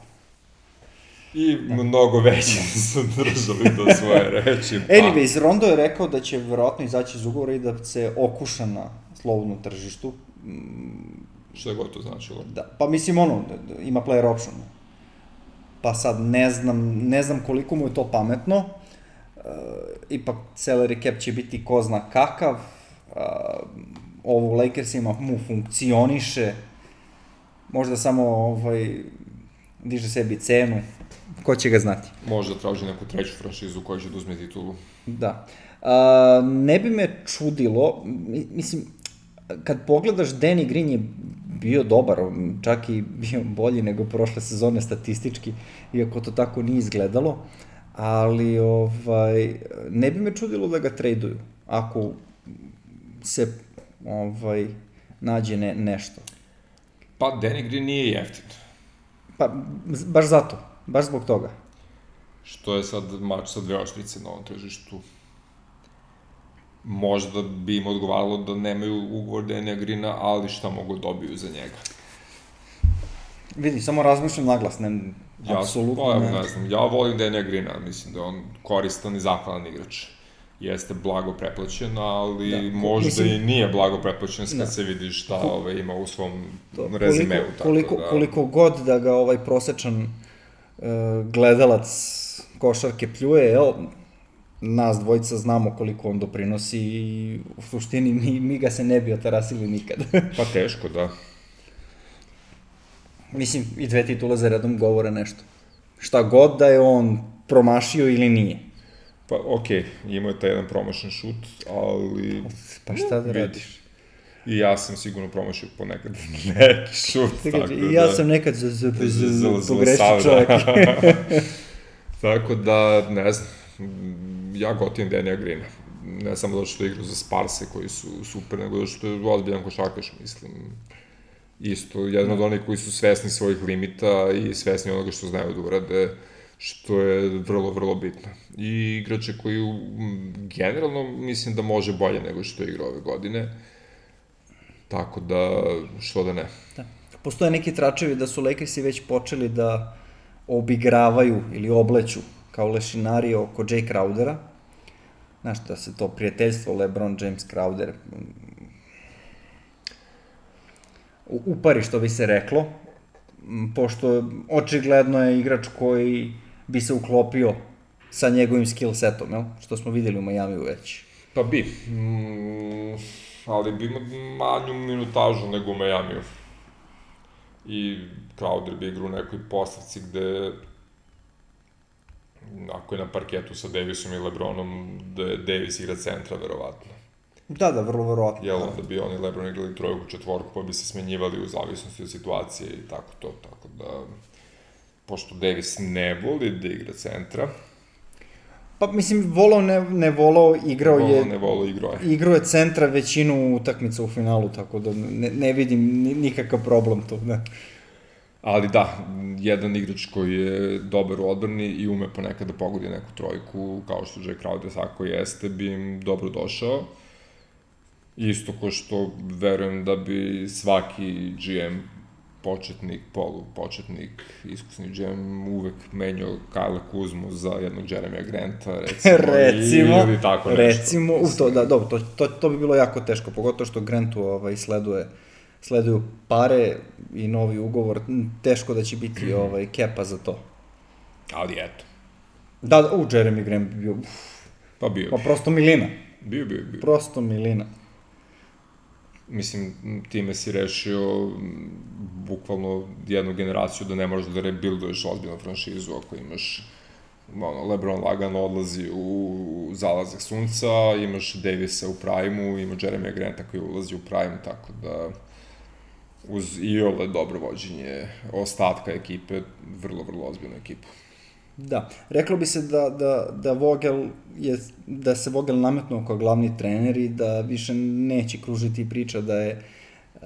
I 1.35 1.57
da. 1.57 1.75
mnogo 1.75 2.21
veće 2.21 2.63
su 2.93 3.03
držali 3.17 3.71
do 3.77 3.95
svoje 3.95 4.31
reči. 4.31 4.81
Pa. 4.89 4.95
Anyways, 4.95 5.39
Rondo 5.39 5.67
je 5.67 5.77
rekao 5.77 6.09
da 6.09 6.21
će 6.21 6.39
verovatno 6.39 6.85
izaći 6.85 7.19
iz 7.19 7.27
ugovora 7.27 7.53
i 7.53 7.59
da 7.59 7.85
se 7.85 8.15
okuša 8.17 8.67
na 8.67 8.91
slobodnom 9.23 9.63
tržištu. 9.63 10.13
Šta 11.55 11.71
je 11.71 11.77
god 11.77 11.91
to 11.91 12.03
značilo? 12.03 12.45
Da, 12.55 12.77
pa 12.79 12.89
mislim 12.89 13.19
ono, 13.19 13.43
da, 13.49 13.75
da 13.75 13.83
ima 13.83 14.01
player 14.01 14.27
option 14.27 14.55
pa 15.83 15.95
sad 15.95 16.21
ne 16.21 16.51
znam, 16.51 17.09
ne 17.09 17.23
znam 17.23 17.43
koliko 17.47 17.77
mu 17.77 17.87
je 17.87 17.95
to 17.95 18.11
pametno, 18.11 18.57
uh, 18.57 19.43
ipak 20.09 20.37
salary 20.57 21.03
cap 21.03 21.21
će 21.21 21.33
biti 21.33 21.65
ko 21.65 21.83
zna 21.83 22.11
kakav, 22.11 22.55
uh, 22.55 23.17
ovo 24.25 24.47
u 24.47 24.55
Lakersima 24.55 25.13
mu 25.21 25.39
funkcioniše, 25.47 26.53
možda 27.69 27.97
samo 27.97 28.23
ovaj, 28.23 29.03
diže 29.85 30.09
sebi 30.09 30.41
cenu, 30.41 30.83
ko 31.43 31.57
će 31.57 31.71
ga 31.71 31.79
znati. 31.79 32.09
Možda 32.29 32.55
traži 32.55 32.87
neku 32.87 33.05
treću 33.05 33.33
franšizu 33.39 33.81
koja 33.85 34.01
će 34.01 34.09
da 34.09 34.17
uzme 34.17 34.37
titulu. 34.37 34.75
Da. 35.07 35.47
A, 35.83 36.41
ne 36.45 36.79
bi 36.79 36.91
me 36.91 37.25
čudilo, 37.27 38.05
mislim, 38.51 38.87
kad 39.65 39.87
pogledaš, 39.87 40.29
Danny 40.29 40.69
Green 40.69 40.89
je 40.89 41.01
bio 41.61 41.83
dobar, 41.83 42.19
čak 42.63 42.89
i 42.89 43.03
bio 43.03 43.43
bolji 43.45 43.83
nego 43.83 44.05
prošle 44.05 44.43
sezone 44.43 44.81
statistički, 44.81 45.53
iako 45.93 46.21
to 46.21 46.31
tako 46.31 46.63
nije 46.63 46.79
izgledalo, 46.79 47.47
ali 47.93 48.59
ovaj, 48.59 49.61
ne 49.91 50.11
bi 50.11 50.21
me 50.21 50.37
čudilo 50.37 50.69
da 50.69 50.79
ga 50.79 50.97
traduju, 50.97 51.37
ako 51.67 52.13
se 53.23 53.53
ovaj, 54.07 54.67
nađe 55.21 55.57
ne, 55.57 55.75
nešto. 55.75 56.21
Pa, 57.19 57.27
Danny 57.43 57.69
Green 57.69 57.85
nije 57.85 58.11
jeftin. 58.11 58.45
Pa, 59.37 59.49
baš 60.07 60.27
zato, 60.29 60.59
baš 60.87 61.07
zbog 61.07 61.25
toga. 61.25 61.51
Što 62.45 62.77
je 62.77 62.85
sad 62.85 63.21
mač 63.21 63.49
sa 63.49 63.61
dve 63.61 63.77
oštrice 63.77 64.21
na 64.21 64.31
ovom 64.31 64.45
tržištu. 64.45 65.01
Možda 66.85 67.43
bi 67.43 67.77
im 67.77 67.87
odgovaralo 67.87 68.37
da 68.39 68.55
nemaju 68.55 69.09
ugovor 69.11 69.45
Danny 69.45 69.75
Greena, 69.77 70.17
ali 70.21 70.49
šta 70.49 70.71
mogu 70.71 70.95
da 70.95 71.01
dobiju 71.01 71.37
za 71.37 71.49
njega? 71.49 71.77
Vidi, 73.57 73.81
samo 73.81 74.03
razmišljam 74.03 74.47
naglas, 74.47 74.79
ne, 74.79 75.01
Ja, 75.45 75.59
apsolutno 75.59 76.05
pa, 76.05 76.19
ne. 76.19 76.31
ne 76.33 76.43
znam, 76.45 76.71
ja 76.71 76.79
volim 76.81 77.19
Danny 77.19 77.43
Greena, 77.43 77.79
mislim 77.79 78.15
da 78.15 78.21
je 78.21 78.27
on 78.27 78.43
koristan 78.63 79.17
i 79.17 79.21
zahvalan 79.21 79.67
igrač. 79.67 80.05
Jeste 80.61 80.95
blago 80.95 81.33
preplaćen, 81.33 81.99
ali 81.99 82.51
Da, 82.51 82.57
da, 82.59 82.71
možda 82.71 83.07
mislim- 83.07 83.29
i 83.29 83.39
nije 83.39 83.69
blago 83.69 83.99
preplaćen 83.99 84.47
kad 84.49 84.57
Da. 84.57 84.67
se 84.67 84.83
vidi 84.83 85.11
šta 85.11 85.35
ove, 85.37 85.79
ima 85.81 85.95
u 85.95 86.07
svom 86.07 86.33
To, 86.77 86.89
rezimeu. 86.93 87.43
koliko, 87.59 87.59
tako 87.59 87.63
koliko, 87.65 87.97
da, 87.97 88.11
koliko 88.11 88.45
god 88.45 88.79
da 88.79 88.99
ga 88.99 89.15
ovaj 89.15 89.39
prosečan 89.39 90.03
uh, 90.79 90.85
gledalac 91.25 91.87
košarke 92.59 93.09
pljuje, 93.09 93.45
jel, 93.45 93.73
nas 94.61 94.99
dvojica 94.99 95.37
znamo 95.37 95.77
koliko 95.77 96.11
on 96.11 96.19
doprinosi 96.19 96.79
i 96.79 97.41
u 97.57 97.63
suštini 97.63 98.13
mi, 98.13 98.41
mi 98.41 98.59
ga 98.59 98.71
se 98.71 98.85
ne 98.85 99.01
bi 99.01 99.13
otarasili 99.13 99.69
nikad. 99.69 99.97
Pa 100.37 100.45
teško, 100.53 100.89
da. 100.89 101.09
Mislim, 103.33 103.65
i 103.79 103.87
dve 103.87 104.07
titule 104.07 104.37
za 104.37 104.49
redom 104.49 104.79
govore 104.79 105.11
nešto. 105.11 105.43
Šta 105.99 106.23
god 106.23 106.59
da 106.59 106.67
je 106.67 106.81
on 106.81 107.19
promašio 107.49 108.09
ili 108.09 108.29
nije. 108.29 108.59
Pa 109.29 109.37
okej, 109.47 109.83
okay, 109.83 110.17
imao 110.17 110.31
je 110.31 110.41
taj 110.41 110.51
jedan 110.51 110.69
promašen 110.69 111.11
šut, 111.11 111.67
ali... 111.71 112.43
Pa 112.85 112.97
šta 112.97 113.21
da 113.21 113.33
radiš? 113.33 113.81
I 114.47 114.57
ja 114.57 114.77
sam 114.77 114.97
sigurno 114.97 115.29
promašio 115.29 115.69
ponekad 115.79 116.13
neki 116.57 116.95
šut, 116.95 117.31
Tako 117.45 117.59
tako 117.59 117.73
I 117.73 117.93
ja 117.93 118.07
da... 118.07 118.13
sam 118.13 118.29
nekad 118.29 118.55
z, 118.55 118.71
z, 118.71 118.93
z, 119.01 119.09
z, 119.09 119.27
Zl- 119.27 119.61
zl- 119.61 119.69
pogrešio 119.69 120.17
da. 120.17 120.21
čovjek. 120.23 120.49
tako 122.21 122.55
da, 122.55 123.11
ne 123.11 123.33
znam, 123.33 123.49
ja 124.61 124.73
gotivim 124.75 125.11
Denija 125.11 125.37
Greena. 125.37 125.65
Ne 126.05 126.37
samo 126.37 126.55
zato 126.55 126.67
što 126.67 126.85
igra 126.85 127.03
za 127.03 127.15
Sparse 127.15 127.67
koji 127.73 127.89
su 127.89 128.25
super, 128.25 128.59
nego 128.59 128.77
zato 128.77 128.87
što 128.87 129.07
je 129.07 129.31
ozbiljan 129.31 129.65
košarkaš, 129.65 130.13
mislim. 130.21 130.53
Isto, 131.61 132.07
jedan 132.07 132.31
od 132.31 132.41
onih 132.41 132.61
koji 132.67 132.79
su 132.79 132.93
svesni 132.93 133.31
svojih 133.31 133.63
limita 133.63 134.31
i 134.31 134.55
svesni 134.55 134.91
onoga 134.91 135.11
što 135.11 135.27
znaju 135.27 135.55
da 135.55 135.61
urade, 135.61 136.17
što 136.59 137.01
je 137.01 137.29
vrlo, 137.29 137.71
vrlo 137.71 137.95
bitno. 137.95 138.29
I 138.57 138.97
igrače 139.03 139.39
koji 139.43 139.61
generalno 140.57 141.11
mislim 141.11 141.55
da 141.55 141.63
može 141.63 141.93
bolje 141.93 142.21
nego 142.21 142.45
što 142.45 142.63
je 142.63 142.83
ove 142.83 143.01
godine. 143.01 143.55
Tako 144.89 145.21
da, 145.21 145.63
što 146.01 146.25
da 146.25 146.33
ne. 146.33 146.47
Da. 146.77 146.85
Postoje 147.23 147.51
neki 147.51 147.75
tračevi 147.75 148.15
da 148.15 148.27
su 148.27 148.43
Lakersi 148.43 148.83
već 148.83 149.03
počeli 149.09 149.49
da 149.49 149.97
obigravaju 150.47 151.43
ili 151.55 151.71
obleću 151.71 152.21
kao 152.51 152.69
lešinari 152.69 153.35
oko 153.35 153.65
Jay 153.65 153.89
Crowdera. 153.89 154.37
Znaš 155.43 155.59
da 155.69 155.77
se 155.77 155.97
to 155.97 156.09
prijateljstvo 156.09 156.75
LeBron 156.75 157.17
James 157.21 157.47
Crowder 157.47 157.93
mm, 158.13 158.41
upari 161.27 161.83
što 161.83 162.01
bi 162.01 162.09
se 162.09 162.27
reklo, 162.27 162.67
pošto 163.75 164.31
očigledno 164.51 165.25
je 165.25 165.39
igrač 165.39 165.69
koji 165.79 166.33
bi 166.67 166.81
se 166.81 166.93
uklopio 166.93 167.55
sa 168.11 168.29
njegovim 168.29 168.67
skill 168.67 168.95
setom, 168.95 169.33
jel? 169.33 169.43
što 169.61 169.77
smo 169.77 169.91
videli 169.91 170.19
u 170.19 170.23
Majamiju 170.23 170.63
već. 170.63 171.05
Pa 171.35 171.43
bi, 171.43 171.63
mm, 171.89 172.99
ali 173.47 173.73
bi 173.73 173.85
imao 173.85 174.03
manju 174.37 174.75
minutažu 174.75 175.49
nego 175.49 175.71
u 175.71 175.75
Majamiju. 175.75 176.21
I 177.67 177.99
Crowder 178.39 178.79
bi 178.79 178.89
igrao 178.89 179.07
u 179.07 179.09
nekoj 179.09 179.39
postavci 179.51 180.01
gde 180.01 180.53
ako 182.73 182.95
je 182.95 182.99
na 182.99 183.13
parketu 183.13 183.55
sa 183.55 183.69
Davisom 183.69 184.13
i 184.13 184.19
Lebronom, 184.19 184.99
da 185.17 185.23
je 185.23 185.37
Davis 185.37 185.81
igra 185.81 185.97
centra, 185.97 186.37
verovatno. 186.37 186.93
Da, 187.49 187.73
da, 187.73 187.81
vrlo 187.81 188.09
verovatno. 188.09 188.47
Jel, 188.47 188.63
onda 188.63 188.83
bi 188.89 188.99
oni 188.99 189.19
Lebron 189.19 189.49
igrali 189.49 189.75
trojku, 189.75 190.07
četvorku, 190.09 190.51
pa 190.55 190.63
bi 190.63 190.73
se 190.73 190.87
smenjivali 190.87 191.43
u 191.43 191.47
zavisnosti 191.47 192.03
od 192.03 192.11
situacije 192.11 192.69
i 192.71 192.89
tako 192.89 193.13
to, 193.19 193.33
tako 193.43 193.69
da... 193.79 193.85
Pošto 195.07 195.35
Davis 195.35 195.77
ne 195.79 196.15
voli 196.15 196.51
da 196.51 196.69
igra 196.69 196.93
centra, 196.93 197.49
Pa 198.81 198.93
mislim, 198.93 199.33
volao 199.33 199.61
ne, 199.61 199.81
ne 199.91 200.11
volao, 200.11 200.57
igrao 200.67 200.99
je... 200.99 201.05
volo 201.05 201.25
ne 201.25 201.39
volo 201.39 201.65
igrao 201.65 201.93
je. 201.93 202.13
Igrao 202.13 202.35
je 202.35 202.45
centra 202.45 202.87
većinu 202.87 203.57
utakmica 203.57 204.03
u 204.03 204.09
finalu, 204.09 204.49
tako 204.49 204.79
da 204.79 204.93
ne, 204.95 205.31
ne 205.31 205.53
vidim 205.53 206.03
ni, 206.03 206.15
nikakav 206.15 206.65
problem 206.65 207.03
tu. 207.09 207.17
Da. 207.17 207.45
Ali 208.43 208.69
da, 208.69 208.99
jedan 209.39 209.77
igrač 209.77 210.07
koji 210.07 210.35
je 210.35 210.79
dobar 210.79 211.21
u 211.21 211.29
odbrani 211.31 211.67
i 211.67 211.89
ume 211.89 212.09
ponekad 212.15 212.47
da 212.47 212.53
pogodi 212.53 212.89
neku 212.89 213.13
trojku, 213.15 213.83
kao 213.89 214.05
što 214.05 214.21
Jay 214.21 214.35
Crowder 214.43 214.71
svako 214.71 215.05
jeste, 215.05 215.49
bi 215.49 215.73
im 215.73 216.01
dobro 216.01 216.31
došao. 216.31 216.85
Isto 218.17 218.53
ko 218.61 218.71
što 218.71 219.11
verujem 219.21 219.85
da 219.85 219.97
bi 219.97 220.49
svaki 220.49 221.31
GM 221.31 221.79
početnik, 222.43 223.01
polu 223.13 223.45
početnik, 223.57 224.23
iskusni 224.45 224.89
GM 224.89 225.49
uvek 225.49 225.75
menjao 225.93 226.37
Kyle 226.55 226.81
Kuzmu 226.91 227.31
za 227.31 227.51
jednog 227.51 227.91
Jeremya 227.91 228.23
Granta, 228.31 228.81
recimo, 228.81 229.17
recimo, 229.37 229.97
ili 229.97 230.19
tako 230.23 230.49
nešto. 230.49 230.63
recimo, 230.63 231.15
uf, 231.17 231.37
to, 231.39 231.51
da, 231.51 231.65
dobro, 231.65 231.89
to, 231.89 231.99
to, 232.17 232.27
to 232.27 232.49
bi 232.49 232.59
bilo 232.59 232.75
jako 232.75 233.01
teško, 233.01 233.31
pogotovo 233.31 233.67
što 233.67 233.81
Grantu 233.81 234.23
ovaj, 234.23 234.57
sleduje, 234.57 235.07
sleduju 235.61 236.03
pare 236.29 236.77
i 237.15 237.29
novi 237.29 237.59
ugovor, 237.59 238.01
teško 238.43 238.75
da 238.75 238.83
će 238.83 238.97
biti 238.97 239.33
ovaj, 239.33 239.67
kepa 239.67 240.05
za 240.05 240.19
to. 240.19 240.39
Ali 241.33 241.55
eto, 241.55 241.85
Da, 242.63 242.83
da, 242.83 242.97
u, 242.97 243.05
Jeremy 243.05 243.45
Grant 243.45 243.69
bi 243.71 243.81
bio, 243.81 243.93
uf, 243.93 244.09
pa 244.79 244.89
bio 244.89 245.11
pa 245.11 245.17
bi. 245.17 245.23
prosto 245.23 245.51
milina, 245.51 245.87
Bio, 246.21 246.45
bio, 246.47 246.65
bio. 246.65 246.81
prosto 246.81 247.21
milina. 247.21 247.65
mislim, 249.29 249.75
time 250.09 250.35
si 250.35 250.53
rešio 250.53 251.31
bukvalno 252.27 252.89
jednu 253.09 253.35
generaciju 253.35 253.87
da 253.87 253.95
ne 253.95 254.07
možeš 254.07 254.33
da 254.33 254.41
rebuilduješ 254.41 255.05
ozbiljnu 255.05 255.39
franšizu 255.39 255.93
ako 255.95 256.17
imaš 256.17 256.67
ono, 257.35 257.65
Lebron 257.65 258.01
lagano 258.05 258.41
odlazi 258.41 258.91
u 258.93 259.37
zalazak 259.73 260.21
sunca, 260.23 260.67
imaš 260.99 261.35
Davisa 261.35 261.89
u 261.89 261.95
prime-u, 261.95 262.59
ima 262.59 262.75
Jeremy 262.75 263.15
Granta 263.15 263.45
koji 263.45 263.61
ulazi 263.61 263.95
u 263.95 263.99
prime, 263.99 264.39
tako 264.45 264.73
da 264.83 265.09
uz 266.31 266.59
i 266.63 266.81
ole 266.81 267.07
dobro 267.07 267.39
vođenje 267.39 268.07
ostatka 268.33 268.93
ekipe, 268.93 269.41
vrlo, 269.83 270.03
vrlo 270.03 270.25
ozbiljnu 270.25 270.57
ekipu. 270.57 270.89
Da, 271.57 271.89
reklo 272.11 272.37
bi 272.37 272.47
se 272.47 272.63
da, 272.63 272.91
da, 272.91 273.29
da 273.43 273.53
Vogel 273.53 274.07
je, 274.39 274.59
da 274.87 275.15
se 275.15 275.31
Vogel 275.31 275.61
nametnuo 275.61 276.05
kao 276.07 276.17
glavni 276.17 276.57
trener 276.59 276.97
i 276.97 277.09
da 277.09 277.41
više 277.41 277.75
neće 277.75 278.39
kružiti 278.41 278.89
priča 278.89 279.21
da 279.21 279.35
je 279.35 279.63
uh, 280.15 280.21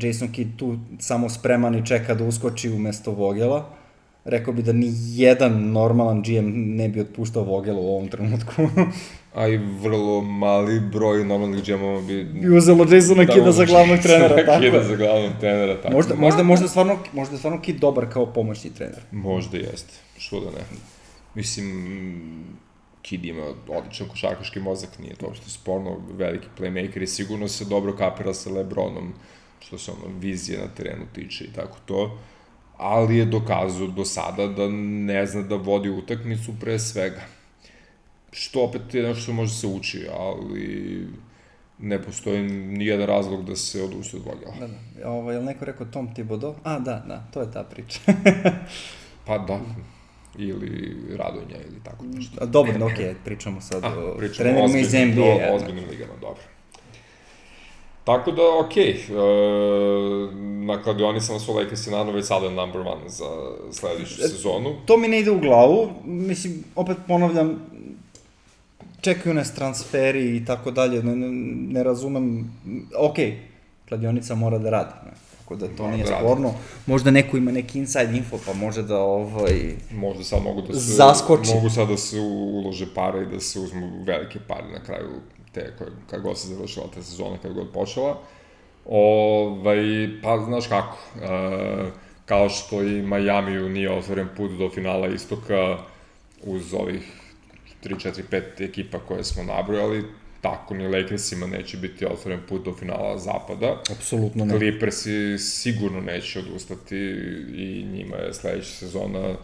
Jason 0.00 0.32
Kidd 0.32 0.56
tu 0.56 0.78
samo 0.98 1.28
spreman 1.28 1.74
i 1.74 1.86
čeka 1.86 2.14
da 2.14 2.24
uskoči 2.24 2.70
umesto 2.70 3.12
Vogela. 3.12 3.81
Rekao 4.24 4.54
bi 4.54 4.62
da 4.62 4.72
ni 4.72 4.92
jedan 5.06 5.72
normalan 5.72 6.22
GM 6.22 6.76
ne 6.76 6.88
bi 6.88 7.00
otpuštao 7.00 7.44
Vogela 7.44 7.80
u 7.80 7.88
ovom 7.88 8.08
trenutku. 8.08 8.52
A 9.34 9.48
i 9.48 9.56
vrlo 9.56 10.20
mali 10.20 10.80
broj 10.80 11.24
normalnih 11.24 11.64
džemova 11.64 12.00
bi... 12.00 12.26
I 12.42 12.48
uzelo 12.48 12.86
Jasona 12.90 13.24
Da, 13.24 13.32
Kida 13.32 13.52
za 13.52 13.64
glavnog 13.64 13.98
trenera, 13.98 14.46
tako 14.46 14.60
Kida 14.60 14.82
za 14.82 14.96
glavnog 14.96 15.32
trenera, 15.40 15.80
tako. 15.82 15.94
Možda, 15.94 16.14
možda, 16.14 16.42
možda, 16.42 16.68
stvarno, 16.68 16.98
možda 17.12 17.36
stvarno 17.36 17.60
Kid 17.60 17.76
dobar 17.76 18.12
kao 18.12 18.26
pomoćni 18.26 18.70
trener. 18.70 19.00
Možda 19.12 19.56
jeste, 19.56 19.94
što 20.18 20.40
da 20.40 20.46
ne. 20.46 20.64
Mislim, 21.34 22.44
Kid 23.02 23.24
ima 23.24 23.46
odličan 23.68 24.08
košarkaški 24.08 24.60
mozak, 24.60 24.98
nije 24.98 25.14
to 25.14 25.26
uopšte 25.26 25.50
sporno, 25.50 25.96
veliki 26.18 26.46
playmaker 26.58 27.02
i 27.02 27.06
sigurno 27.06 27.48
se 27.48 27.64
dobro 27.64 27.96
kapira 27.96 28.34
sa 28.34 28.50
Lebronom, 28.50 29.12
što 29.60 29.78
se 29.78 29.90
ono 29.90 30.18
vizije 30.18 30.58
na 30.58 30.68
terenu 30.76 31.04
tiče 31.12 31.44
i 31.44 31.52
tako 31.52 31.78
to, 31.86 32.18
ali 32.82 33.16
je 33.16 33.24
dokazao 33.24 33.86
do 33.86 34.04
sada 34.04 34.46
da 34.46 34.68
ne 34.68 35.26
zna 35.26 35.42
da 35.42 35.56
vodi 35.56 35.90
utakmicu 35.90 36.52
pre 36.60 36.78
svega. 36.78 37.20
Što 38.30 38.62
opet 38.62 38.94
je 38.94 39.02
nešto 39.02 39.22
što 39.22 39.32
može 39.32 39.54
se 39.54 39.66
uči, 39.66 40.06
ali 40.18 41.08
ne 41.78 42.02
postoji 42.02 42.42
nijedan 42.48 43.06
razlog 43.06 43.44
da 43.44 43.56
se 43.56 43.82
odustaje 43.82 44.22
od 44.22 44.26
Vogela. 44.26 44.54
Da, 44.60 44.66
da. 44.66 45.10
Ovo, 45.10 45.32
je 45.32 45.38
li 45.38 45.44
neko 45.44 45.64
rekao 45.64 45.86
Tom 45.86 46.14
Thibodeau? 46.14 46.54
A, 46.62 46.78
da, 46.78 47.04
da, 47.08 47.24
to 47.32 47.40
je 47.40 47.52
ta 47.52 47.62
priča. 47.62 48.00
pa 49.26 49.38
da, 49.38 49.60
ili 50.38 50.96
Radonja 51.16 51.56
ili 51.70 51.80
tako 51.84 52.04
nešto. 52.04 52.38
A, 52.40 52.46
dobro, 52.46 52.78
da, 52.78 52.86
okej, 52.86 53.06
okay, 53.06 53.14
pričamo 53.24 53.60
sad 53.60 53.84
A, 53.84 53.88
o 53.88 54.16
pričamo 54.18 54.50
trenerima 54.50 54.78
iz 54.78 54.92
NBA. 54.94 55.52
O 55.52 55.56
ozbiljnim 55.56 55.84
ligama, 55.90 56.12
dobro. 56.20 56.42
Tako 58.04 58.32
da, 58.32 58.42
okej, 58.64 58.96
okay, 59.08 60.30
e, 60.30 60.34
na 60.66 60.82
kladionicama 60.82 61.38
su 61.38 61.54
Lakersi 61.54 61.90
naravno 61.90 62.12
već 62.12 62.26
sada 62.26 62.50
number 62.50 62.80
one 62.80 63.08
za 63.08 63.24
sledeću 63.72 64.14
e, 64.24 64.28
sezonu. 64.28 64.74
To 64.86 64.96
mi 64.96 65.08
ne 65.08 65.20
ide 65.20 65.30
u 65.30 65.40
glavu, 65.40 65.88
mislim, 66.04 66.64
opet 66.76 66.96
ponavljam, 67.08 67.66
čekaju 69.00 69.34
nas 69.34 69.54
transferi 69.54 70.36
i 70.36 70.44
tako 70.44 70.70
dalje, 70.70 71.02
ne, 71.02 71.16
ne, 71.16 71.28
ne 71.72 71.82
razumem, 71.82 72.52
okej, 72.98 73.30
okay, 73.30 73.36
kladionica 73.88 74.34
mora 74.34 74.58
da 74.58 74.70
radi, 74.70 74.94
ne, 75.04 75.12
tako 75.38 75.56
da 75.56 75.66
to 75.76 75.82
mora 75.82 75.94
nije 75.94 76.04
da 76.06 76.18
sporno. 76.18 76.48
Radi. 76.48 76.58
Možda 76.86 77.10
neko 77.10 77.36
ima 77.36 77.52
neki 77.52 77.78
inside 77.78 78.16
info, 78.16 78.38
pa 78.46 78.52
može 78.52 78.82
da 78.82 78.98
ovaj... 78.98 79.74
Možda 79.90 80.24
sad 80.24 80.42
mogu 80.42 80.62
da 80.62 80.74
se... 80.74 80.80
Zaskoči. 80.80 81.54
Mogu 81.54 81.70
sad 81.70 81.88
da 81.88 81.96
se 81.96 82.20
ulože 82.20 82.86
pare 82.94 83.22
i 83.22 83.26
da 83.26 83.40
se 83.40 83.60
uzmu 83.60 84.04
velike 84.04 84.38
pare 84.48 84.68
na 84.72 84.84
kraju 84.84 85.10
te, 85.52 85.72
koje, 85.78 85.90
kad 86.10 86.22
god 86.22 86.38
se 86.38 86.48
završila 86.48 86.86
ta 86.94 87.02
sezona, 87.02 87.36
kad 87.42 87.52
god 87.52 87.72
počela. 87.72 88.18
Ovaj, 88.86 90.08
pa, 90.22 90.44
znaš 90.44 90.66
kako, 90.66 90.96
uh, 91.14 91.88
kao 92.26 92.48
što 92.48 92.82
i 92.82 93.02
Miami 93.02 93.68
nije 93.68 93.92
otvoren 93.92 94.28
put 94.36 94.50
do 94.50 94.70
finala 94.70 95.08
istoka 95.08 95.78
uz 96.44 96.74
ovih 96.74 97.22
3, 97.84 97.94
4, 97.94 98.22
5 98.30 98.42
ekipa 98.64 98.98
koje 98.98 99.24
smo 99.24 99.42
nabrojali, 99.42 100.04
tako 100.40 100.74
ni 100.74 100.88
Lakersima 100.88 101.46
neće 101.46 101.76
biti 101.76 102.06
otvoren 102.06 102.40
put 102.48 102.64
do 102.64 102.74
finala 102.78 103.18
zapada. 103.18 103.82
Apsolutno 103.90 104.44
ne. 104.44 104.58
Clippersi 104.58 105.38
sigurno 105.38 106.00
neće 106.00 106.38
odustati 106.38 106.96
i 107.56 107.86
njima 107.92 108.16
je 108.16 108.34
sledeća 108.34 108.70
sezona 108.70 109.34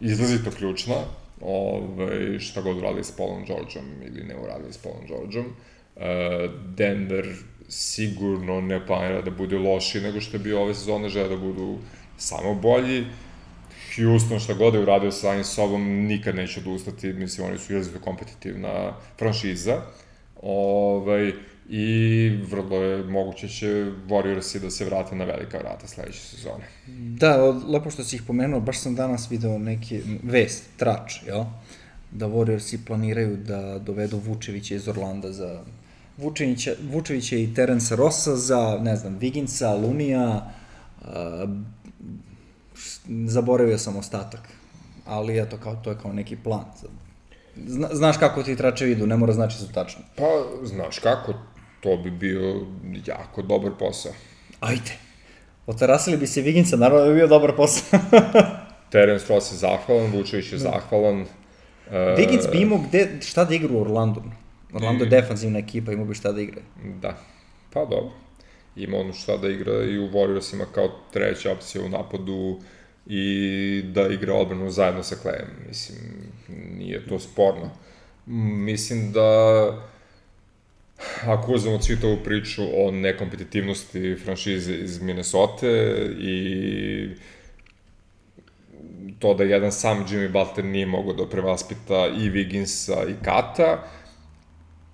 izrazito 0.00 0.50
ključna. 0.50 0.94
Ove, 1.40 2.40
šta 2.40 2.60
god 2.60 2.76
uradili 2.76 3.04
s 3.04 3.16
Paulom 3.16 3.44
Georgeom 3.44 3.86
ili 4.02 4.24
ne 4.24 4.36
uradili 4.36 4.72
s 4.72 4.78
Paulom 4.78 5.06
Georgeom. 5.06 5.46
E, 5.96 6.48
Denver 6.76 7.26
sigurno 7.68 8.60
ne 8.60 8.86
planira 8.86 9.22
da 9.22 9.30
bude 9.30 9.58
loši 9.58 10.00
nego 10.00 10.20
što 10.20 10.36
je 10.36 10.42
bio 10.42 10.62
ove 10.62 10.74
sezone, 10.74 11.08
žele 11.08 11.28
da 11.28 11.36
budu 11.36 11.78
samo 12.16 12.54
bolji. 12.54 13.04
Houston 13.96 14.38
šta 14.38 14.54
god 14.54 14.74
je 14.74 14.80
uradio 14.80 15.10
sa 15.10 15.20
samim 15.20 15.44
sobom 15.44 15.82
nikad 15.82 16.34
neće 16.34 16.60
odustati, 16.60 17.12
mislim 17.12 17.46
oni 17.46 17.58
su 17.58 17.72
izrazito 17.72 18.04
kompetitivna 18.04 18.92
franšiza. 19.18 19.82
Ovaj, 20.42 21.32
i 21.68 22.28
vrlo 22.50 22.82
je 22.82 23.04
moguće 23.04 23.48
će 23.48 23.66
Warriorsi 24.08 24.58
da 24.58 24.70
se 24.70 24.84
vrate 24.84 25.16
na 25.16 25.24
velika 25.24 25.58
vrata 25.58 25.86
sledeće 25.86 26.20
sezone. 26.20 26.64
Da, 27.18 27.36
lepo 27.68 27.90
što 27.90 28.04
si 28.04 28.16
ih 28.16 28.22
pomenuo, 28.26 28.60
baš 28.60 28.80
sam 28.80 28.94
danas 28.94 29.30
video 29.30 29.58
neki 29.58 30.00
vest, 30.22 30.64
trač, 30.76 31.22
jel? 31.26 31.44
Da 32.10 32.26
Warriorsi 32.26 32.78
planiraju 32.86 33.36
da 33.36 33.78
dovedu 33.78 34.18
Vučevića 34.18 34.74
iz 34.74 34.88
Orlanda 34.88 35.32
za 35.32 35.60
Vučevića, 36.16 36.74
Vučevića 36.92 37.36
i 37.36 37.54
Terence 37.54 37.96
Rossa 37.96 38.36
za, 38.36 38.78
ne 38.82 38.96
znam, 38.96 39.18
Viginsa, 39.18 39.74
Lunija, 39.74 40.52
uh, 41.00 41.06
zaboravio 43.26 43.78
sam 43.78 43.96
ostatak, 43.96 44.40
ali 45.06 45.40
eto, 45.40 45.56
kao, 45.56 45.76
to 45.76 45.90
je 45.90 45.98
kao 46.02 46.12
neki 46.12 46.36
plan. 46.36 46.64
Zna, 47.66 47.88
znaš 47.92 48.16
kako 48.16 48.42
ti 48.42 48.56
tračevi 48.56 48.92
idu, 48.92 49.06
ne 49.06 49.16
mora 49.16 49.32
znači 49.32 49.58
su 49.58 49.72
tačno. 49.72 50.02
Pa, 50.16 50.24
znaš 50.64 50.98
kako, 50.98 51.34
to 51.80 51.96
bi 51.96 52.10
bio 52.10 52.66
jako 53.06 53.42
dobar 53.42 53.70
posao. 53.78 54.12
Ajde. 54.60 54.92
Otarasili 55.66 56.16
bi 56.16 56.26
se 56.26 56.40
Viginca, 56.40 56.76
naravno 56.76 57.04
da 57.04 57.10
bi 57.10 57.14
bio 57.14 57.26
dobar 57.26 57.56
posao. 57.56 58.00
Terence 58.92 59.34
Ross 59.34 59.52
je 59.52 59.56
zahvalan, 59.56 60.10
Vučević 60.12 60.52
je 60.52 60.58
da. 60.58 60.58
zahvalan. 60.58 61.20
Uh, 61.20 61.28
Viginc 62.16 62.42
bi 62.52 62.58
imao 62.58 62.78
gde, 62.78 63.08
šta 63.20 63.44
da 63.44 63.54
igra 63.54 63.74
u 63.74 63.80
Orlandu. 63.80 64.22
Orlando 64.72 65.04
je 65.04 65.10
defanzivna 65.10 65.58
ekipa, 65.58 65.92
imao 65.92 66.04
bi 66.06 66.14
šta 66.14 66.32
da 66.32 66.40
igra. 66.40 66.60
Da, 67.00 67.18
pa 67.72 67.80
dobro. 67.80 68.12
Ima 68.76 68.96
ono 68.96 69.12
šta 69.12 69.36
da 69.36 69.48
igra 69.48 69.84
i 69.84 69.98
u 69.98 70.08
Warriorsima 70.08 70.64
kao 70.74 70.88
treća 71.12 71.52
opcija 71.52 71.84
u 71.84 71.88
napadu 71.88 72.60
i 73.06 73.82
da 73.94 74.08
igra 74.08 74.34
odbranu 74.34 74.70
zajedno 74.70 75.02
sa 75.02 75.16
Klejem. 75.22 75.48
Mislim, 75.68 75.98
nije 76.78 77.06
to 77.06 77.18
sporno. 77.18 77.70
Mislim 78.26 79.12
da 79.12 79.28
ako 81.26 81.52
uzmemo 81.52 81.78
cvitovu 81.78 82.16
priču 82.24 82.62
o 82.74 82.90
nekompetitivnosti 82.90 84.16
franšize 84.24 84.74
iz 84.74 85.02
Minnesota 85.02 85.66
i 86.20 87.08
to 89.18 89.34
da 89.34 89.44
jedan 89.44 89.72
sam 89.72 90.06
Jimmy 90.06 90.32
Butler 90.32 90.64
nije 90.64 90.86
mogao 90.86 91.12
da 91.12 91.28
prevaspita 91.28 92.08
i 92.18 92.30
Wigginsa 92.30 93.10
i 93.10 93.24
Kata, 93.24 93.82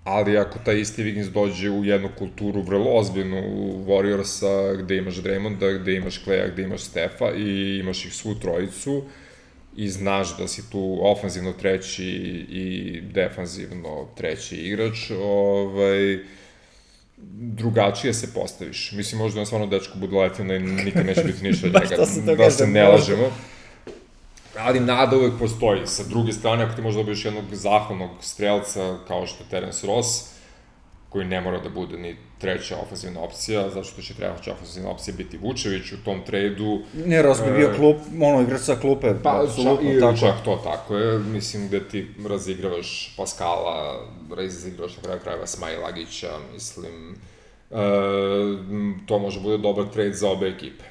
ali 0.04 0.38
ako 0.38 0.58
taj 0.64 0.80
isti 0.80 1.04
Wiggins 1.04 1.30
dođe 1.30 1.70
u 1.70 1.84
jednu 1.84 2.08
kulturu 2.18 2.62
vrlo 2.62 2.90
ozbiljnu 2.90 3.42
u 3.46 3.84
Warriorsa, 3.86 4.82
gde 4.82 4.96
imaš 4.96 5.14
Draymonda, 5.14 5.80
gde 5.82 5.94
imaš 5.94 6.18
Kleja, 6.18 6.48
gde 6.48 6.62
imaš 6.62 6.80
Stefa 6.80 7.32
i 7.36 7.78
imaš 7.78 8.04
ih 8.04 8.14
svu 8.14 8.34
trojicu 8.34 9.02
i 9.76 9.88
znaš 9.88 10.36
da 10.36 10.48
si 10.48 10.70
tu 10.70 10.98
ofanzivno 11.02 11.52
treći 11.52 12.04
i 12.48 13.00
defanzivno 13.00 14.08
treći 14.16 14.56
igrač, 14.56 15.10
ovaj, 15.10 16.18
drugačije 17.32 18.14
se 18.14 18.34
postaviš. 18.34 18.92
Mislim, 18.92 19.18
možda 19.18 19.40
on 19.40 19.46
stvarno 19.46 19.66
dečko 19.66 19.98
bude 19.98 20.16
letina 20.16 20.54
i 20.54 20.58
nikad 20.58 21.06
neće 21.06 21.24
biti 21.24 21.42
ništa 21.44 21.66
od 21.72 21.72
njega, 22.26 22.44
da 22.44 22.50
se 22.50 22.66
ne 22.66 22.88
lažemo 22.88 23.32
ali 24.58 24.80
nada 24.80 25.16
uvek 25.16 25.32
postoji. 25.38 25.86
Sa 25.86 26.02
druge 26.08 26.32
strane, 26.32 26.64
ako 26.64 26.76
ti 26.76 26.82
možda 26.82 26.98
dobiješ 26.98 27.24
jednog 27.24 27.44
zahvalnog 27.52 28.10
strelca 28.20 28.98
kao 29.08 29.26
što 29.26 29.44
je 29.44 29.50
Terence 29.50 29.86
Ross, 29.86 30.31
koji 31.12 31.24
ne 31.24 31.40
mora 31.40 31.58
da 31.58 31.68
bude 31.68 31.98
ni 31.98 32.16
treća 32.38 32.76
ofenzivna 32.82 33.20
opcija, 33.20 33.68
zato 33.68 33.84
što 33.84 34.02
će 34.02 34.14
treća 34.14 34.52
ofenzivna 34.52 34.90
opcija 34.90 35.14
biti 35.16 35.38
Vučević 35.38 35.92
u 35.92 36.04
tom 36.04 36.20
trejdu. 36.26 36.80
Ne, 37.06 37.22
Ross 37.22 37.40
bi 37.44 37.52
bio 37.56 37.70
e, 37.70 37.76
klup, 37.76 37.96
ono, 38.22 38.42
igrač 38.42 38.60
sa 38.60 38.76
klupe, 38.76 39.14
pa, 39.22 39.42
apsolutno 39.42 39.90
čak, 39.90 40.00
tako. 40.00 40.16
Čak 40.16 40.44
to 40.44 40.60
tako 40.64 40.96
je, 40.96 41.18
mislim 41.18 41.68
da 41.68 41.80
ti 41.80 42.06
razigravaš 42.28 43.14
Paskala, 43.16 44.06
razigravaš 44.36 44.96
na 44.96 45.02
kraju 45.02 45.20
krajeva 45.20 45.46
Smajlagića, 45.46 46.30
mislim, 46.52 47.14
e, 47.70 47.76
to 49.06 49.18
može 49.18 49.40
bude 49.40 49.58
dobar 49.58 49.84
trade 49.92 50.12
za 50.12 50.30
obe 50.30 50.48
ekipe. 50.48 50.84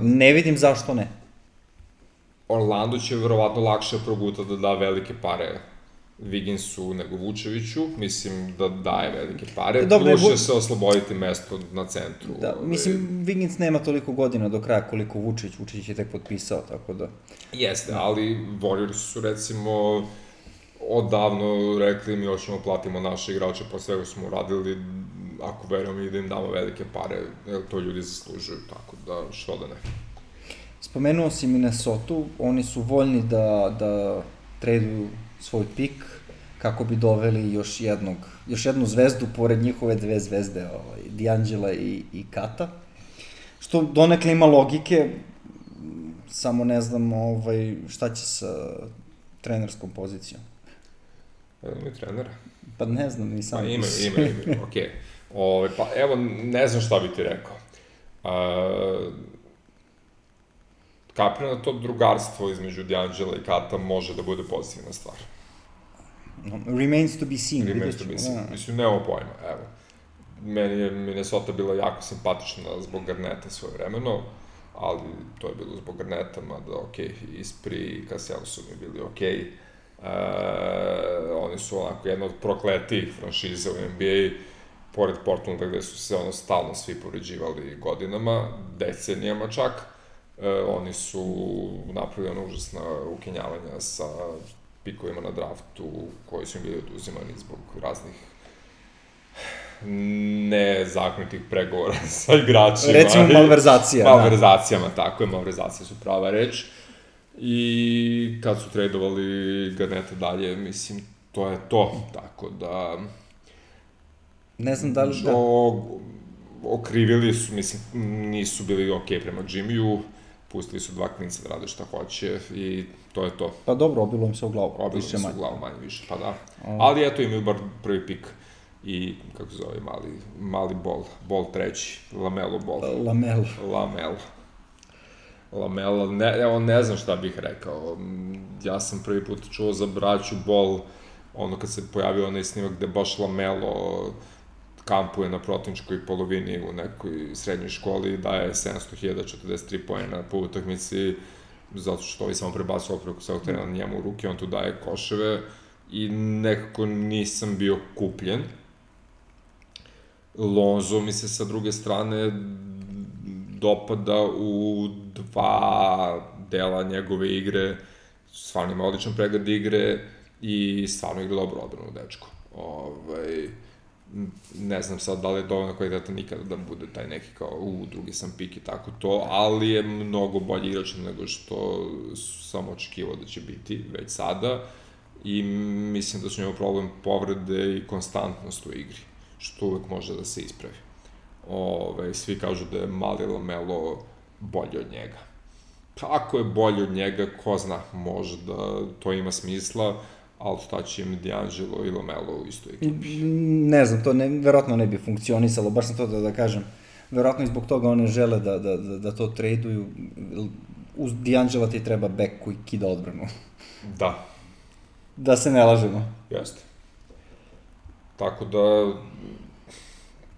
Ne 0.00 0.32
vidim 0.32 0.58
zašto 0.58 0.94
ne. 0.94 1.08
Orlando 2.48 2.98
će 2.98 3.16
verovatno 3.16 3.62
lakše 3.62 3.96
proguta 4.04 4.44
da 4.44 4.56
da 4.56 4.72
velike 4.72 5.14
pare 5.22 5.71
Viginsu 6.24 6.94
nego 6.94 7.16
Vučeviću, 7.16 7.86
mislim 7.96 8.54
da 8.58 8.68
daje 8.68 9.12
velike 9.12 9.46
pare, 9.54 9.86
Dobre, 9.86 10.16
plus 10.16 10.30
će 10.30 10.36
se 10.36 10.52
osloboditi 10.52 11.14
mesto 11.14 11.60
na 11.72 11.86
centru. 11.86 12.34
Da, 12.40 12.54
ovaj. 12.56 12.68
mislim, 12.68 13.22
Vigins 13.24 13.58
nema 13.58 13.78
toliko 13.78 14.12
godina 14.12 14.48
do 14.48 14.60
kraja 14.60 14.88
koliko 14.88 15.18
Vučević, 15.18 15.58
Vučević 15.58 15.88
je 15.88 15.94
tek 15.94 16.10
potpisao, 16.12 16.62
tako 16.68 16.92
da... 16.92 17.08
Jeste, 17.52 17.92
ali 17.94 18.38
Warriors 18.60 19.12
su 19.12 19.20
recimo 19.20 20.06
odavno 20.88 21.78
rekli 21.78 22.16
mi 22.16 22.26
hoćemo 22.26 22.58
platimo 22.64 23.00
naše 23.00 23.32
igrače 23.32 23.64
po 23.72 23.78
svega 23.78 24.04
smo 24.04 24.26
uradili, 24.26 24.78
ako 25.42 25.66
verujemo 25.66 26.00
i 26.00 26.10
da 26.10 26.18
im 26.18 26.28
damo 26.28 26.50
velike 26.50 26.84
pare, 26.92 27.16
jer 27.46 27.60
to 27.70 27.80
ljudi 27.80 28.02
zaslužuju, 28.02 28.58
tako 28.68 28.96
da 29.06 29.32
što 29.32 29.56
da 29.56 29.66
ne. 29.66 29.74
Spomenuo 30.80 31.30
si 31.30 31.46
Minnesota, 31.46 32.14
oni 32.38 32.62
su 32.62 32.80
voljni 32.80 33.22
da, 33.22 33.76
da 33.78 34.22
traduju 34.60 35.08
svoj 35.42 35.64
pik 35.76 35.92
kako 36.58 36.84
bi 36.84 36.96
doveli 36.96 37.52
još 37.52 37.80
jednog, 37.80 38.16
još 38.46 38.66
jednu 38.66 38.86
zvezdu 38.86 39.26
pored 39.36 39.62
njihove 39.62 39.94
dve 39.94 40.20
zvezde, 40.20 40.64
ovaj, 40.66 41.00
D'Angela 41.10 41.72
i, 41.72 42.02
i 42.12 42.24
Kata. 42.30 42.68
Što 43.60 43.82
donekle 43.82 44.32
ima 44.32 44.46
logike, 44.46 45.10
samo 46.30 46.64
ne 46.64 46.80
znam 46.80 47.12
ovaj, 47.12 47.76
šta 47.88 48.14
će 48.14 48.22
sa 48.22 48.54
trenerskom 49.40 49.90
pozicijom. 49.90 50.40
Ima 51.62 51.90
trenera? 52.00 52.30
Pa 52.78 52.86
ne 52.86 53.10
znam, 53.10 53.28
nisam. 53.28 53.58
Pa 53.58 53.64
ima, 53.64 53.86
ima, 54.06 54.28
ima, 54.46 54.62
okej. 54.62 54.82
Okay. 54.82 54.88
Ove, 55.34 55.68
pa 55.76 55.88
evo, 55.96 56.16
ne 56.44 56.68
znam 56.68 56.82
šta 56.82 56.98
bi 56.98 57.14
ti 57.14 57.22
rekao. 57.22 57.56
Uh, 58.24 59.12
kapiram 61.14 61.56
da 61.56 61.62
to 61.62 61.72
drugarstvo 61.72 62.50
između 62.50 62.84
D'Angela 62.84 63.36
i 63.40 63.44
Kata 63.44 63.78
može 63.78 64.14
da 64.14 64.22
bude 64.22 64.42
pozitivna 64.50 64.92
stvar. 64.92 65.16
Remains 66.66 67.18
to 67.18 67.26
be 67.26 67.38
seen. 67.38 67.66
Remains 67.66 67.98
to 67.98 68.04
be 68.04 68.18
seen. 68.18 68.36
Da. 68.36 68.50
Mislim, 68.50 68.76
nema 68.76 69.00
pojma, 69.04 69.34
evo. 69.50 69.60
Meni 70.44 70.80
je 70.80 70.90
Minnesota 70.90 71.52
bila 71.52 71.74
jako 71.74 72.02
simpatična 72.02 72.64
zbog 72.80 73.04
Garneta 73.04 73.50
svoje 73.50 73.74
vremeno, 73.74 74.22
ali 74.74 75.00
to 75.38 75.48
je 75.48 75.54
bilo 75.54 75.76
zbog 75.76 75.96
Garneta, 75.96 76.40
mada 76.40 76.76
ok, 76.76 76.98
Ispri 77.38 77.76
i 77.76 78.06
Cassell 78.08 78.44
su 78.44 78.62
mi 78.70 78.76
bili 78.86 79.00
ok, 79.00 79.20
oni 81.44 81.58
su 81.58 81.80
onako 81.80 82.08
jedna 82.08 82.26
od 82.26 82.32
prokletijih 82.40 83.14
franšiza 83.20 83.70
u 83.70 83.74
NBA, 83.74 84.38
pored 84.94 85.16
Portlanda 85.24 85.66
gde 85.66 85.82
su 85.82 85.98
se 85.98 86.16
ono 86.16 86.32
stalno 86.32 86.74
svi 86.74 86.94
poređivali 86.94 87.76
godinama, 87.80 88.48
decenijama 88.78 89.48
čak, 89.48 89.72
e, 90.38 90.48
oni 90.48 90.92
su 90.92 91.24
napravili 91.92 92.30
ono 92.30 92.46
užasna 92.46 92.80
ukenjavanja 93.18 93.80
sa 93.80 94.04
pikovima 94.84 95.20
na 95.20 95.30
draftu 95.30 95.84
koji 96.30 96.46
su 96.46 96.58
im 96.58 96.64
bili 96.64 96.82
oduzimani 96.86 97.32
zbog 97.38 97.58
raznih 97.82 98.14
nezakonitih 100.48 101.40
pregovora 101.50 101.94
sa 102.20 102.34
igračima. 102.34 102.92
Recimo 102.92 103.28
malverzacija. 103.32 104.04
Malverzacijama, 104.14 104.88
da. 104.88 104.94
tako 104.94 105.22
je, 105.22 105.26
malverzacije 105.26 105.86
su 105.86 105.94
prava 106.00 106.30
reč. 106.30 106.64
I 107.38 108.40
kad 108.42 108.60
su 108.60 108.70
tradovali 108.70 109.70
Garneta 109.78 110.14
dalje, 110.14 110.56
mislim, 110.56 111.00
to 111.32 111.50
je 111.50 111.58
to. 111.68 112.08
Tako 112.12 112.50
da... 112.50 112.98
Ne 114.58 114.74
znam 114.74 114.94
da 114.94 115.04
li... 115.04 115.22
Da. 115.24 115.32
O, 115.34 115.82
okrivili 116.64 117.34
su, 117.34 117.54
mislim, 117.54 117.82
nisu 118.30 118.64
bili 118.64 118.90
okej 118.90 119.18
okay 119.18 119.22
prema 119.22 119.42
Jimmyu, 119.42 119.98
pustili 120.52 120.80
su 120.80 120.92
dva 120.92 121.08
klinca 121.08 121.42
da 121.42 121.54
rade 121.54 121.66
šta 121.66 121.84
hoće 121.90 122.40
i 122.54 122.84
to 123.12 123.24
je 123.24 123.36
to. 123.36 123.52
Pa 123.64 123.74
dobro, 123.74 124.02
obilo 124.02 124.26
im 124.26 124.34
se 124.34 124.46
u 124.46 124.48
glavu. 124.48 124.74
Obilo 124.78 124.96
im 124.96 125.02
se 125.02 125.16
u 125.16 125.38
glavu 125.38 125.58
manje 125.60 125.80
više, 125.80 126.04
pa 126.08 126.16
da. 126.16 126.34
Ali 126.78 127.06
eto 127.06 127.22
imaju 127.22 127.42
bar 127.42 127.56
prvi 127.82 128.06
pik 128.06 128.26
i, 128.84 129.14
kako 129.36 129.50
se 129.50 129.56
zove, 129.56 129.80
mali, 129.80 130.18
mali 130.40 130.74
bol, 130.74 131.04
bol 131.28 131.52
treći, 131.52 132.00
lamelo 132.12 132.58
bol. 132.58 132.80
Lamelo. 133.06 133.44
Lamelo. 133.72 134.16
Lamelo, 135.52 136.12
ne, 136.12 136.36
evo 136.38 136.58
ne 136.58 136.82
znam 136.82 136.96
šta 136.96 137.16
bih 137.16 137.38
rekao. 137.38 137.96
Ja 138.62 138.80
sam 138.80 139.02
prvi 139.04 139.24
put 139.24 139.50
čuo 139.50 139.72
za 139.72 139.86
braću 139.86 140.34
bol, 140.46 140.80
ono 141.34 141.58
kad 141.58 141.70
se 141.70 141.92
pojavio 141.92 142.28
onaj 142.28 142.44
snimak 142.44 142.72
gde 142.72 142.86
baš 142.86 143.18
Lamelo 143.18 144.04
kampuje 144.84 145.30
na 145.30 145.38
protivničkoj 145.38 146.06
polovini 146.06 146.60
u 146.68 146.72
nekoj 146.72 147.30
srednjoj 147.34 147.68
školi 147.68 148.12
i 148.12 148.16
daje 148.16 148.50
700.043 148.50 149.86
pojena 149.86 150.22
po 150.30 150.38
utakmici 150.38 151.14
zato 151.74 152.02
što 152.02 152.24
ovi 152.24 152.34
samo 152.34 152.52
prebacu 152.52 152.94
opreko 152.94 153.20
svog 153.20 153.42
terena 153.44 153.72
njemu 153.72 153.98
u 153.98 154.02
ruke, 154.02 154.28
on 154.28 154.36
tu 154.36 154.46
daje 154.46 154.80
koševe 154.84 155.40
i 155.92 156.08
nekako 156.08 156.86
nisam 156.86 157.56
bio 157.58 157.78
kupljen. 157.94 158.42
Lonzo 160.38 161.00
mi 161.00 161.12
se 161.12 161.28
sa 161.28 161.44
druge 161.44 161.72
strane 161.72 162.32
dopada 163.60 164.22
u 164.36 164.88
dva 165.14 166.20
dela 166.50 166.82
njegove 166.82 167.28
igre, 167.28 167.76
stvarno 168.32 168.72
ima 168.72 168.84
odličan 168.84 169.14
pregled 169.16 169.48
igre 169.48 169.98
i 170.42 170.86
stvarno 170.88 171.22
igra 171.22 171.36
dobro 171.36 171.60
odbranu 171.60 171.92
dečko. 171.94 172.28
Ovaj, 172.56 173.48
ne 174.58 174.82
znam 174.82 174.98
sad 174.98 175.22
da 175.22 175.30
li 175.30 175.40
je 175.40 175.46
dovoljno 175.46 175.76
kvalitetan 175.76 176.14
nikada 176.14 176.42
da 176.42 176.56
bude 176.56 176.86
taj 176.92 177.08
neki 177.08 177.26
kao 177.38 177.58
u 177.60 177.86
drugi 177.90 178.12
sam 178.12 178.34
pik 178.38 178.56
i 178.56 178.60
tako 178.60 178.90
to, 178.98 179.26
ali 179.28 179.68
je 179.68 179.82
mnogo 179.82 180.40
bolji 180.40 180.68
igrač 180.68 180.94
nego 181.04 181.26
što 181.26 181.86
sam 182.42 182.68
očekivao 182.68 183.16
da 183.16 183.26
će 183.26 183.40
biti 183.40 183.84
već 183.92 184.10
sada 184.10 184.64
i 185.24 185.42
mislim 185.42 186.22
da 186.22 186.30
su 186.30 186.40
njemu 186.40 186.54
problem 186.54 186.90
povrede 187.04 187.76
i 187.76 187.86
konstantnost 187.86 188.66
u 188.66 188.72
igri, 188.72 189.00
što 189.38 189.66
uvek 189.66 189.88
može 189.88 190.14
da 190.14 190.24
se 190.24 190.40
ispravi. 190.40 190.74
Ove, 191.48 192.14
svi 192.14 192.38
kažu 192.38 192.64
da 192.72 192.78
je 192.78 192.86
mali 192.86 193.26
Lamelo 193.26 194.02
bolji 194.40 194.78
od 194.78 194.92
njega. 194.92 195.18
Kako 196.00 196.38
je 196.38 196.44
bolji 196.44 196.82
od 196.82 196.92
njega, 196.92 197.26
ko 197.44 197.58
zna, 197.58 197.80
možda 197.92 198.80
to 198.98 199.12
ima 199.12 199.32
smisla, 199.32 200.02
ali 200.42 200.58
šta 200.64 200.82
će 200.82 201.02
im 201.02 201.18
D'Angelo 201.24 201.86
i 201.86 201.90
Lamelo 201.90 202.42
u 202.44 202.46
istoj 202.46 202.72
ekipi? 202.74 203.08
Ne 203.68 203.86
znam, 203.86 204.04
to 204.04 204.12
ne, 204.12 204.28
verovatno 204.28 204.76
ne 204.76 204.86
bi 204.86 204.98
funkcionisalo, 204.98 205.70
baš 205.70 205.86
sam 205.86 205.96
to 205.96 206.06
da, 206.06 206.20
da 206.20 206.32
kažem. 206.32 206.64
Verovatno 207.10 207.44
i 207.44 207.46
zbog 207.46 207.66
toga 207.66 207.88
one 207.88 208.06
žele 208.06 208.40
da, 208.40 208.58
da, 208.58 208.76
da, 208.76 208.98
da 208.98 209.12
to 209.12 209.26
traduju. 209.26 209.86
Uz 210.96 211.12
D'Angela 211.12 211.70
ti 211.70 211.84
treba 211.84 212.08
back 212.08 212.32
koji 212.44 212.56
kida 212.64 212.86
odbranu. 212.86 213.26
Da. 213.98 214.26
Da 215.16 215.36
se 215.36 215.50
ne 215.50 215.64
lažemo. 215.64 216.14
Jeste. 216.30 216.60
Tako 218.16 218.44
da, 218.44 218.92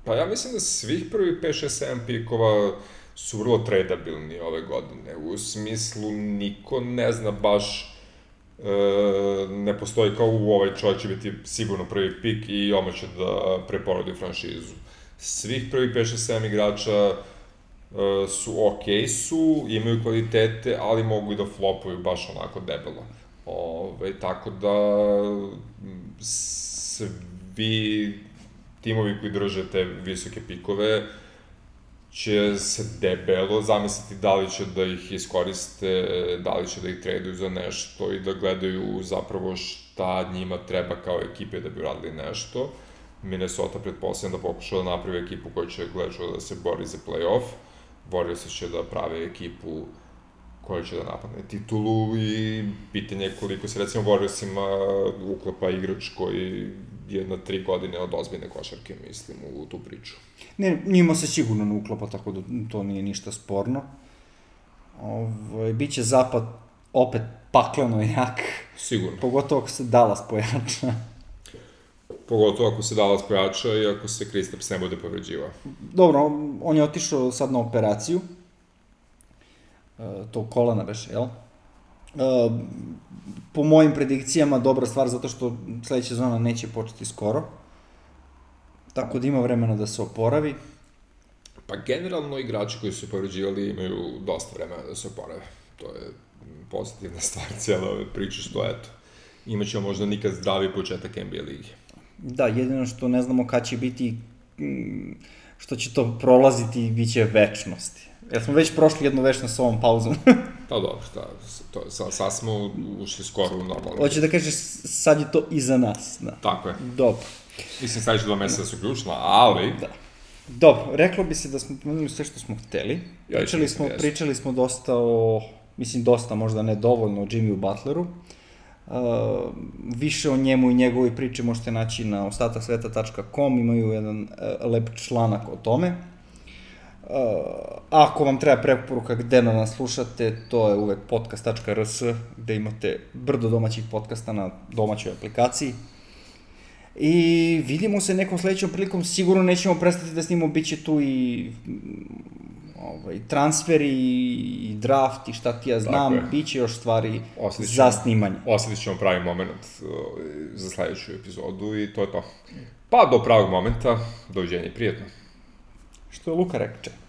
pa 0.05 0.15
ja 0.15 0.27
mislim 0.27 0.53
da 0.53 0.61
svih 0.61 1.05
prvi 1.11 1.41
5, 1.43 1.65
6, 1.65 1.85
7 1.85 2.07
pikova 2.07 2.73
su 3.15 3.39
vrlo 3.39 3.59
tradabilni 3.59 4.41
ove 4.41 4.63
godine. 4.63 5.17
U 5.17 5.39
smislu, 5.39 6.13
niko 6.13 6.81
ne 6.81 7.13
zna 7.13 7.31
baš 7.31 7.94
e, 8.59 9.49
ne 9.49 9.79
postoji 9.79 10.17
kao 10.17 10.27
u 10.27 10.53
ovaj 10.53 10.75
čovjek 10.75 11.01
će 11.01 11.09
biti 11.09 11.33
sigurno 11.45 11.85
prvi 11.85 12.23
pik 12.23 12.45
i 12.49 12.73
oma 12.73 12.93
će 12.93 13.07
da 13.19 13.59
preporodi 13.69 14.15
franšizu. 14.15 14.75
Svih 15.19 15.69
prvi 15.71 15.95
5-6-7 15.95 16.47
igrača 16.47 16.93
e, 16.93 17.15
su 18.29 18.67
ok 18.67 19.09
su, 19.09 19.67
imaju 19.69 20.03
kvalitete, 20.03 20.77
ali 20.81 21.03
mogu 21.03 21.33
i 21.33 21.37
da 21.37 21.47
flopuju 21.57 21.99
baš 21.99 22.31
onako 22.37 22.61
debelo. 22.61 23.07
Ove, 23.47 24.19
tako 24.21 24.51
da 24.51 24.75
svi 26.21 28.19
timovi 28.81 29.17
koji 29.21 29.33
drže 29.33 29.71
te 29.71 29.85
visoke 29.85 30.41
pikove 30.49 31.03
će 32.15 32.57
se 32.59 32.85
debelo 33.01 33.63
zamisliti 33.63 34.23
da 34.23 34.35
li 34.35 34.51
će 34.51 34.65
da 34.77 34.85
ih 34.85 35.13
iskoriste, 35.13 36.07
da 36.45 36.55
li 36.55 36.69
će 36.69 36.81
da 36.81 36.89
ih 36.89 37.01
traduju 37.03 37.35
za 37.35 37.49
nešto 37.49 38.13
i 38.13 38.21
da 38.21 38.33
gledaju 38.33 39.03
zapravo 39.03 39.57
šta 39.57 40.31
njima 40.33 40.59
treba 40.59 40.97
kao 40.97 41.21
ekipe 41.33 41.61
da 41.61 41.69
bi 41.69 41.81
uradili 41.81 42.13
nešto. 42.13 42.73
Minnesota 43.23 43.79
pretpostavljam 43.79 44.41
da 44.41 44.49
pokušao 44.49 44.83
da 44.83 44.91
napravi 44.91 45.19
ekipu 45.19 45.49
koja 45.55 45.69
će 45.69 45.87
gledati 45.95 46.19
da 46.35 46.41
se 46.41 46.55
bori 46.65 46.87
za 46.87 46.99
playoff. 47.07 47.45
Warriors 48.11 48.59
će 48.59 48.69
da 48.69 48.83
prave 48.83 49.25
ekipu 49.25 49.87
koja 50.67 50.85
će 50.85 50.97
da 50.97 51.05
napadne 51.05 51.49
titulu 51.49 52.17
i 52.17 52.65
pitanje 52.93 53.25
je 53.25 53.37
koliko 53.41 53.69
se 53.69 53.79
recimo 53.79 54.05
Warriorsima 54.11 54.67
uklapa 55.37 55.71
igrač 55.71 56.09
koji 56.09 56.71
je 57.09 57.27
na 57.27 57.37
tri 57.37 57.63
godine 57.63 57.99
od 57.99 58.11
ozbiljne 58.15 58.49
košarke, 58.49 58.95
mislim, 59.09 59.39
u 59.55 59.67
tu 59.67 59.79
priču. 59.79 60.15
Ne, 60.57 60.83
njima 60.87 61.15
se 61.15 61.27
sigurno 61.27 61.65
ne 61.65 61.75
uklapa, 61.75 62.07
tako 62.07 62.33
da 62.33 62.41
to 62.71 62.83
nije 62.83 63.03
ništa 63.03 63.33
sporno. 63.33 63.83
Ovo, 65.03 65.33
ovaj, 65.55 65.73
biće 65.73 66.03
zapad 66.03 66.43
opet 66.93 67.23
pakleno 67.53 68.03
jak. 68.03 68.41
Sigurno. 68.77 69.21
Pogotovo 69.21 69.61
ako 69.61 69.71
se 69.71 69.85
Dallas 69.85 70.23
pojača. 70.31 70.95
Pogotovo 72.29 72.69
ako 72.69 72.83
se 72.83 72.95
Dallas 72.95 73.23
pojača 73.29 73.69
i 73.69 73.87
ako 73.87 74.09
se 74.09 74.31
Kristaps 74.31 74.71
ne 74.71 74.79
bude 74.79 74.97
povređiva. 74.97 75.49
Dobro, 75.93 76.31
on 76.63 76.77
je 76.77 76.83
otišao 76.83 77.33
sad 77.33 77.53
na 77.53 77.59
operaciju. 77.59 78.21
E, 79.99 80.03
to 80.33 80.47
kolana 80.51 80.85
beš, 80.85 81.09
jel? 81.11 81.23
E, 81.23 81.29
po 83.53 83.63
mojim 83.63 83.95
predikcijama 83.95 84.59
dobra 84.59 84.87
stvar 84.87 85.09
zato 85.09 85.29
što 85.29 85.57
sledeća 85.87 86.09
sezona 86.09 86.39
neće 86.39 86.69
početi 86.69 87.05
skoro. 87.05 87.45
Tako 88.93 89.19
da 89.19 89.27
ima 89.27 89.41
vremena 89.41 89.77
da 89.77 89.87
se 89.87 90.03
oporavi. 90.03 90.55
Pa 91.67 91.77
generalno 91.77 92.39
igrači 92.39 92.79
koji 92.81 92.93
su 92.93 93.11
povređivali 93.11 93.71
imaju 93.71 93.97
dosta 94.27 94.57
vremena 94.57 94.83
da 94.83 94.95
se 94.95 95.09
oporave. 95.09 95.43
To 95.77 95.87
je 95.87 96.11
pozitivna 96.71 97.21
stvar 97.21 97.47
cijela 97.59 97.91
ove 97.91 98.05
priče 98.15 98.43
što 98.43 98.65
eto. 98.65 98.89
Imaće 99.47 99.81
možda 99.81 100.07
nikad 100.07 100.33
zdravi 100.33 100.73
početak 100.75 101.17
NBA 101.17 101.43
ligi. 101.43 101.69
Da, 102.19 102.47
jedino 102.47 102.87
što 102.87 103.09
ne 103.09 103.23
znamo 103.23 103.47
kad 103.47 103.67
će 103.67 103.77
biti 103.77 104.15
mm, 104.59 105.13
što 105.59 105.77
će 105.77 105.95
to 105.95 106.19
prolaziti 106.21 106.87
i 106.87 106.91
bit 106.91 107.13
će 107.13 107.25
večnosti. 107.25 108.09
Jer 108.33 108.43
smo 108.43 108.55
već 108.55 108.75
prošli 108.75 109.07
jednu 109.07 109.23
večnost 109.23 109.57
s 109.57 109.59
ovom 109.59 109.81
pauzom. 109.81 110.17
pa 110.69 110.75
dobro, 110.75 111.01
šta, 111.11 111.29
to, 111.71 111.91
sad, 111.91 112.13
sad 112.13 112.33
smo 112.33 112.71
ušli 113.01 113.25
skoro 113.25 113.57
u 113.57 113.65
normalno. 113.65 113.97
Hoće 113.99 114.21
da 114.21 114.29
kažeš, 114.29 114.55
sad 114.85 115.21
je 115.21 115.33
to 115.33 115.47
iza 115.51 115.77
nas. 115.77 116.19
Da. 116.21 116.31
Tako 116.31 116.69
je. 116.69 116.75
Dobro. 116.97 117.23
Mislim, 117.83 118.03
sledeće 118.03 118.25
dva 118.25 118.37
meseca 118.37 118.65
su 118.65 118.77
ključna, 118.81 119.13
ali... 119.17 119.73
Da. 119.81 119.89
Dobro, 120.49 120.85
reklo 120.93 121.25
bi 121.25 121.35
se 121.35 121.49
da 121.49 121.59
smo 121.59 121.77
pomenuli 121.83 122.09
sve 122.09 122.25
što 122.25 122.39
smo 122.39 122.57
hteli. 122.57 123.01
Ja, 123.29 123.39
pričali, 123.39 123.69
smo, 123.69 123.85
jesno. 123.85 123.99
pričali 123.99 124.35
smo 124.35 124.53
dosta 124.53 124.95
o, 124.97 125.43
mislim 125.77 126.05
dosta, 126.05 126.35
možda 126.35 126.63
ne 126.63 126.75
dovoljno 126.75 127.23
o 127.23 127.27
Jimmyu 127.27 127.57
Butleru. 127.57 128.07
Uh, 128.87 128.95
više 129.97 130.31
o 130.31 130.37
njemu 130.37 130.71
i 130.71 130.75
njegovoj 130.75 131.17
priči 131.17 131.43
možete 131.43 131.73
naći 131.73 132.05
na 132.05 132.27
ostataksveta.com, 132.27 133.59
imaju 133.59 133.93
jedan 133.93 134.23
uh, 134.23 134.71
lep 134.73 134.91
članak 134.97 135.49
o 135.49 135.57
tome. 135.57 136.14
Uh, 137.09 137.17
ako 137.91 138.25
vam 138.25 138.41
treba 138.41 138.63
preporuka 138.63 139.15
gde 139.15 139.43
na 139.43 139.53
nas 139.53 139.77
slušate, 139.77 140.37
to 140.49 140.69
je 140.69 140.75
uvek 140.77 140.99
podcast.rs, 141.09 142.03
gde 142.37 142.57
imate 142.57 143.01
brdo 143.13 143.49
domaćih 143.49 143.85
podcasta 143.91 144.33
na 144.33 144.51
domaćoj 144.73 145.13
aplikaciji. 145.13 145.73
I 146.97 147.13
vidimo 147.67 148.01
se 148.01 148.15
nekom 148.15 148.39
sledećom 148.39 148.71
prilikom, 148.71 149.05
sigurno 149.05 149.43
nećemo 149.43 149.75
prestati 149.75 150.15
da 150.15 150.23
snimamo, 150.23 150.53
bit 150.53 150.67
će 150.67 150.85
tu 150.85 151.01
i 151.01 151.53
ovaj, 152.83 153.21
transferi 153.29 153.91
i 154.71 154.75
draft 154.75 155.29
i 155.29 155.33
šta 155.33 155.61
ti 155.61 155.71
ja 155.71 155.81
znam, 155.81 156.29
bit 156.31 156.47
će 156.47 156.59
još 156.59 156.77
stvari 156.79 157.21
Osjetit 157.41 157.75
ćemo- 157.75 157.91
za 157.91 157.93
snimanje. 157.93 158.37
Osjetit 158.47 158.83
ćemo 158.83 158.97
pravi 158.99 159.25
moment 159.25 159.51
uh, 159.83 159.89
za 160.55 160.71
sledeću 160.71 161.13
epizodu 161.13 161.79
i 161.79 161.93
to 161.95 162.01
je 162.01 162.13
to. 162.13 162.25
Pa 162.91 163.09
do 163.11 163.23
pravog 163.23 163.51
momenta, 163.51 163.99
doviđenja 164.29 164.65
i 164.65 164.75
prijetno. 164.75 165.05
Što 166.15 166.31
je 166.31 166.37
Luka 166.37 166.59
reče. 166.59 167.04